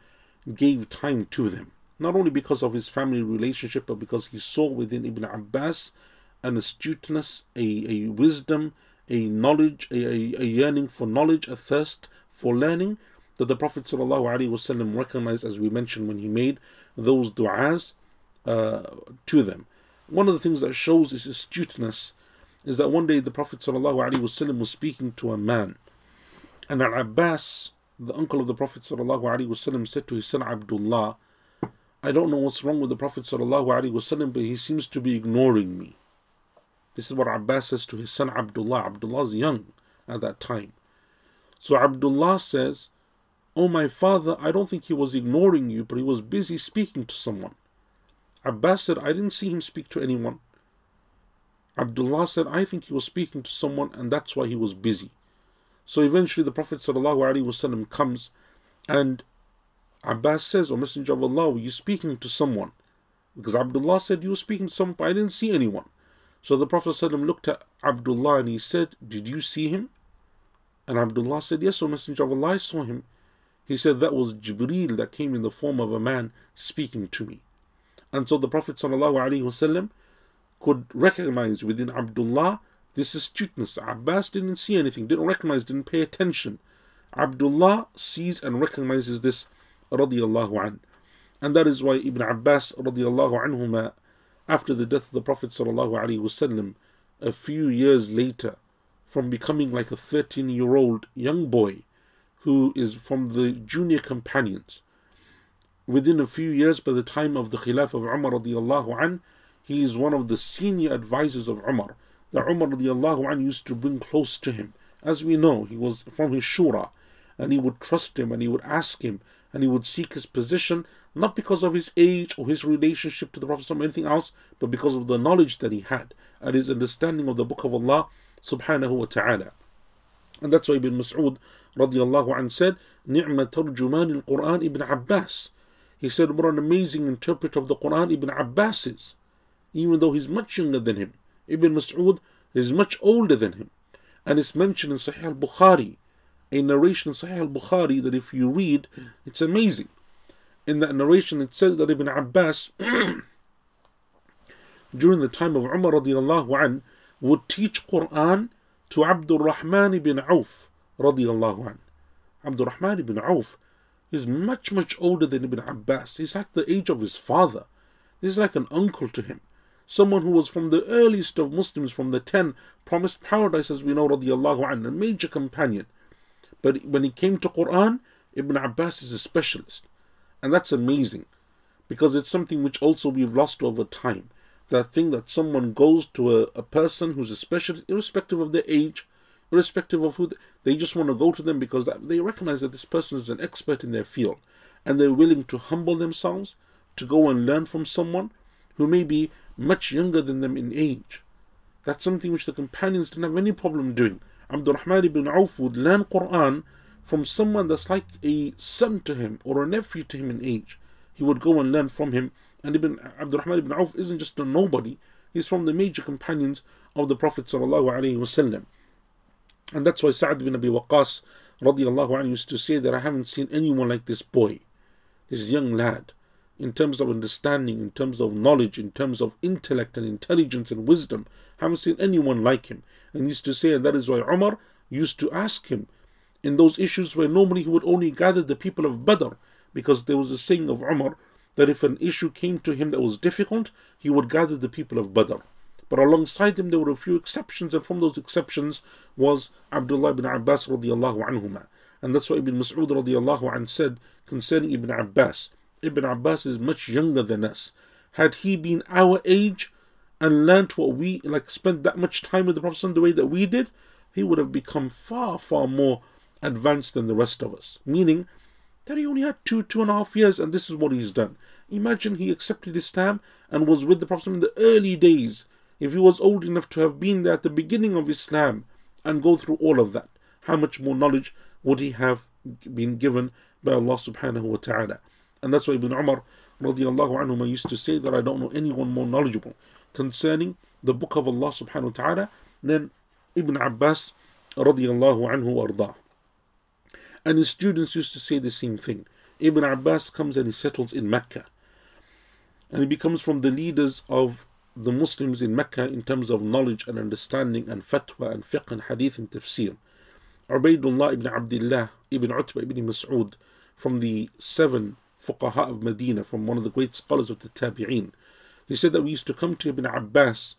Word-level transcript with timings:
gave 0.55 0.89
time 0.89 1.27
to 1.31 1.49
them, 1.49 1.71
not 1.99 2.15
only 2.15 2.31
because 2.31 2.63
of 2.63 2.73
his 2.73 2.87
family 2.87 3.21
relationship, 3.21 3.85
but 3.85 3.99
because 3.99 4.27
he 4.27 4.39
saw 4.39 4.65
within 4.65 5.05
Ibn 5.05 5.25
Abbas 5.25 5.91
an 6.41 6.57
astuteness, 6.57 7.43
a, 7.55 7.85
a 7.87 8.07
wisdom, 8.07 8.73
a 9.09 9.27
knowledge, 9.27 9.89
a, 9.91 10.05
a, 10.05 10.41
a 10.41 10.45
yearning 10.45 10.87
for 10.87 11.05
knowledge, 11.05 11.47
a 11.49 11.57
thirst 11.57 12.07
for 12.29 12.55
learning 12.55 12.97
that 13.35 13.45
the 13.45 13.55
Prophet 13.55 13.83
ﷺ 13.83 14.95
recognized, 14.95 15.43
as 15.43 15.59
we 15.59 15.69
mentioned, 15.69 16.07
when 16.07 16.19
he 16.19 16.29
made 16.29 16.59
those 16.95 17.29
du'as 17.31 17.91
uh, 18.45 18.83
to 19.25 19.43
them. 19.43 19.65
One 20.07 20.29
of 20.29 20.33
the 20.33 20.39
things 20.39 20.61
that 20.61 20.73
shows 20.73 21.11
this 21.11 21.25
astuteness 21.25 22.13
is 22.65 22.77
that 22.77 22.89
one 22.89 23.07
day 23.07 23.19
the 23.19 23.31
Prophet 23.31 23.59
ﷺ 23.59 24.59
was 24.59 24.69
speaking 24.69 25.13
to 25.13 25.31
a 25.31 25.37
man, 25.37 25.77
and 26.69 26.81
Al 26.81 26.93
Abbas, 26.93 27.71
the 27.99 28.13
uncle 28.15 28.39
of 28.41 28.47
the 28.47 28.53
Prophet 28.53 28.83
ﷺ, 28.83 29.87
said 29.87 30.07
to 30.07 30.15
his 30.15 30.27
son 30.27 30.43
Abdullah, 30.43 31.17
I 32.03 32.11
don't 32.11 32.31
know 32.31 32.37
what's 32.37 32.63
wrong 32.63 32.79
with 32.79 32.89
the 32.89 32.95
Prophet 32.95 33.25
ﷺ, 33.25 34.33
but 34.33 34.41
he 34.41 34.57
seems 34.57 34.87
to 34.87 35.01
be 35.01 35.15
ignoring 35.15 35.77
me. 35.77 35.97
This 36.95 37.07
is 37.07 37.13
what 37.13 37.27
Abbas 37.27 37.67
says 37.67 37.85
to 37.87 37.97
his 37.97 38.11
son 38.11 38.29
Abdullah. 38.29 38.85
Abdullah 38.85 39.25
is 39.25 39.33
young 39.33 39.67
at 40.07 40.21
that 40.21 40.39
time. 40.39 40.73
So 41.59 41.77
Abdullah 41.77 42.39
says, 42.39 42.89
Oh, 43.55 43.67
my 43.67 43.87
father, 43.87 44.35
I 44.39 44.51
don't 44.51 44.69
think 44.69 44.85
he 44.85 44.93
was 44.93 45.13
ignoring 45.13 45.69
you, 45.69 45.83
but 45.83 45.97
he 45.97 46.03
was 46.03 46.21
busy 46.21 46.57
speaking 46.57 47.05
to 47.05 47.15
someone. 47.15 47.55
Abbas 48.43 48.81
said, 48.81 48.97
I 48.97 49.07
didn't 49.07 49.31
see 49.31 49.49
him 49.49 49.61
speak 49.61 49.89
to 49.89 50.01
anyone. 50.01 50.39
Abdullah 51.77 52.27
said, 52.27 52.47
I 52.47 52.65
think 52.65 52.85
he 52.85 52.93
was 52.93 53.05
speaking 53.05 53.43
to 53.43 53.51
someone 53.51 53.91
and 53.93 54.11
that's 54.11 54.35
why 54.35 54.47
he 54.47 54.55
was 54.55 54.73
busy. 54.73 55.11
So 55.85 56.01
eventually 56.01 56.43
the 56.43 56.51
Prophet 56.51 56.79
ﷺ 56.79 57.89
comes 57.89 58.29
and 58.87 59.23
Abbas 60.03 60.43
says, 60.43 60.71
O 60.71 60.77
Messenger 60.77 61.13
of 61.13 61.23
Allah, 61.23 61.49
were 61.51 61.59
you 61.59 61.71
speaking 61.71 62.17
to 62.17 62.29
someone? 62.29 62.71
Because 63.35 63.55
Abdullah 63.55 63.99
said 63.99 64.23
you 64.23 64.31
were 64.31 64.35
speaking 64.35 64.67
to 64.67 64.73
someone, 64.73 64.95
but 64.97 65.07
I 65.07 65.13
didn't 65.13 65.31
see 65.31 65.53
anyone. 65.53 65.85
So 66.41 66.55
the 66.55 66.67
Prophet 66.67 66.89
ﷺ 66.89 67.25
looked 67.25 67.47
at 67.47 67.63
Abdullah 67.83 68.39
and 68.39 68.49
he 68.49 68.57
said, 68.57 68.95
Did 69.05 69.27
you 69.27 69.41
see 69.41 69.69
him? 69.69 69.89
And 70.87 70.97
Abdullah 70.97 71.41
said, 71.41 71.61
Yes, 71.61 71.81
O 71.81 71.87
Messenger 71.87 72.23
of 72.23 72.31
Allah, 72.31 72.55
I 72.55 72.57
saw 72.57 72.83
him. 72.83 73.03
He 73.65 73.77
said, 73.77 73.99
That 73.99 74.13
was 74.13 74.33
Jibreel 74.33 74.97
that 74.97 75.11
came 75.11 75.35
in 75.35 75.43
the 75.43 75.51
form 75.51 75.79
of 75.79 75.93
a 75.93 75.99
man 75.99 76.33
speaking 76.55 77.07
to 77.09 77.25
me. 77.25 77.39
And 78.11 78.27
so 78.27 78.37
the 78.37 78.47
Prophet 78.47 78.77
ﷺ 78.77 79.89
could 80.60 80.86
recognize 80.94 81.62
within 81.64 81.90
Abdullah 81.90 82.60
this 82.94 83.14
astuteness. 83.14 83.78
Abbas 83.80 84.30
didn't 84.30 84.56
see 84.56 84.76
anything, 84.76 85.06
didn't 85.06 85.26
recognize, 85.26 85.64
didn't 85.64 85.84
pay 85.84 86.00
attention. 86.00 86.58
Abdullah 87.16 87.88
sees 87.94 88.42
and 88.42 88.60
recognizes 88.60 89.20
this 89.20 89.46
an. 89.92 90.80
And 91.40 91.54
that 91.54 91.66
is 91.66 91.82
why 91.82 91.96
Ibn 91.96 92.22
Abbas 92.22 92.72
anhuma, 92.72 93.92
after 94.48 94.74
the 94.74 94.86
death 94.86 95.06
of 95.06 95.12
the 95.12 95.20
Prophet 95.20 95.50
sallallahu 95.50 95.92
alaihi 95.92 96.20
wasallam, 96.20 96.74
a 97.20 97.32
few 97.32 97.68
years 97.68 98.10
later, 98.10 98.56
from 99.04 99.30
becoming 99.30 99.72
like 99.72 99.90
a 99.90 99.96
13 99.96 100.48
year 100.48 100.76
old 100.76 101.06
young 101.14 101.46
boy 101.46 101.82
who 102.40 102.72
is 102.76 102.94
from 102.94 103.32
the 103.34 103.52
junior 103.52 103.98
companions, 103.98 104.82
within 105.86 106.20
a 106.20 106.26
few 106.26 106.50
years 106.50 106.80
by 106.80 106.92
the 106.92 107.02
time 107.02 107.36
of 107.36 107.50
the 107.50 107.58
Khilaf 107.58 107.94
of 107.94 108.04
Umar 108.04 108.32
radiallahu 108.32 109.00
he 109.66 109.82
is 109.82 109.96
one 109.96 110.14
of 110.14 110.28
the 110.28 110.36
senior 110.36 110.94
advisors 110.94 111.48
of 111.48 111.60
Umar. 111.68 111.96
The 112.30 112.48
Umar 112.48 112.68
radiallahu 112.68 113.28
anh 113.28 113.40
used 113.40 113.66
to 113.66 113.74
bring 113.74 113.98
close 113.98 114.38
to 114.38 114.52
him. 114.52 114.74
As 115.02 115.24
we 115.24 115.36
know, 115.36 115.64
he 115.64 115.76
was 115.76 116.04
from 116.04 116.32
his 116.32 116.44
shura, 116.44 116.90
and 117.36 117.52
he 117.52 117.58
would 117.58 117.80
trust 117.80 118.16
him, 118.16 118.30
and 118.30 118.40
he 118.40 118.46
would 118.46 118.62
ask 118.62 119.02
him, 119.02 119.20
and 119.52 119.64
he 119.64 119.68
would 119.68 119.84
seek 119.84 120.14
his 120.14 120.24
position, 120.24 120.86
not 121.16 121.34
because 121.34 121.64
of 121.64 121.74
his 121.74 121.90
age 121.96 122.38
or 122.38 122.46
his 122.46 122.64
relationship 122.64 123.32
to 123.32 123.40
the 123.40 123.46
Prophet 123.46 123.68
or 123.68 123.82
anything 123.82 124.06
else, 124.06 124.30
but 124.60 124.70
because 124.70 124.94
of 124.94 125.08
the 125.08 125.18
knowledge 125.18 125.58
that 125.58 125.72
he 125.72 125.80
had 125.80 126.14
and 126.40 126.54
his 126.54 126.70
understanding 126.70 127.26
of 127.28 127.36
the 127.36 127.44
Book 127.44 127.64
of 127.64 127.74
Allah 127.74 128.06
subhanahu 128.40 128.90
wa 128.90 129.06
ta'ala. 129.06 129.50
And 130.40 130.52
that's 130.52 130.68
why 130.68 130.76
Ibn 130.76 130.96
Mas'ud 130.96 131.38
radiallahu 131.76 132.38
anh 132.38 132.50
said, 132.50 132.76
Ni'ma 133.04 133.46
tarjuman 133.46 134.14
al-Qur'an 134.14 134.62
Ibn 134.62 134.82
Abbas. 134.82 135.48
He 135.98 136.08
said, 136.08 136.32
what 136.32 136.46
an 136.46 136.58
amazing 136.58 137.08
interpreter 137.08 137.58
of 137.58 137.66
the 137.66 137.74
Qur'an 137.74 138.12
Ibn 138.12 138.30
Abbas 138.30 138.86
is 138.86 139.14
even 139.76 140.00
though 140.00 140.12
he's 140.12 140.28
much 140.28 140.56
younger 140.56 140.80
than 140.80 140.96
him. 140.96 141.12
Ibn 141.48 141.74
Mas'ud 141.74 142.18
is 142.54 142.72
much 142.72 142.96
older 143.02 143.36
than 143.36 143.52
him. 143.52 143.70
And 144.24 144.38
it's 144.38 144.54
mentioned 144.54 144.92
in 144.92 144.98
Sahih 144.98 145.24
al 145.24 145.34
Bukhari, 145.34 145.96
a 146.50 146.62
narration 146.62 147.10
in 147.10 147.14
Sahih 147.14 147.40
al 147.40 147.48
Bukhari 147.48 148.02
that 148.02 148.14
if 148.14 148.32
you 148.32 148.48
read, 148.48 148.88
it's 149.26 149.42
amazing. 149.42 149.88
In 150.66 150.78
that 150.80 150.94
narration, 150.94 151.42
it 151.42 151.54
says 151.54 151.76
that 151.76 151.90
Ibn 151.90 152.08
Abbas, 152.08 152.70
during 154.96 155.20
the 155.20 155.28
time 155.28 155.54
of 155.54 155.64
Umar 155.64 155.92
radiallahu 155.92 156.64
an, 156.64 156.82
would 157.20 157.46
teach 157.48 157.86
Quran 157.86 158.48
to 158.90 159.04
Abdul 159.04 159.40
Rahman 159.40 159.92
ibn 159.94 160.18
Auf 160.20 160.70
radiallahu 160.98 161.66
an. 161.66 161.78
Abdul 162.44 162.66
Rahman 162.66 163.00
ibn 163.00 163.18
Auf 163.18 163.58
is 164.10 164.26
much, 164.26 164.72
much 164.72 164.96
older 164.98 165.26
than 165.26 165.44
Ibn 165.44 165.58
Abbas. 165.58 166.16
He's 166.16 166.34
like 166.34 166.52
the 166.54 166.68
age 166.72 166.88
of 166.88 167.00
his 167.00 167.16
father. 167.16 167.66
He's 168.22 168.38
like 168.38 168.56
an 168.56 168.66
uncle 168.70 169.08
to 169.08 169.20
him. 169.20 169.40
Someone 169.86 170.22
who 170.22 170.30
was 170.30 170.48
from 170.48 170.70
the 170.70 170.84
earliest 170.86 171.38
of 171.38 171.52
Muslims, 171.52 171.92
from 171.92 172.10
the 172.10 172.20
ten 172.20 172.54
promised 172.84 173.20
paradise, 173.22 173.70
as 173.70 173.82
we 173.82 173.94
know, 173.94 174.08
radiallahu 174.08 174.66
anhu, 174.66 174.88
a 174.88 174.90
major 174.90 175.28
companion. 175.28 175.86
But 176.62 176.84
when 176.84 177.04
he 177.04 177.10
came 177.10 177.38
to 177.38 177.48
Quran, 177.48 178.00
Ibn 178.34 178.56
Abbas 178.56 179.02
is 179.02 179.12
a 179.12 179.18
specialist. 179.18 179.84
And 180.42 180.52
that's 180.52 180.72
amazing 180.72 181.24
because 181.88 182.14
it's 182.14 182.28
something 182.28 182.62
which 182.62 182.82
also 182.82 183.08
we've 183.08 183.34
lost 183.34 183.62
over 183.62 183.84
time. 183.84 184.30
That 184.68 184.92
thing 184.92 185.10
that 185.12 185.30
someone 185.30 185.72
goes 185.72 186.06
to 186.06 186.38
a, 186.38 186.42
a 186.56 186.62
person 186.62 187.12
who's 187.12 187.30
a 187.30 187.36
specialist, 187.36 187.84
irrespective 187.88 188.40
of 188.40 188.52
their 188.52 188.64
age, 188.66 189.06
irrespective 189.52 190.02
of 190.02 190.16
who, 190.16 190.26
they, 190.26 190.36
they 190.64 190.76
just 190.76 190.96
want 190.96 191.08
to 191.08 191.14
go 191.14 191.30
to 191.30 191.42
them 191.42 191.58
because 191.60 191.86
that, 191.86 192.08
they 192.08 192.20
recognize 192.20 192.60
that 192.60 192.72
this 192.72 192.84
person 192.84 193.18
is 193.18 193.30
an 193.30 193.40
expert 193.40 193.84
in 193.84 193.92
their 193.92 194.04
field. 194.04 194.38
And 194.84 194.98
they're 194.98 195.12
willing 195.12 195.44
to 195.44 195.58
humble 195.58 195.96
themselves 195.96 196.56
to 196.96 197.06
go 197.06 197.28
and 197.28 197.46
learn 197.46 197.66
from 197.66 197.86
someone 197.86 198.32
who 198.76 198.86
may 198.86 199.04
be 199.04 199.30
much 199.56 199.92
younger 199.92 200.22
than 200.22 200.40
them 200.40 200.56
in 200.56 200.72
age. 200.74 201.22
That's 201.84 202.04
something 202.04 202.32
which 202.32 202.46
the 202.46 202.52
companions 202.52 203.10
didn't 203.10 203.24
have 203.24 203.36
any 203.36 203.52
problem 203.52 203.94
doing. 203.94 204.20
Abdurrahman 204.50 205.04
ibn 205.04 205.28
Auf 205.28 205.58
would 205.58 205.76
learn 205.76 206.04
Quran 206.04 206.62
from 207.00 207.24
someone 207.24 207.68
that's 207.68 207.88
like 207.88 208.04
a 208.24 208.52
son 208.56 209.00
to 209.00 209.14
him 209.14 209.38
or 209.44 209.62
a 209.62 209.66
nephew 209.66 210.02
to 210.04 210.16
him 210.16 210.30
in 210.30 210.44
age. 210.44 210.78
He 211.14 211.22
would 211.22 211.40
go 211.40 211.60
and 211.60 211.72
learn 211.72 211.88
from 211.88 212.12
him. 212.12 212.32
And 212.62 212.74
Ibn 212.74 212.98
Abdurrahman 213.20 213.58
ibn 213.58 213.72
Auf 213.72 213.94
isn't 213.94 214.18
just 214.18 214.38
a 214.40 214.44
nobody, 214.44 214.98
he's 215.32 215.46
from 215.46 215.66
the 215.66 215.72
major 215.72 216.02
companions 216.02 216.62
of 216.96 217.08
the 217.08 217.14
Prophet. 217.14 217.52
And 219.72 219.86
that's 219.86 220.02
why 220.02 220.10
Sa'ad 220.10 220.38
bin 220.38 220.54
Abi 220.54 220.68
Waqqas 220.68 221.20
radiallahu 221.62 222.10
anhu 222.10 222.30
used 222.30 222.48
to 222.48 222.58
say 222.58 222.78
that 222.78 222.94
I 222.94 223.00
haven't 223.00 223.28
seen 223.28 223.48
anyone 223.52 223.88
like 223.88 224.06
this 224.06 224.22
boy, 224.22 224.60
this 225.28 225.42
young 225.42 225.72
lad, 225.72 226.12
in 226.58 226.72
terms 226.72 227.00
of 227.00 227.10
understanding, 227.10 227.80
in 227.80 227.90
terms 227.90 228.20
of 228.20 228.34
knowledge, 228.34 228.78
in 228.78 228.90
terms 228.92 229.20
of 229.20 229.36
intellect 229.42 229.96
and 229.96 230.06
intelligence 230.06 230.70
and 230.70 230.88
wisdom. 230.88 231.26
Haven't 231.58 231.78
seen 231.78 231.96
anyone 231.98 232.42
like 232.42 232.66
him. 232.66 232.82
And 233.12 233.28
used 233.28 233.44
to 233.46 233.54
say, 233.54 233.72
and 233.72 233.84
that 233.84 233.96
is 233.96 234.08
why 234.08 234.20
Umar 234.20 234.58
used 234.88 235.18
to 235.20 235.30
ask 235.32 235.68
him 235.68 235.88
in 236.42 236.56
those 236.56 236.78
issues 236.78 237.16
where 237.16 237.28
normally 237.28 237.62
he 237.64 237.68
would 237.68 237.84
only 237.84 238.10
gather 238.10 238.42
the 238.42 238.56
people 238.56 238.86
of 238.86 239.04
Badr, 239.04 239.34
because 239.74 240.04
there 240.04 240.16
was 240.16 240.30
a 240.30 240.38
saying 240.38 240.70
of 240.70 240.82
Umar 240.82 241.16
that 241.56 241.68
if 241.68 241.82
an 241.82 241.98
issue 242.00 242.30
came 242.30 242.58
to 242.60 242.72
him 242.72 242.90
that 242.90 243.00
was 243.00 243.18
difficult, 243.18 243.70
he 243.98 244.10
would 244.10 244.28
gather 244.30 244.56
the 244.56 244.68
people 244.68 244.98
of 244.98 245.12
Badr. 245.12 245.36
But 245.88 245.98
alongside 245.98 246.58
him, 246.58 246.70
there 246.70 246.78
were 246.78 246.90
a 246.90 246.96
few 246.96 247.16
exceptions, 247.16 247.72
and 247.74 247.84
from 247.84 248.00
those 248.00 248.18
exceptions 248.18 248.82
was 249.16 249.50
Abdullah 249.72 250.10
ibn 250.10 250.24
Abbas 250.24 250.66
radiallahu 250.66 251.26
anhuma. 251.26 251.66
And 252.02 252.14
that's 252.14 252.28
why 252.28 252.36
Ibn 252.36 252.58
Mas'ud 252.58 253.68
said 253.68 254.00
concerning 254.26 254.72
Ibn 254.72 254.90
Abbas, 254.90 255.50
Ibn 255.82 256.04
Abbas 256.04 256.46
is 256.46 256.58
much 256.58 256.88
younger 256.88 257.22
than 257.22 257.44
us. 257.44 257.72
Had 258.12 258.36
he 258.36 258.56
been 258.56 258.82
our 258.88 259.20
age 259.24 259.72
and 260.20 260.46
learnt 260.46 260.78
what 260.78 260.96
we, 260.96 261.20
like 261.24 261.50
spent 261.50 261.82
that 261.82 261.98
much 261.98 262.22
time 262.22 262.46
with 262.46 262.54
the 262.54 262.60
Prophet 262.60 262.94
the 262.94 263.00
way 263.00 263.12
that 263.12 263.26
we 263.26 263.46
did, 263.46 263.70
he 264.14 264.22
would 264.22 264.38
have 264.38 264.52
become 264.52 264.88
far, 264.88 265.38
far 265.38 265.68
more 265.68 266.00
advanced 266.42 266.94
than 266.94 267.06
the 267.06 267.14
rest 267.14 267.42
of 267.42 267.54
us. 267.54 267.78
Meaning 267.84 268.26
that 268.86 268.96
he 268.96 269.06
only 269.06 269.22
had 269.22 269.36
two, 269.44 269.62
two 269.62 269.82
and 269.82 269.90
a 269.90 269.94
half 269.94 270.16
years, 270.16 270.40
and 270.40 270.52
this 270.52 270.70
is 270.70 270.76
what 270.76 270.92
he's 270.92 271.12
done. 271.12 271.36
Imagine 271.68 272.14
he 272.14 272.30
accepted 272.30 272.76
Islam 272.76 273.20
and 273.50 273.66
was 273.66 273.84
with 273.84 274.00
the 274.00 274.06
Prophet 274.06 274.32
in 274.32 274.40
the 274.40 274.52
early 274.56 274.96
days. 274.96 275.44
If 275.78 275.92
he 275.92 275.98
was 275.98 276.20
old 276.20 276.44
enough 276.44 276.68
to 276.70 276.80
have 276.80 276.98
been 276.98 277.22
there 277.22 277.34
at 277.34 277.42
the 277.42 277.50
beginning 277.50 277.96
of 277.96 278.08
Islam 278.08 278.64
and 279.04 279.22
go 279.22 279.36
through 279.36 279.56
all 279.56 279.78
of 279.78 279.92
that, 279.92 280.08
how 280.42 280.56
much 280.56 280.80
more 280.80 280.94
knowledge 280.94 281.34
would 281.62 281.80
he 281.80 281.90
have 281.90 282.26
been 282.72 282.96
given 282.96 283.32
by 283.62 283.72
Allah 283.72 283.96
subhanahu 283.96 284.42
wa 284.42 284.56
ta'ala? 284.56 285.00
And 285.42 285.52
that's 285.52 285.68
why 285.68 285.74
Ibn 285.74 285.92
Umar 285.92 286.22
radiallahu 286.60 287.20
anhu 287.20 287.48
used 287.48 287.68
to 287.68 287.76
say 287.76 287.98
that 287.98 288.14
I 288.14 288.20
don't 288.20 288.40
know 288.40 288.48
anyone 288.54 288.90
more 288.90 289.06
knowledgeable 289.06 289.54
concerning 289.92 290.56
the 290.82 290.94
book 290.94 291.16
of 291.16 291.26
Allah 291.28 291.48
subhanahu 291.48 291.84
wa 291.84 291.90
ta'ala 291.90 292.30
than 292.62 292.90
Ibn 293.34 293.56
Abbas 293.56 294.12
radiallahu 294.56 295.28
anhu 295.28 295.56
ardah. 295.56 295.94
And 297.24 297.38
his 297.38 297.50
students 297.50 297.94
used 297.94 298.12
to 298.12 298.20
say 298.20 298.38
the 298.38 298.50
same 298.50 298.78
thing. 298.78 299.06
Ibn 299.40 299.64
Abbas 299.64 300.10
comes 300.10 300.36
and 300.36 300.46
he 300.46 300.52
settles 300.52 300.92
in 300.92 301.10
Mecca. 301.10 301.44
And 302.70 302.80
he 302.80 302.86
becomes 302.86 303.20
from 303.20 303.42
the 303.42 303.50
leaders 303.50 304.02
of 304.08 304.46
the 304.76 304.92
Muslims 304.92 305.42
in 305.42 305.54
Mecca 305.56 305.86
in 305.88 306.02
terms 306.02 306.30
of 306.30 306.42
knowledge 306.42 306.86
and 306.86 306.98
understanding 306.98 307.68
and 307.68 307.82
fatwa 307.82 308.32
and 308.32 308.44
fiqh 308.44 308.70
and 308.70 308.82
hadith 308.82 309.18
and 309.18 309.30
tafsir. 309.30 309.76
Ubaidullah 310.48 311.14
ibn 311.14 311.26
Abdullah 311.26 311.90
ibn 312.10 312.30
Utbah 312.30 312.60
ibn 312.60 312.86
Mas'ud 312.86 313.34
from 313.74 314.00
the 314.00 314.30
seven 314.38 314.96
fuqaha 315.26 315.70
of 315.70 315.82
Medina, 315.82 316.24
from 316.24 316.46
one 316.46 316.56
of 316.56 316.64
the 316.64 316.70
great 316.70 316.94
scholars 316.94 317.30
of 317.30 317.40
the 317.40 317.48
Tabi'een. 317.48 318.12
He 318.66 318.76
said 318.76 318.92
that 318.92 319.02
we 319.02 319.10
used 319.10 319.26
to 319.28 319.34
come 319.34 319.56
to 319.56 319.68
Ibn 319.68 319.86
Abbas 319.86 320.56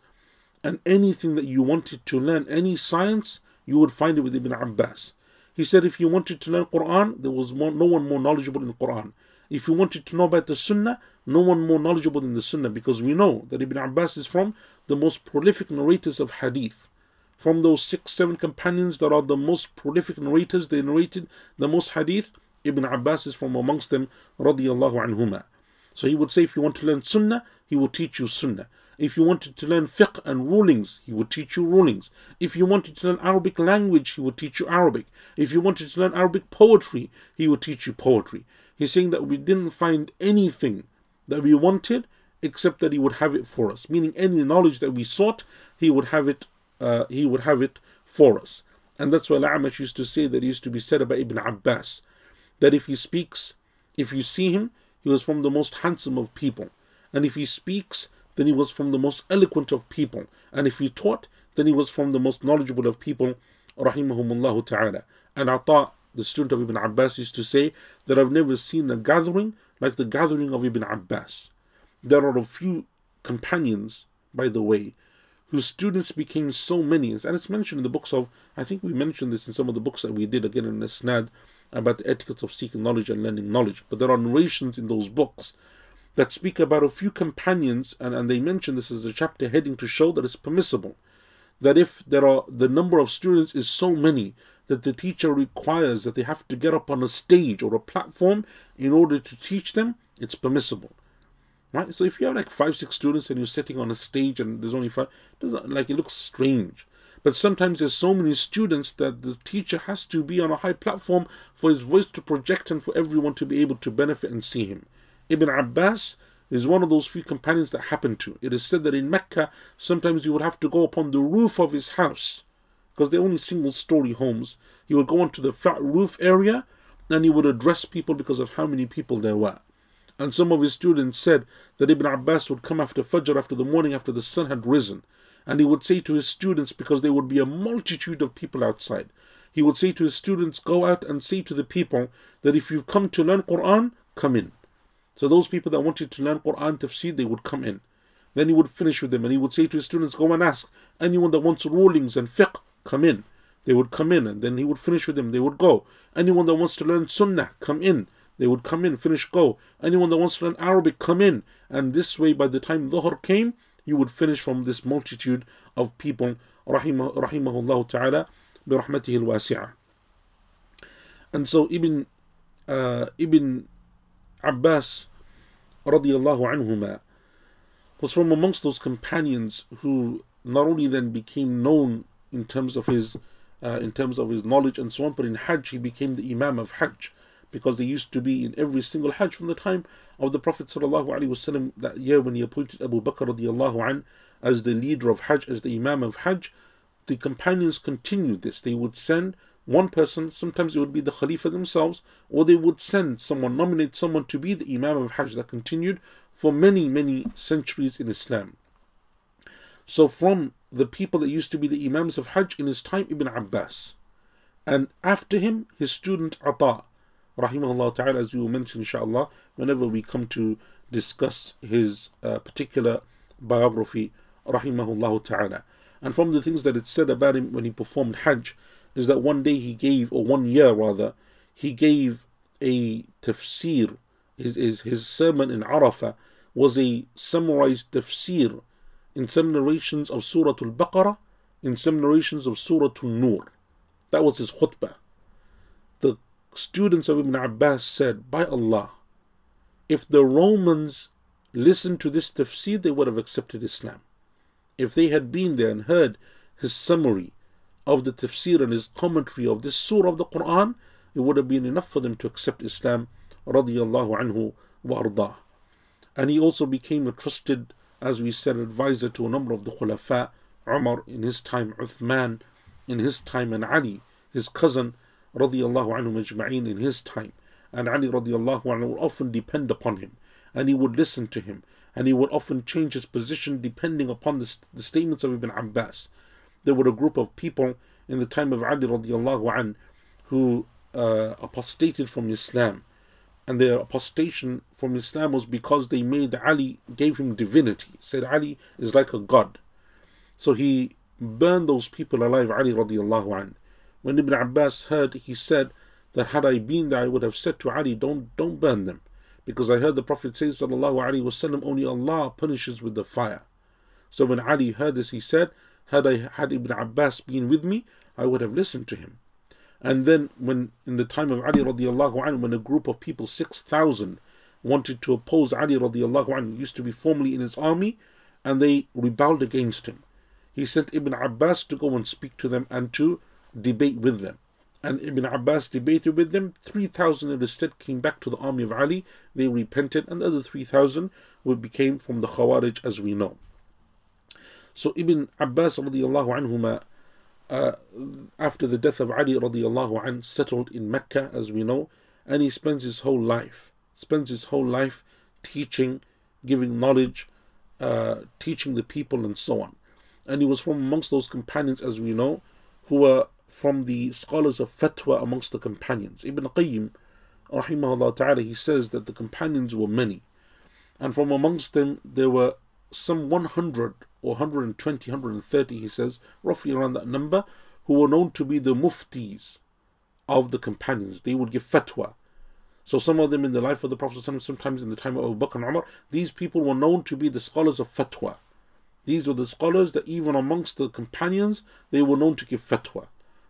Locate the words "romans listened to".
250.24-252.10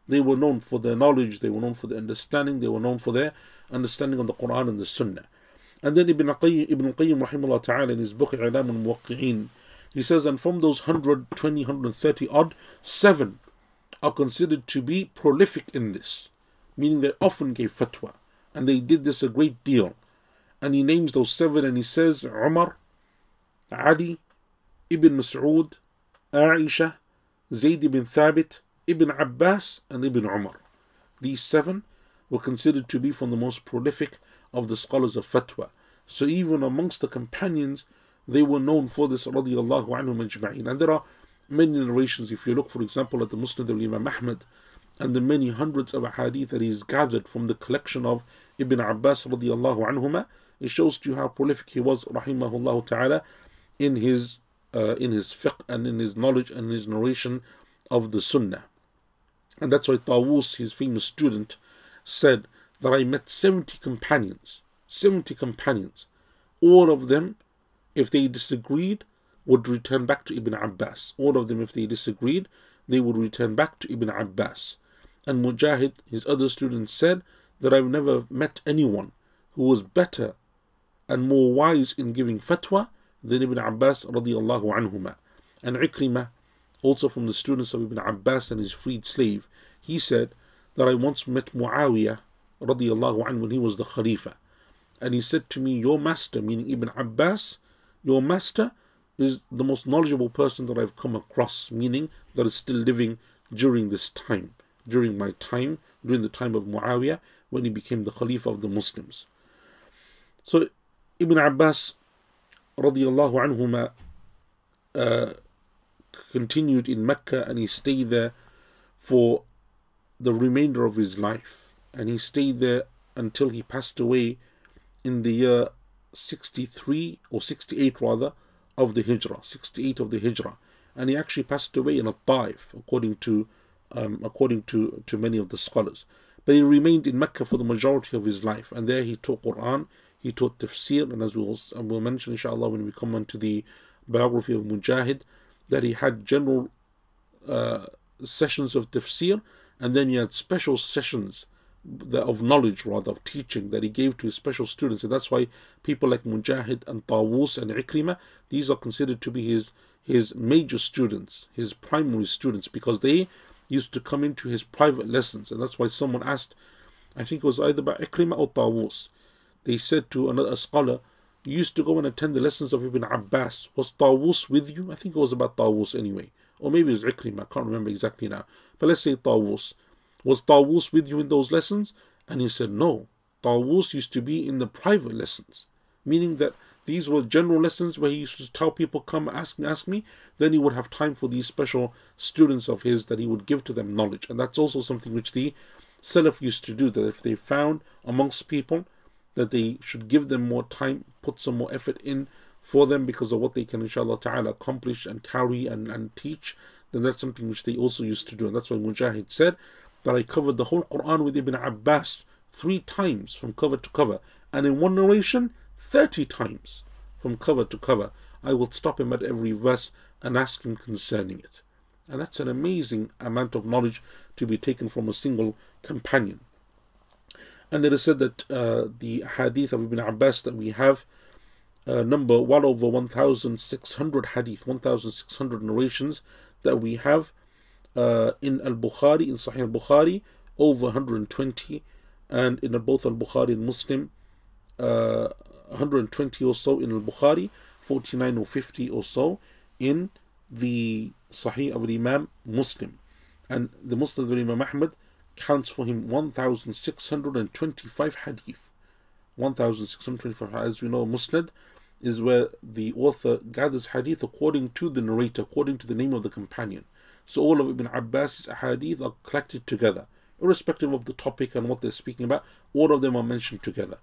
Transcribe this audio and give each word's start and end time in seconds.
They 0.09 0.21
were 0.21 0.37
known 0.37 0.61
for 0.61 0.79
their 0.79 0.97
knowledge, 0.97 1.41
they 1.41 1.51
were 1.51 1.61
known 1.61 1.75
for 1.75 1.87
their 1.87 1.99
understanding, 1.99 2.61
they 2.61 2.69
were 2.69 2.81
known 2.81 2.99
for 2.99 3.13
their 3.13 3.33
understanding 3.71 4.19
of 4.19 4.27
the 4.27 4.35
Quran 4.35 4.69
and 4.69 4.81
the 4.81 4.87
Sunnah. 4.87 5.27
And 5.83 5.97
then 5.97 6.09
Ibn 6.09 6.27
Qayyim, 6.29 6.71
Ibn 6.71 6.93
Qayyim 6.95 7.29
rahimahullah 7.29 7.63
ta'ala 7.63 7.93
in 7.93 7.99
his 7.99 8.13
book 8.13 8.33
I'lam 8.33 8.69
al-Muwaqqi'in, 8.69 9.49
he 9.93 10.03
says, 10.03 10.27
and 10.27 10.41
from 10.41 10.61
those 10.61 10.87
120, 10.87 11.63
130 11.63 12.29
odd, 12.29 12.55
seven 12.83 13.39
are 14.03 14.13
considered 14.13 14.67
to 14.69 14.83
be 14.83 15.11
prolific 15.15 15.65
in 15.73 15.93
this, 15.93 16.29
meaning 16.77 17.01
they 17.01 17.13
often 17.21 17.53
gave 17.53 17.77
fatwa, 17.77 18.13
and 18.55 18.69
they 18.69 18.81
did 18.81 19.05
this 19.05 19.23
a 19.23 19.29
great 19.29 19.63
deal. 19.65 19.95
And 20.61 20.75
he 20.75 20.83
names 20.83 21.13
those 21.13 21.33
seven 21.33 21.65
and 21.65 21.77
he 21.77 21.83
says, 21.83 22.25
Umar, 22.25 22.77
Ali, 23.71 24.19
Ibn 24.91 25.17
Mas'ud, 25.17 25.75
Aisha, 26.33 26.95
Zayd 27.53 27.85
ibn 27.85 28.05
Thabit, 28.05 28.61
Ibn 28.89 29.11
Abbas, 29.11 29.83
and 29.91 30.03
Ibn 30.03 30.25
Umar. 30.25 30.63
These 31.21 31.43
seven 31.43 31.83
were 32.31 32.39
considered 32.39 32.89
to 32.89 32.99
be 32.99 33.11
from 33.11 33.31
the 33.31 33.37
most 33.37 33.67
prolific 33.67 34.17
of 34.55 34.69
the 34.69 34.79
scholars 34.79 35.15
of 35.15 35.31
fatwa. 35.31 35.69
So 36.07 36.25
even 36.25 36.63
amongst 36.63 37.03
the 37.03 37.09
companions, 37.09 37.85
they 38.27 38.43
were 38.43 38.59
known 38.59 38.89
for 38.89 39.07
this 39.07 39.27
radiallahu 39.27 39.89
anhum 39.89 40.27
ajma'in. 40.27 40.67
And 40.67 40.81
there 40.81 40.91
are 40.91 41.03
many 41.51 41.79
narrations, 41.79 42.33
if 42.33 42.47
you 42.47 42.55
look, 42.55 42.71
for 42.71 42.81
example, 42.81 43.23
at 43.23 43.29
the 43.29 43.37
Musnad 43.37 43.69
of 43.69 43.79
Imam 43.79 44.09
Ahmad 44.09 44.45
and 44.99 45.15
the 45.15 45.21
many 45.21 45.51
hundreds 45.51 45.93
of 45.93 46.07
hadith 46.15 46.49
that 46.49 46.63
he's 46.63 46.83
gathered 46.83 47.29
from 47.29 47.47
the 47.47 47.55
collection 47.55 48.07
of 48.07 48.23
Ibn 48.57 48.81
Abbas 48.81 49.27
radiallahu 49.27 49.87
anhuma, 49.87 50.25
it 50.61 50.71
shows 50.71 50.97
to 50.99 51.11
you 51.11 51.17
how 51.17 51.29
prolific 51.29 51.69
he 51.71 51.81
was, 51.81 52.07
rahimahullah 52.07 52.87
ta'ala, 52.87 53.23
in 53.79 53.97
his 53.97 54.39
uh, 54.75 54.97
in 54.97 55.13
his 55.13 55.29
fiqh 55.29 55.61
and 55.69 55.87
in 55.87 55.99
his 55.99 56.17
knowledge 56.17 56.51
and 56.51 56.71
his 56.71 56.89
narration 56.89 57.43
of 57.91 58.13
the 58.13 58.21
Sunnah. 58.21 58.65
And 59.61 59.73
that's 59.73 59.89
why 59.89 59.97
Tawus, 59.97 60.57
his 60.57 60.73
famous 60.73 61.05
student, 61.05 61.57
said 62.05 62.47
that 62.81 62.91
I 62.91 63.05
met 63.05 63.29
70 63.29 63.79
companions, 63.79 64.63
70 64.87 65.35
companions. 65.35 66.07
All 66.61 66.91
of 66.91 67.09
them, 67.09 67.37
if 67.95 68.11
they 68.11 68.29
disagreed, 68.29 69.05
would 69.45 69.69
return 69.69 70.07
back 70.07 70.25
to 70.27 70.37
Ibn 70.37 70.55
Abbas. 70.55 71.15
All 71.17 71.37
of 71.37 71.49
them, 71.49 71.61
if 71.61 71.73
they 71.73 71.87
disagreed, 71.87 72.49
they 72.87 73.01
would 73.01 73.17
return 73.17 73.55
back 73.55 73.79
to 73.81 73.93
Ibn 73.93 74.11
Abbas. 74.11 74.77
And 75.27 75.45
Mujahid, 75.45 75.95
his 76.11 76.27
other 76.27 76.49
student, 76.49 76.89
said 76.89 77.23
that 77.61 77.75
I've 77.75 77.87
never 77.87 78.25
met 78.31 78.61
anyone 78.67 79.13
who 79.53 79.65
was 79.65 79.83
better 79.83 80.35
and 81.09 81.29
more 81.29 81.53
wise 81.53 81.95
in 81.99 82.13
giving 82.13 82.39
fatwa 82.39 82.89
than 83.23 83.43
Ibn 83.43 83.59
Abbas. 83.59 84.05
And 84.05 84.15
Ikrimah, 85.77 86.29
also 86.83 87.09
from 87.09 87.27
the 87.27 87.33
students 87.33 87.75
of 87.75 87.83
Ibn 87.83 87.99
Abbas 87.99 88.51
and 88.51 88.61
his 88.61 88.73
freed 88.73 89.05
slave, 89.05 89.49
he 89.81 89.99
said 89.99 90.31
that 90.77 90.89
I 90.89 90.95
once 90.95 91.27
met 91.27 91.57
Muawiyah 91.57 92.19
radiallahu 92.61 93.25
anhu 93.27 93.41
when 93.41 93.51
he 93.51 93.59
was 93.59 93.77
the 93.77 93.85
Khalifa. 93.85 94.37
And 95.01 95.15
he 95.15 95.21
said 95.21 95.49
to 95.51 95.61
me, 95.61 95.79
Your 95.79 95.99
master, 95.99 96.43
meaning 96.43 96.71
Ibn 96.71 96.91
Abbas, 96.97 97.59
your 98.05 98.23
master 98.23 98.73
is 99.17 99.41
the 99.51 99.65
most 99.65 99.87
knowledgeable 99.87 100.29
person 100.31 100.67
that 100.67 100.79
I've 100.79 100.97
come 100.97 101.17
across, 101.17 101.71
meaning 101.71 102.09
that 102.35 102.47
is 102.47 102.55
still 102.55 102.77
living 102.77 103.19
during 103.53 103.91
this 103.91 104.11
time, 104.11 104.55
during 104.87 105.19
my 105.19 105.33
time, 105.41 105.79
during 106.05 106.23
the 106.23 106.29
time 106.29 106.55
of 106.55 106.65
Muawiyah, 106.65 107.19
when 107.51 107.65
he 107.65 107.71
became 107.71 108.05
the 108.05 108.13
Khalifa 108.13 108.51
of 108.51 108.61
the 108.61 108.69
Muslims. 108.69 109.27
So 110.43 110.69
Ibn 111.19 111.39
Abbas 111.39 111.95
radiallahu 112.79 113.35
anhuma 113.35 113.91
uh, 114.95 115.35
continued 116.33 116.89
in 116.89 117.05
Mecca 117.05 117.45
and 117.45 117.59
he 117.59 117.67
stayed 117.67 118.11
there 118.11 118.33
for 118.97 119.43
the 120.21 120.35
remainder 120.35 120.85
of 120.85 120.97
his 120.97 121.19
life. 121.19 121.73
And 121.93 122.09
he 122.09 122.19
stayed 122.19 122.61
there 122.61 122.85
until 123.17 123.49
he 123.49 123.63
passed 123.63 123.99
away 124.01 124.39
in 125.05 125.23
the 125.23 125.33
year 125.33 125.69
63 126.15 127.19
or 127.31 127.41
68 127.41 128.01
rather 128.01 128.33
of 128.77 128.95
the 128.95 129.03
Hijrah, 129.03 129.41
68 129.43 130.01
of 130.01 130.11
the 130.11 130.21
Hijrah. 130.21 130.57
And 130.95 131.11
he 131.11 131.17
actually 131.17 131.45
passed 131.45 131.77
away 131.77 131.99
in 131.99 132.07
a 132.07 132.15
Taif, 132.27 132.75
according 132.77 133.17
to 133.17 133.49
um, 133.93 134.21
according 134.23 134.65
to, 134.65 135.03
to 135.07 135.17
many 135.17 135.39
of 135.39 135.49
the 135.49 135.57
scholars. 135.57 136.05
But 136.45 136.55
he 136.55 136.63
remained 136.63 137.07
in 137.07 137.19
Mecca 137.19 137.45
for 137.45 137.57
the 137.57 137.65
majority 137.65 138.17
of 138.17 138.25
his 138.25 138.45
life, 138.45 138.73
and 138.73 138.89
there 138.89 139.03
he 139.03 139.17
taught 139.17 139.43
Quran, 139.43 139.87
he 140.21 140.33
taught 140.33 140.59
tafsir, 140.59 141.11
and 141.13 141.23
as 141.23 141.35
we 141.35 141.43
will, 141.43 141.59
we'll 141.75 142.01
mention 142.01 142.33
inshallah 142.33 142.69
when 142.69 142.85
we 142.85 142.93
come 142.93 143.15
on 143.15 143.25
to 143.27 143.39
the 143.39 143.65
biography 144.07 144.55
of 144.55 144.63
Mujahid, 144.63 145.23
that 145.69 145.83
he 145.83 145.93
had 145.93 146.25
general 146.25 146.71
uh, 147.47 147.87
sessions 148.25 148.75
of 148.75 148.91
tafsir, 148.91 149.41
and 149.81 149.95
then 149.95 150.09
he 150.09 150.17
had 150.17 150.33
special 150.33 150.77
sessions 150.77 151.47
of 152.13 152.43
knowledge, 152.43 152.85
rather, 152.85 153.13
of 153.13 153.25
teaching 153.25 153.71
that 153.71 153.83
he 153.83 153.89
gave 153.89 154.17
to 154.17 154.27
his 154.27 154.35
special 154.35 154.67
students. 154.67 155.05
And 155.05 155.13
that's 155.13 155.31
why 155.31 155.47
people 155.83 156.09
like 156.09 156.25
Mujahid 156.25 156.87
and 156.87 157.07
Tawus 157.07 157.57
and 157.57 157.71
Ikrimah, 157.71 158.19
these 158.49 158.71
are 158.71 158.77
considered 158.77 159.21
to 159.23 159.31
be 159.31 159.49
his, 159.49 159.71
his 160.03 160.35
major 160.35 160.79
students, 160.79 161.49
his 161.53 161.73
primary 161.73 162.27
students, 162.27 162.69
because 162.69 163.01
they 163.01 163.29
used 163.69 163.93
to 163.93 164.01
come 164.01 164.25
into 164.25 164.49
his 164.49 164.63
private 164.63 165.09
lessons. 165.09 165.51
And 165.51 165.63
that's 165.63 165.79
why 165.79 165.87
someone 165.87 166.23
asked, 166.23 166.55
I 167.17 167.25
think 167.25 167.45
it 167.45 167.47
was 167.47 167.61
either 167.61 167.83
by 167.83 167.95
Ikrimah 167.95 168.39
or 168.39 168.51
Tawus, 168.51 169.09
they 169.65 169.79
said 169.79 170.11
to 170.11 170.31
another 170.31 170.57
scholar, 170.57 171.01
You 171.49 171.57
used 171.57 171.77
to 171.77 171.83
go 171.83 171.97
and 171.97 172.07
attend 172.07 172.35
the 172.35 172.41
lessons 172.41 172.75
of 172.75 172.85
Ibn 172.85 173.05
Abbas. 173.05 173.69
Was 173.75 173.93
Tawus 173.93 174.51
with 174.51 174.69
you? 174.69 174.93
I 174.93 174.97
think 174.97 175.17
it 175.17 175.19
was 175.19 175.33
about 175.33 175.57
Tawus 175.57 175.99
anyway. 175.99 176.31
Or 176.61 176.71
maybe 176.71 176.91
it 176.91 176.93
was 176.93 177.05
Ikrimah, 177.05 177.41
I 177.41 177.45
can't 177.47 177.65
remember 177.65 177.89
exactly 177.89 178.29
now. 178.29 178.45
But 178.79 178.89
let's 178.89 179.01
say 179.01 179.17
Tawus. 179.17 179.73
Was 180.25 180.43
Tawus 180.43 180.93
with 180.93 181.09
you 181.09 181.21
in 181.21 181.31
those 181.31 181.51
lessons? 181.51 181.95
And 182.29 182.43
he 182.43 182.51
said, 182.51 182.71
No. 182.71 183.07
Tawus 183.43 183.95
used 183.95 184.13
to 184.13 184.21
be 184.21 184.47
in 184.47 184.59
the 184.59 184.67
private 184.67 185.15
lessons, 185.15 185.65
meaning 186.05 186.37
that 186.37 186.53
these 186.85 187.09
were 187.09 187.23
general 187.23 187.63
lessons 187.63 187.99
where 187.99 188.11
he 188.11 188.19
used 188.19 188.37
to 188.37 188.53
tell 188.53 188.71
people, 188.71 189.01
Come 189.01 189.27
ask 189.27 189.59
me, 189.59 189.67
ask 189.67 189.89
me. 189.89 190.05
Then 190.37 190.53
he 190.53 190.59
would 190.59 190.75
have 190.75 190.91
time 190.91 191.15
for 191.15 191.31
these 191.31 191.47
special 191.47 191.95
students 192.19 192.69
of 192.69 192.83
his 192.83 193.07
that 193.07 193.21
he 193.21 193.27
would 193.27 193.47
give 193.47 193.65
to 193.65 193.73
them 193.73 193.97
knowledge. 193.97 194.27
And 194.29 194.39
that's 194.39 194.59
also 194.59 194.83
something 194.83 195.15
which 195.15 195.33
the 195.33 195.55
Salaf 196.03 196.43
used 196.43 196.63
to 196.65 196.75
do, 196.75 196.91
that 196.91 197.09
if 197.09 197.23
they 197.23 197.35
found 197.35 197.81
amongst 198.05 198.49
people 198.49 198.85
that 199.39 199.53
they 199.53 199.79
should 199.81 200.09
give 200.09 200.27
them 200.27 200.49
more 200.49 200.65
time, 200.65 201.05
put 201.23 201.39
some 201.39 201.57
more 201.57 201.73
effort 201.73 202.01
in 202.03 202.27
for 202.61 202.89
them 202.89 203.07
because 203.07 203.31
of 203.31 203.39
what 203.39 203.55
they 203.55 203.65
can 203.65 203.81
inshallah 203.81 204.19
ta'ala 204.19 204.51
accomplish 204.51 205.07
and 205.07 205.23
carry 205.23 205.69
and, 205.69 205.87
and 205.87 206.15
teach, 206.17 206.57
then 206.91 207.05
that's 207.05 207.21
something 207.21 207.49
which 207.49 207.63
they 207.63 207.77
also 207.77 208.03
used 208.03 208.27
to 208.27 208.35
do. 208.35 208.49
And 208.49 208.57
that's 208.57 208.69
why 208.69 208.79
Mujahid 208.79 209.27
said 209.29 209.55
that 210.03 210.17
I 210.17 210.25
covered 210.25 210.57
the 210.57 210.65
whole 210.65 210.83
Quran 210.83 211.23
with 211.23 211.37
Ibn 211.37 211.55
Abbas 211.55 212.25
three 212.53 212.81
times 212.81 213.33
from 213.33 213.53
cover 213.53 213.77
to 213.77 213.91
cover, 213.91 214.19
and 214.53 214.67
in 214.67 214.81
one 214.81 214.97
narration, 214.97 215.55
30 215.79 216.25
times 216.25 216.83
from 217.17 217.37
cover 217.37 217.65
to 217.65 217.79
cover. 217.79 218.11
I 218.43 218.55
will 218.55 218.73
stop 218.73 218.99
him 218.99 219.13
at 219.13 219.23
every 219.23 219.53
verse 219.53 219.93
and 220.21 220.37
ask 220.37 220.65
him 220.65 220.75
concerning 220.75 221.39
it. 221.39 221.63
And 222.09 222.21
that's 222.21 222.41
an 222.41 222.49
amazing 222.49 223.11
amount 223.21 223.55
of 223.55 223.65
knowledge 223.65 224.03
to 224.35 224.49
be 224.49 224.59
taken 224.59 224.89
from 224.89 225.09
a 225.09 225.15
single 225.15 225.57
companion. 225.83 226.41
And 227.71 227.85
it 227.85 227.93
is 227.93 228.03
said 228.03 228.19
that 228.19 228.51
uh, 228.51 228.89
the 228.99 229.25
hadith 229.37 229.73
of 229.73 229.83
Ibn 229.85 229.99
Abbas 229.99 230.43
that 230.43 230.55
we 230.55 230.71
have 230.71 231.05
uh, 231.87 232.03
number 232.03 232.41
well 232.41 232.67
over 232.67 232.87
1,600 232.87 234.27
hadith, 234.27 234.67
1,600 234.67 235.63
narrations 235.63 236.23
that 236.63 236.77
we 236.77 236.97
have 236.97 237.33
uh, 237.97 238.33
in 238.41 238.61
Al 238.63 238.75
Bukhari, 238.75 239.29
in 239.29 239.37
Sahih 239.37 239.61
Al 239.61 239.69
Bukhari, 239.69 240.23
over 240.59 240.87
120, 240.87 241.83
and 242.29 242.59
in 242.61 242.73
both 242.79 243.05
Al 243.05 243.13
Bukhari 243.13 243.53
and 243.53 243.67
Muslim, 243.67 244.11
uh, 244.79 245.29
120 245.69 246.45
or 246.45 246.55
so 246.55 246.81
in 246.81 246.93
Al 246.93 247.01
Bukhari, 247.01 247.51
49 247.81 248.39
or 248.39 248.47
50 248.47 248.89
or 248.91 249.03
so 249.03 249.39
in 249.79 250.11
the 250.51 251.13
Sahih 251.31 251.75
of 251.75 251.89
Imam 251.89 252.29
Musnad. 252.49 252.93
And 253.49 253.71
the 253.83 253.97
Muslim 253.97 254.31
of 254.31 254.39
Imam 254.39 254.63
Ahmad 254.63 254.93
counts 255.39 255.71
for 255.71 255.87
him 255.87 256.09
1,625 256.09 258.15
hadith. 258.15 258.71
1,625, 259.37 260.55
as 260.55 260.83
we 260.83 260.89
know, 260.89 261.07
Musnad 261.07 261.51
is 262.01 262.21
where 262.21 262.49
the 262.63 262.93
author 262.95 263.39
gathers 263.51 263.89
hadith 263.89 264.23
according 264.23 264.71
to 264.71 264.89
the 264.91 265.01
narrator, 265.01 265.43
according 265.43 265.79
to 265.79 265.87
the 265.87 265.95
name 265.95 266.13
of 266.13 266.23
the 266.23 266.29
companion. 266.29 266.85
So 267.27 267.43
all 267.43 267.61
of 267.61 267.69
Ibn 267.69 267.89
Abbas's 267.89 268.49
hadith 268.61 269.01
are 269.01 269.15
collected 269.23 269.67
together, 269.67 270.07
irrespective 270.41 270.93
of 270.93 271.05
the 271.05 271.13
topic 271.13 271.55
and 271.55 271.69
what 271.69 271.81
they're 271.81 271.91
speaking 271.91 272.25
about, 272.25 272.45
all 272.73 272.93
of 272.93 273.01
them 273.01 273.17
are 273.17 273.23
mentioned 273.23 273.63
together. 273.63 273.99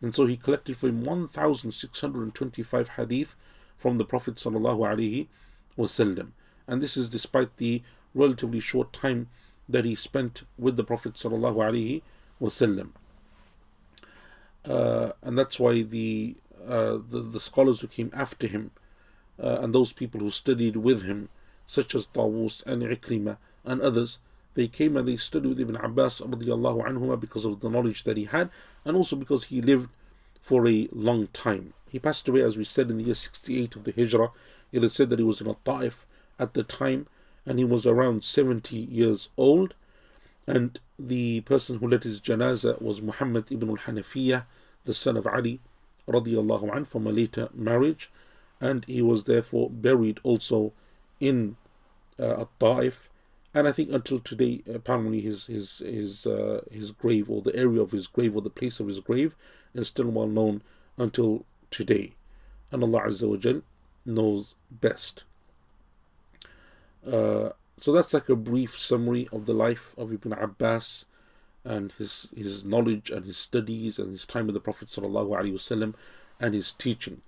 And 0.00 0.14
so 0.14 0.26
he 0.26 0.36
collected 0.36 0.76
for 0.76 0.88
him 0.88 1.04
1,625 1.04 2.88
hadith 2.90 3.36
from 3.76 3.98
the 3.98 4.04
Prophet 4.04 4.36
wasallam. 4.36 5.28
And 6.66 6.80
this 6.80 6.96
is 6.96 7.08
despite 7.08 7.56
the 7.56 7.82
relatively 8.14 8.60
short 8.60 8.92
time 8.92 9.28
that 9.70 9.84
he 9.84 9.94
spent 9.94 10.44
with 10.58 10.76
the 10.76 10.84
Prophet 10.84 11.14
sallallahu 11.14 11.56
alaihi 11.56 12.02
wasallam. 12.40 12.90
Uh, 14.68 15.12
and 15.22 15.38
that's 15.38 15.58
why 15.58 15.82
the, 15.82 16.36
uh, 16.66 16.98
the, 17.08 17.20
the 17.32 17.40
scholars 17.40 17.80
who 17.80 17.86
came 17.86 18.10
after 18.12 18.46
him 18.46 18.70
uh, 19.42 19.58
and 19.60 19.74
those 19.74 19.92
people 19.92 20.20
who 20.20 20.30
studied 20.30 20.76
with 20.76 21.02
him, 21.02 21.28
such 21.66 21.94
as 21.94 22.06
Tawus 22.08 22.64
and 22.66 22.82
Ikrimah 22.82 23.38
and 23.64 23.80
others, 23.80 24.18
they 24.54 24.68
came 24.68 24.96
and 24.96 25.06
they 25.06 25.16
studied 25.16 25.48
with 25.48 25.60
Ibn 25.60 25.76
Abbas 25.76 26.20
because 26.20 27.44
of 27.44 27.60
the 27.60 27.70
knowledge 27.70 28.04
that 28.04 28.16
he 28.16 28.24
had 28.24 28.50
and 28.84 28.96
also 28.96 29.16
because 29.16 29.44
he 29.44 29.62
lived 29.62 29.88
for 30.40 30.66
a 30.66 30.88
long 30.92 31.28
time. 31.28 31.72
He 31.88 31.98
passed 31.98 32.28
away, 32.28 32.42
as 32.42 32.56
we 32.56 32.64
said, 32.64 32.90
in 32.90 32.98
the 32.98 33.04
year 33.04 33.14
68 33.14 33.76
of 33.76 33.84
the 33.84 33.92
Hijrah. 33.92 34.30
It 34.72 34.84
is 34.84 34.92
said 34.92 35.10
that 35.10 35.18
he 35.18 35.24
was 35.24 35.40
in 35.40 35.46
a 35.48 35.56
Ta'if 35.64 36.06
at 36.38 36.54
the 36.54 36.62
time 36.62 37.06
and 37.46 37.58
he 37.58 37.64
was 37.64 37.86
around 37.86 38.24
70 38.24 38.76
years 38.76 39.28
old. 39.36 39.74
And 40.46 40.78
the 40.98 41.40
person 41.42 41.78
who 41.78 41.88
led 41.88 42.04
his 42.04 42.20
janazah 42.20 42.80
was 42.80 43.00
Muhammad 43.00 43.50
ibn 43.50 43.70
al-Hanafiyyah, 43.70 44.44
the 44.84 44.94
son 44.94 45.16
of 45.16 45.26
Ali 45.26 45.60
radiallahu 46.08 46.74
anh, 46.74 46.84
from 46.84 47.06
a 47.06 47.10
later 47.12 47.48
marriage. 47.54 48.10
And 48.60 48.84
he 48.84 49.00
was 49.00 49.24
therefore 49.24 49.70
buried 49.70 50.20
also 50.22 50.72
in 51.18 51.56
uh, 52.18 52.44
Ta'if. 52.58 53.08
And 53.52 53.66
I 53.66 53.72
think 53.72 53.90
until 53.90 54.20
today, 54.20 54.62
apparently 54.72 55.20
his 55.20 55.46
his 55.46 55.78
his 55.78 56.26
uh, 56.26 56.60
his 56.70 56.92
grave 56.92 57.28
or 57.28 57.42
the 57.42 57.56
area 57.56 57.80
of 57.80 57.90
his 57.90 58.06
grave 58.06 58.36
or 58.36 58.42
the 58.42 58.50
place 58.50 58.78
of 58.78 58.86
his 58.86 59.00
grave 59.00 59.34
is 59.74 59.88
still 59.88 60.08
well 60.08 60.28
known 60.28 60.62
until 60.96 61.44
today. 61.70 62.14
And 62.70 62.82
Allah 62.84 63.02
Azza 63.08 63.28
wa 63.28 63.36
Jal 63.36 63.62
knows 64.04 64.54
best. 64.70 65.24
Uh, 67.06 67.50
so 67.78 67.92
that's 67.92 68.12
like 68.12 68.28
a 68.28 68.36
brief 68.36 68.78
summary 68.78 69.28
of 69.32 69.46
the 69.46 69.54
life 69.54 69.94
of 69.96 70.12
Ibn 70.12 70.32
Abbas 70.34 71.06
and 71.64 71.92
his 71.92 72.28
his 72.34 72.64
knowledge 72.64 73.10
and 73.10 73.24
his 73.24 73.36
studies 73.36 73.98
and 73.98 74.12
his 74.12 74.26
time 74.26 74.46
with 74.46 74.54
the 74.54 74.60
Prophet 74.60 74.88
wasallam 74.88 75.94
and 76.38 76.54
his 76.54 76.72
teaching. 76.72 77.20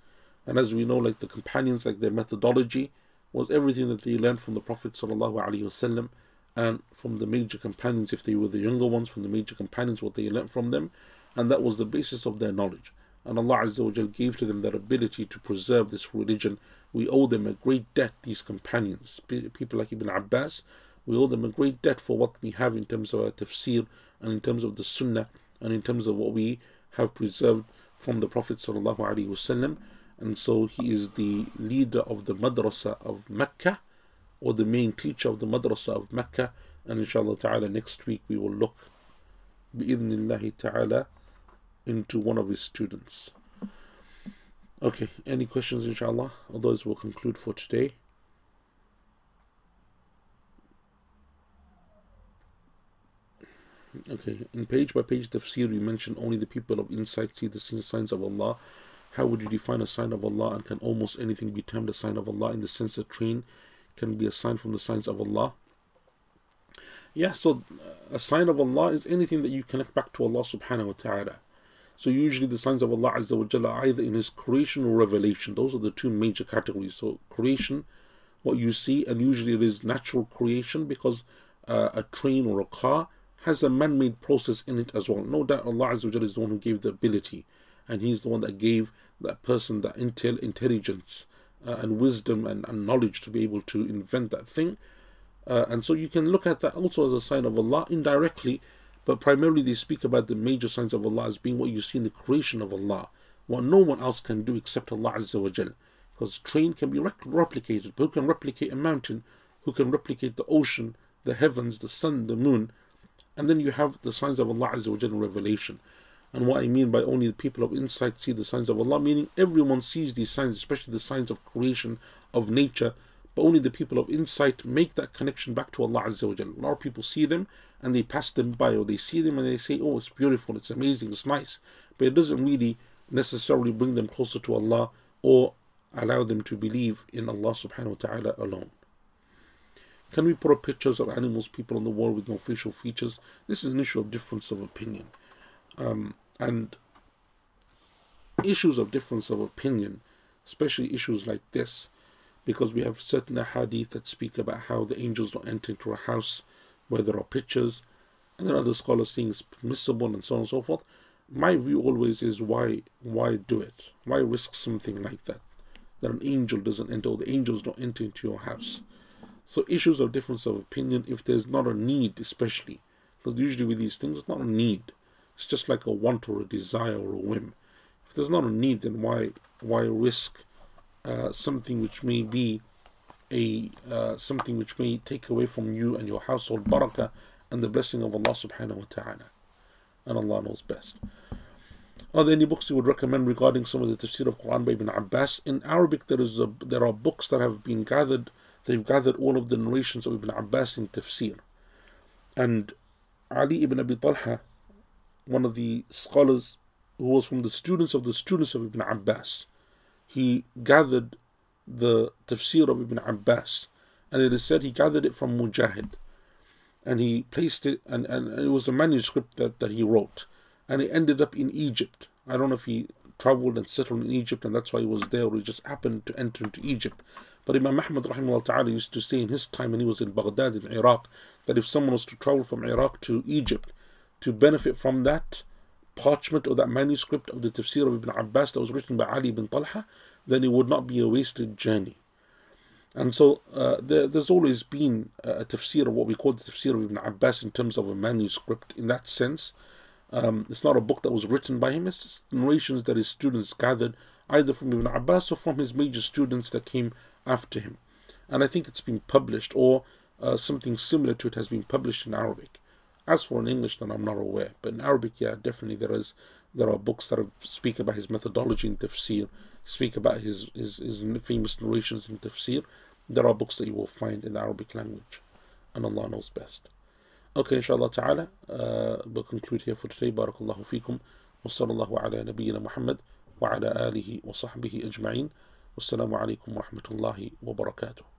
And 0.45 0.57
as 0.57 0.73
we 0.73 0.85
know, 0.85 0.97
like 0.97 1.19
the 1.19 1.27
companions, 1.27 1.85
like 1.85 1.99
their 1.99 2.11
methodology 2.11 2.91
was 3.31 3.49
everything 3.49 3.87
that 3.89 4.01
they 4.01 4.17
learned 4.17 4.41
from 4.41 4.53
the 4.53 4.61
Prophet 4.61 4.93
wasallam 4.93 6.09
and 6.55 6.83
from 6.93 7.17
the 7.17 7.25
major 7.25 7.57
companions, 7.57 8.13
if 8.13 8.23
they 8.23 8.35
were 8.35 8.47
the 8.47 8.59
younger 8.59 8.85
ones, 8.85 9.09
from 9.09 9.23
the 9.23 9.29
major 9.29 9.55
companions, 9.55 10.03
what 10.03 10.13
they 10.13 10.29
learned 10.29 10.51
from 10.51 10.69
them, 10.69 10.91
and 11.35 11.49
that 11.49 11.63
was 11.63 11.77
the 11.77 11.85
basis 11.85 12.25
of 12.25 12.39
their 12.39 12.51
knowledge. 12.51 12.93
And 13.25 13.39
Allah 13.39 13.63
Azza 13.63 13.83
wa 13.83 14.05
gave 14.05 14.37
to 14.37 14.45
them 14.45 14.61
that 14.61 14.75
ability 14.75 15.25
to 15.25 15.39
preserve 15.39 15.89
this 15.89 16.13
religion. 16.13 16.59
We 16.93 17.09
owe 17.09 17.27
them 17.27 17.47
a 17.47 17.53
great 17.53 17.91
debt, 17.93 18.13
these 18.21 18.41
companions, 18.41 19.19
people 19.27 19.79
like 19.79 19.91
Ibn 19.91 20.09
Abbas, 20.09 20.61
we 21.05 21.17
owe 21.17 21.27
them 21.27 21.43
a 21.43 21.49
great 21.49 21.81
debt 21.81 21.99
for 21.99 22.17
what 22.17 22.33
we 22.41 22.51
have 22.51 22.77
in 22.77 22.85
terms 22.85 23.13
of 23.13 23.21
our 23.21 23.31
tafsir 23.31 23.87
and 24.21 24.31
in 24.31 24.39
terms 24.39 24.63
of 24.63 24.77
the 24.77 24.83
sunnah 24.83 25.27
and 25.59 25.73
in 25.73 25.81
terms 25.81 26.07
of 26.07 26.15
what 26.15 26.31
we 26.31 26.59
have 26.91 27.13
preserved 27.13 27.65
from 27.97 28.19
the 28.19 28.27
Prophet 28.27 28.57
wasallam 28.57 29.77
and 30.19 30.37
so 30.37 30.67
he 30.67 30.91
is 30.91 31.11
the 31.11 31.45
leader 31.57 31.99
of 32.01 32.25
the 32.25 32.35
madrasa 32.35 32.95
of 33.05 33.29
Mecca 33.29 33.79
or 34.39 34.53
the 34.53 34.65
main 34.65 34.93
teacher 34.93 35.29
of 35.29 35.39
the 35.39 35.45
madrasa 35.45 35.89
of 35.89 36.13
Mecca. 36.13 36.53
And 36.85 36.99
inshallah 36.99 37.37
ta'ala 37.37 37.69
next 37.69 38.05
week 38.05 38.21
we 38.27 38.37
will 38.37 38.51
look 38.51 38.75
bi'idhnillahi 39.75 40.55
ta'ala 40.57 41.07
into 41.85 42.19
one 42.19 42.37
of 42.37 42.49
his 42.49 42.61
students 42.61 43.31
okay 44.83 45.07
any 45.25 45.45
questions 45.45 45.85
inshallah 45.85 46.31
otherwise 46.53 46.85
we'll 46.85 46.95
conclude 46.95 47.37
for 47.37 47.53
today 47.53 47.93
Okay, 54.09 54.39
in 54.53 54.65
page 54.65 54.93
by 54.93 55.03
page 55.03 55.29
tafsir, 55.29 55.71
you 55.71 55.79
mentioned 55.79 56.17
only 56.19 56.35
the 56.35 56.47
people 56.47 56.79
of 56.79 56.91
insight 56.91 57.37
see 57.37 57.47
the 57.47 57.59
signs 57.59 58.11
of 58.11 58.23
Allah. 58.23 58.57
How 59.11 59.27
would 59.27 59.41
you 59.41 59.47
define 59.47 59.81
a 59.81 59.87
sign 59.87 60.11
of 60.11 60.25
Allah? 60.25 60.55
And 60.55 60.65
can 60.65 60.79
almost 60.79 61.19
anything 61.19 61.51
be 61.51 61.61
termed 61.61 61.89
a 61.89 61.93
sign 61.93 62.17
of 62.17 62.27
Allah 62.27 62.51
in 62.53 62.61
the 62.61 62.67
sense 62.67 62.95
that 62.95 63.09
train 63.09 63.43
can 63.95 64.15
be 64.15 64.25
a 64.25 64.31
sign 64.31 64.57
from 64.57 64.71
the 64.71 64.79
signs 64.79 65.07
of 65.07 65.19
Allah? 65.19 65.53
Yeah, 67.13 67.33
so 67.33 67.61
uh, 67.71 68.15
a 68.15 68.19
sign 68.19 68.49
of 68.49 68.59
Allah 68.59 68.87
is 68.87 69.05
anything 69.05 69.43
that 69.43 69.49
you 69.49 69.63
connect 69.63 69.93
back 69.93 70.11
to 70.13 70.23
Allah 70.23 70.41
subhanahu 70.41 70.87
wa 70.87 70.93
ta'ala. 70.93 71.35
So 72.03 72.09
usually 72.09 72.47
the 72.47 72.57
signs 72.57 72.83
of 72.83 72.91
Allah 72.91 73.13
Azza 73.13 73.37
wa 73.37 73.45
Jalla 73.45 73.69
are 73.69 73.85
either 73.85 74.03
in 74.03 74.13
His 74.13 74.29
creation 74.29 74.83
or 74.83 74.97
revelation. 74.97 75.55
Those 75.55 75.73
are 75.73 75.79
the 75.79 75.89
two 75.89 76.09
major 76.09 76.43
categories. 76.43 76.95
So 76.95 77.21
creation, 77.29 77.85
what 78.41 78.57
you 78.57 78.73
see, 78.73 79.05
and 79.05 79.21
usually 79.21 79.53
it 79.53 79.63
is 79.63 79.85
natural 79.85 80.25
creation 80.25 80.83
because 80.83 81.23
uh, 81.65 81.91
a 81.93 82.03
train 82.03 82.45
or 82.45 82.59
a 82.59 82.65
car 82.65 83.07
has 83.43 83.63
a 83.63 83.69
man-made 83.69 84.19
process 84.19 84.65
in 84.67 84.79
it 84.79 84.91
as 84.93 85.07
well. 85.07 85.23
No 85.23 85.45
doubt 85.45 85.65
Allah 85.65 85.91
Azza 85.95 86.03
wa 86.03 86.11
Jalla 86.11 86.23
is 86.23 86.33
the 86.33 86.41
one 86.41 86.49
who 86.49 86.57
gave 86.57 86.81
the 86.81 86.89
ability 86.89 87.45
and 87.87 88.01
He's 88.01 88.23
the 88.23 88.27
one 88.27 88.41
that 88.41 88.57
gave 88.57 88.91
that 89.21 89.41
person 89.41 89.79
that 89.79 89.95
intel, 89.95 90.37
intelligence 90.39 91.25
uh, 91.65 91.77
and 91.77 92.01
wisdom 92.01 92.45
and, 92.45 92.67
and, 92.67 92.85
knowledge 92.85 93.21
to 93.21 93.29
be 93.29 93.43
able 93.43 93.61
to 93.61 93.79
invent 93.85 94.29
that 94.31 94.49
thing. 94.49 94.75
Uh, 95.47 95.63
and 95.69 95.85
so 95.85 95.93
you 95.93 96.09
can 96.09 96.25
look 96.25 96.45
at 96.45 96.59
that 96.59 96.75
also 96.75 97.07
as 97.07 97.13
a 97.13 97.21
sign 97.21 97.45
of 97.45 97.57
Allah 97.57 97.85
indirectly, 97.89 98.59
but 99.05 99.19
primarily 99.19 99.61
they 99.61 99.73
speak 99.73 100.03
about 100.03 100.27
the 100.27 100.35
major 100.35 100.69
signs 100.69 100.93
of 100.93 101.05
Allah 101.05 101.27
as 101.27 101.37
being 101.37 101.57
what 101.57 101.69
you 101.69 101.81
see 101.81 101.97
in 101.97 102.03
the 102.03 102.09
creation 102.09 102.61
of 102.61 102.71
Allah, 102.71 103.09
what 103.47 103.63
no 103.63 103.77
one 103.79 104.01
else 104.01 104.19
can 104.19 104.43
do 104.43 104.55
except 104.55 104.91
Allah 104.91 105.13
Azza 105.17 105.41
wa 105.41 105.49
Jalla. 105.49 105.73
Because 106.13 106.39
train 106.39 106.73
can 106.73 106.89
be 106.89 106.99
replicated, 106.99 107.93
but 107.95 108.03
who 108.03 108.09
can 108.09 108.27
replicate 108.27 108.71
a 108.71 108.75
mountain? 108.75 109.23
Who 109.63 109.71
can 109.71 109.91
replicate 109.91 110.35
the 110.35 110.45
ocean, 110.45 110.95
the 111.23 111.33
heavens, 111.33 111.79
the 111.79 111.89
sun, 111.89 112.27
the 112.27 112.35
moon? 112.35 112.71
And 113.35 113.49
then 113.49 113.59
you 113.59 113.71
have 113.71 113.99
the 114.03 114.13
signs 114.13 114.39
of 114.39 114.47
Allah 114.49 114.69
Azza 114.73 114.87
wa 114.89 114.97
Jalla 114.97 115.13
in 115.13 115.19
Revelation. 115.19 115.79
And 116.31 116.47
what 116.47 116.63
I 116.63 116.67
mean 116.67 116.89
by 116.89 117.01
only 117.01 117.27
the 117.27 117.33
people 117.33 117.63
of 117.63 117.73
insight 117.73 118.21
see 118.21 118.31
the 118.31 118.45
signs 118.45 118.69
of 118.69 118.79
Allah, 118.79 118.99
meaning 118.99 119.29
everyone 119.37 119.81
sees 119.81 120.13
these 120.13 120.31
signs, 120.31 120.57
especially 120.57 120.93
the 120.93 120.99
signs 120.99 121.29
of 121.29 121.43
creation, 121.45 121.99
of 122.33 122.49
nature, 122.49 122.93
but 123.35 123.43
only 123.43 123.59
the 123.59 123.71
people 123.71 123.99
of 123.99 124.09
insight 124.09 124.63
make 124.63 124.95
that 124.95 125.13
connection 125.13 125.53
back 125.53 125.71
to 125.73 125.83
Allah 125.83 126.03
Azza 126.03 126.27
wa 126.27 126.33
Jalla. 126.35 126.57
A 126.57 126.61
lot 126.61 126.71
of 126.73 126.79
people 126.79 127.03
see 127.03 127.25
them 127.25 127.47
and 127.83 127.93
they 127.93 128.01
pass 128.01 128.31
them 128.31 128.51
by, 128.51 128.75
or 128.75 128.85
they 128.85 128.97
see 128.97 129.21
them 129.21 129.37
and 129.37 129.45
they 129.45 129.57
say, 129.57 129.79
Oh, 129.79 129.97
it's 129.97 130.09
beautiful, 130.09 130.55
it's 130.55 130.71
amazing, 130.71 131.11
it's 131.11 131.25
nice. 131.25 131.59
But 131.97 132.07
it 132.07 132.13
doesn't 132.15 132.43
really 132.43 132.77
necessarily 133.11 133.71
bring 133.71 133.95
them 133.95 134.07
closer 134.07 134.39
to 134.39 134.55
Allah 134.55 134.89
or 135.21 135.53
allow 135.93 136.23
them 136.23 136.41
to 136.43 136.57
believe 136.57 137.05
in 137.11 137.27
Allah 137.27 137.51
subhanahu 137.51 137.87
wa 137.87 137.95
ta'ala 137.99 138.35
alone. 138.37 138.71
Can 140.11 140.25
we 140.25 140.33
put 140.33 140.51
up 140.51 140.63
pictures 140.63 140.99
of 140.99 141.09
animals, 141.09 141.47
people 141.47 141.75
on 141.75 141.83
the 141.83 141.89
wall 141.89 142.11
with 142.11 142.29
no 142.29 142.37
facial 142.37 142.71
features? 142.71 143.19
This 143.47 143.63
is 143.63 143.73
an 143.73 143.79
issue 143.79 143.99
of 143.99 144.11
difference 144.11 144.49
of 144.49 144.61
opinion. 144.61 145.07
Um, 145.77 146.13
and 146.39 146.75
issues 148.43 148.77
of 148.77 148.91
difference 148.91 149.29
of 149.29 149.41
opinion, 149.41 150.01
especially 150.47 150.93
issues 150.93 151.27
like 151.27 151.41
this, 151.51 151.89
because 152.45 152.73
we 152.73 152.83
have 152.83 153.01
certain 153.01 153.43
hadith 153.43 153.89
that 153.91 154.07
speak 154.07 154.37
about 154.37 154.61
how 154.67 154.85
the 154.85 154.99
angels 154.99 155.31
don't 155.31 155.47
enter 155.47 155.73
into 155.73 155.91
a 155.91 155.97
house 155.97 156.43
where 156.93 157.01
there 157.01 157.17
are 157.17 157.23
pictures, 157.23 157.81
and 158.37 158.47
then 158.47 158.55
other 158.55 158.73
scholars 158.73 159.09
saying 159.09 159.29
it's 159.29 159.41
permissible 159.41 160.13
and 160.13 160.23
so 160.23 160.35
on 160.35 160.41
and 160.41 160.49
so 160.49 160.61
forth. 160.61 160.83
My 161.31 161.55
view 161.55 161.81
always 161.81 162.21
is 162.21 162.41
why 162.41 162.83
why 163.01 163.37
do 163.37 163.59
it? 163.61 163.89
Why 164.05 164.17
risk 164.17 164.53
something 164.53 165.01
like 165.01 165.25
that? 165.25 165.41
That 166.01 166.11
an 166.11 166.21
angel 166.23 166.59
doesn't 166.59 166.91
enter, 166.91 167.09
or 167.09 167.17
the 167.17 167.29
angels 167.29 167.63
don't 167.63 167.79
enter 167.81 168.03
into 168.03 168.27
your 168.27 168.41
house. 168.41 168.81
So 169.45 169.65
issues 169.67 169.99
of 169.99 170.11
difference 170.11 170.45
of 170.45 170.55
opinion, 170.55 171.05
if 171.07 171.23
there's 171.23 171.47
not 171.47 171.65
a 171.67 171.73
need, 171.73 172.19
especially, 172.19 172.79
because 173.17 173.39
usually 173.39 173.65
with 173.65 173.79
these 173.79 173.97
things, 173.97 174.19
it's 174.19 174.27
not 174.27 174.39
a 174.39 174.45
need. 174.45 174.91
It's 175.35 175.45
just 175.47 175.67
like 175.67 175.85
a 175.85 175.91
want 175.91 176.29
or 176.29 176.41
a 176.41 176.45
desire 176.45 176.97
or 176.97 177.13
a 177.13 177.25
whim. 177.29 177.53
If 178.07 178.15
there's 178.15 178.29
not 178.29 178.43
a 178.43 178.51
need, 178.51 178.81
then 178.81 179.01
why 179.01 179.31
why 179.61 179.81
risk 179.81 180.39
uh, 181.03 181.31
something 181.31 181.81
which 181.81 182.03
may 182.03 182.21
be 182.21 182.61
a 183.33 183.71
uh, 183.91 184.17
something 184.17 184.57
which 184.57 184.77
may 184.77 184.97
take 184.99 185.29
away 185.29 185.45
from 185.45 185.73
you 185.73 185.95
and 185.97 186.07
your 186.07 186.21
household 186.21 186.65
barakah 186.65 187.09
and 187.49 187.63
the 187.63 187.69
blessing 187.69 188.03
of 188.03 188.13
Allah 188.13 188.35
subhanahu 188.35 188.75
wa 188.75 188.85
ta'ala. 188.89 189.31
And 190.05 190.17
Allah 190.17 190.43
knows 190.43 190.61
best. 190.61 190.97
Are 192.13 192.23
there 192.23 192.33
any 192.33 192.45
books 192.45 192.69
you 192.69 192.75
would 192.75 192.85
recommend 192.87 193.27
regarding 193.27 193.65
some 193.65 193.81
of 193.81 193.89
the 193.89 193.97
tafsir 193.97 194.27
of 194.27 194.37
Quran 194.39 194.65
by 194.65 194.73
Ibn 194.73 194.89
Abbas? 194.89 195.41
In 195.45 195.63
Arabic, 195.63 196.07
there 196.07 196.21
is 196.21 196.39
a, 196.39 196.51
there 196.63 196.85
are 196.85 196.93
books 196.93 197.27
that 197.29 197.41
have 197.41 197.63
been 197.63 197.83
gathered. 197.83 198.29
They've 198.65 198.85
gathered 198.85 199.15
all 199.15 199.37
of 199.37 199.49
the 199.49 199.57
narrations 199.57 200.05
of 200.05 200.13
Ibn 200.13 200.29
Abbas 200.29 200.77
in 200.77 200.89
tafsir. 200.89 201.37
And 202.37 202.73
Ali 203.31 203.63
ibn 203.63 203.79
Abi 203.79 203.95
Talha 203.95 204.41
one 205.25 205.45
of 205.45 205.55
the 205.55 205.85
scholars 205.89 206.57
who 206.97 207.05
was 207.05 207.25
from 207.25 207.41
the 207.41 207.49
students 207.49 207.93
of 207.93 208.03
the 208.03 208.13
students 208.13 208.55
of 208.55 208.65
Ibn 208.65 208.81
Abbas. 208.81 209.45
He 210.05 210.43
gathered 210.63 211.15
the 211.67 212.11
tafsir 212.27 212.67
of 212.69 212.81
Ibn 212.81 212.99
Abbas, 212.99 213.67
and 214.11 214.21
it 214.21 214.33
is 214.33 214.43
said 214.43 214.61
he 214.61 214.71
gathered 214.71 215.05
it 215.05 215.15
from 215.15 215.37
Mujahid. 215.37 215.91
And 216.85 216.99
he 216.99 217.23
placed 217.31 217.65
it, 217.65 217.81
and, 217.85 218.05
and 218.05 218.37
it 218.37 218.49
was 218.49 218.67
a 218.67 218.73
manuscript 218.73 219.37
that, 219.37 219.59
that 219.59 219.71
he 219.71 219.83
wrote. 219.83 220.25
And 220.67 220.81
it 220.81 220.91
ended 220.91 221.21
up 221.21 221.35
in 221.35 221.49
Egypt. 221.51 222.07
I 222.27 222.35
don't 222.35 222.49
know 222.49 222.55
if 222.55 222.65
he 222.65 222.87
traveled 223.17 223.57
and 223.57 223.67
settled 223.67 224.03
in 224.03 224.11
Egypt, 224.11 224.43
and 224.43 224.53
that's 224.53 224.73
why 224.73 224.81
he 224.81 224.85
was 224.85 225.03
there, 225.09 225.25
or 225.25 225.35
he 225.35 225.41
just 225.41 225.65
happened 225.65 226.05
to 226.05 226.19
enter 226.19 226.43
into 226.43 226.59
Egypt. 226.61 227.01
But 227.45 227.55
Imam 227.55 227.79
Ahmad 227.79 228.03
rahimahullah 228.03 228.45
ta'ala 228.45 228.71
used 228.71 228.93
to 228.93 229.01
say 229.01 229.21
in 229.21 229.29
his 229.29 229.47
time 229.47 229.71
when 229.71 229.79
he 229.79 229.85
was 229.85 230.01
in 230.01 230.11
Baghdad 230.11 230.55
in 230.55 230.71
Iraq 230.71 231.07
that 231.45 231.57
if 231.57 231.65
someone 231.65 231.93
was 231.93 232.05
to 232.05 232.15
travel 232.15 232.43
from 232.43 232.63
Iraq 232.63 233.01
to 233.01 233.23
Egypt, 233.25 233.71
to 234.21 234.31
benefit 234.31 234.77
from 234.77 235.03
that 235.03 235.43
parchment 235.95 236.47
or 236.47 236.55
that 236.55 236.69
manuscript 236.69 237.29
of 237.29 237.41
the 237.41 237.51
tafsir 237.51 237.85
of 237.87 237.95
Ibn 237.95 238.09
Abbas 238.09 238.53
that 238.53 238.61
was 238.61 238.71
written 238.71 238.97
by 238.97 239.05
Ali 239.05 239.29
ibn 239.29 239.47
Talha, 239.47 239.85
then 240.25 240.43
it 240.43 240.51
would 240.51 240.69
not 240.69 240.87
be 240.87 240.99
a 240.99 241.07
wasted 241.07 241.57
journey. 241.57 241.97
And 242.95 243.13
so 243.13 243.41
uh, 243.53 243.77
there, 243.81 244.07
there's 244.07 244.29
always 244.29 244.61
been 244.61 245.09
a 245.23 245.45
tafsir 245.45 245.87
of 245.87 245.93
what 245.93 246.05
we 246.05 246.15
call 246.15 246.33
the 246.33 246.43
tafsir 246.43 246.75
of 246.75 246.83
Ibn 246.83 246.97
Abbas 246.97 247.41
in 247.41 247.51
terms 247.51 247.77
of 247.77 247.89
a 247.89 247.95
manuscript 247.95 248.73
in 248.77 248.87
that 248.87 249.07
sense. 249.07 249.51
Um, 250.11 250.45
it's 250.49 250.63
not 250.63 250.77
a 250.77 250.81
book 250.81 251.01
that 251.01 251.11
was 251.11 251.25
written 251.25 251.59
by 251.59 251.71
him, 251.71 251.87
it's 251.87 251.97
just 251.97 252.31
narrations 252.31 252.83
that 252.83 252.97
his 252.97 253.07
students 253.07 253.53
gathered 253.53 253.95
either 254.29 254.53
from 254.53 254.71
Ibn 254.71 254.87
Abbas 254.87 255.31
or 255.31 255.35
from 255.35 255.57
his 255.57 255.73
major 255.73 256.01
students 256.01 256.51
that 256.51 256.65
came 256.65 256.93
after 257.25 257.59
him. 257.59 257.77
And 258.29 258.43
I 258.43 258.47
think 258.47 258.67
it's 258.67 258.81
been 258.81 259.01
published 259.01 259.53
or 259.55 259.83
uh, 260.21 260.37
something 260.37 260.77
similar 260.77 261.15
to 261.15 261.27
it 261.27 261.35
has 261.35 261.47
been 261.47 261.63
published 261.63 262.05
in 262.05 262.13
Arabic. 262.13 262.59
As 263.07 263.23
for 263.23 263.39
in 263.39 263.47
English, 263.47 263.79
then 263.79 263.91
I'm 263.91 264.05
not 264.05 264.17
aware. 264.17 264.51
But 264.61 264.75
in 264.75 264.81
Arabic, 264.81 265.13
yeah, 265.17 265.35
definitely 265.41 265.75
there 265.75 265.91
is 265.91 266.13
there 266.55 266.69
are 266.69 266.77
books 266.77 267.09
that 267.09 267.25
speak 267.41 267.79
about 267.79 267.95
his 267.95 268.09
methodology 268.09 268.67
in 268.67 268.77
tafsir, 268.77 269.27
speak 269.64 269.96
about 269.96 270.20
his, 270.20 270.48
his, 270.54 270.76
his 270.76 271.02
famous 271.24 271.60
narrations 271.60 272.08
in 272.08 272.18
tafsir. 272.18 272.64
There 273.08 273.26
are 273.26 273.34
books 273.34 273.56
that 273.56 273.66
you 273.66 273.74
will 273.74 273.86
find 273.86 274.24
in 274.24 274.34
the 274.34 274.40
Arabic 274.40 274.74
language. 274.74 275.20
And 275.74 275.84
Allah 275.84 276.08
knows 276.08 276.28
best. 276.28 276.68
Okay, 277.36 277.56
inshallah 277.56 277.90
ta'ala, 277.90 278.28
uh, 278.48 278.96
we'll 279.06 279.22
conclude 279.22 279.62
here 279.62 279.76
for 279.76 279.88
today. 279.88 280.10
Barakallahu 280.10 280.66
fikum. 280.66 281.00
وصلى 281.44 281.72
الله 281.72 282.00
على 282.00 282.24
نبينا 282.24 282.58
محمد 282.58 282.98
وعلى 283.40 283.88
آله 283.88 284.20
وصحبه 284.24 284.82
أجمعين 284.84 285.30
والسلام 285.76 286.14
عليكم 286.14 286.56
ورحمة 286.56 286.82
الله 286.90 287.30
وبركاته 287.42 288.11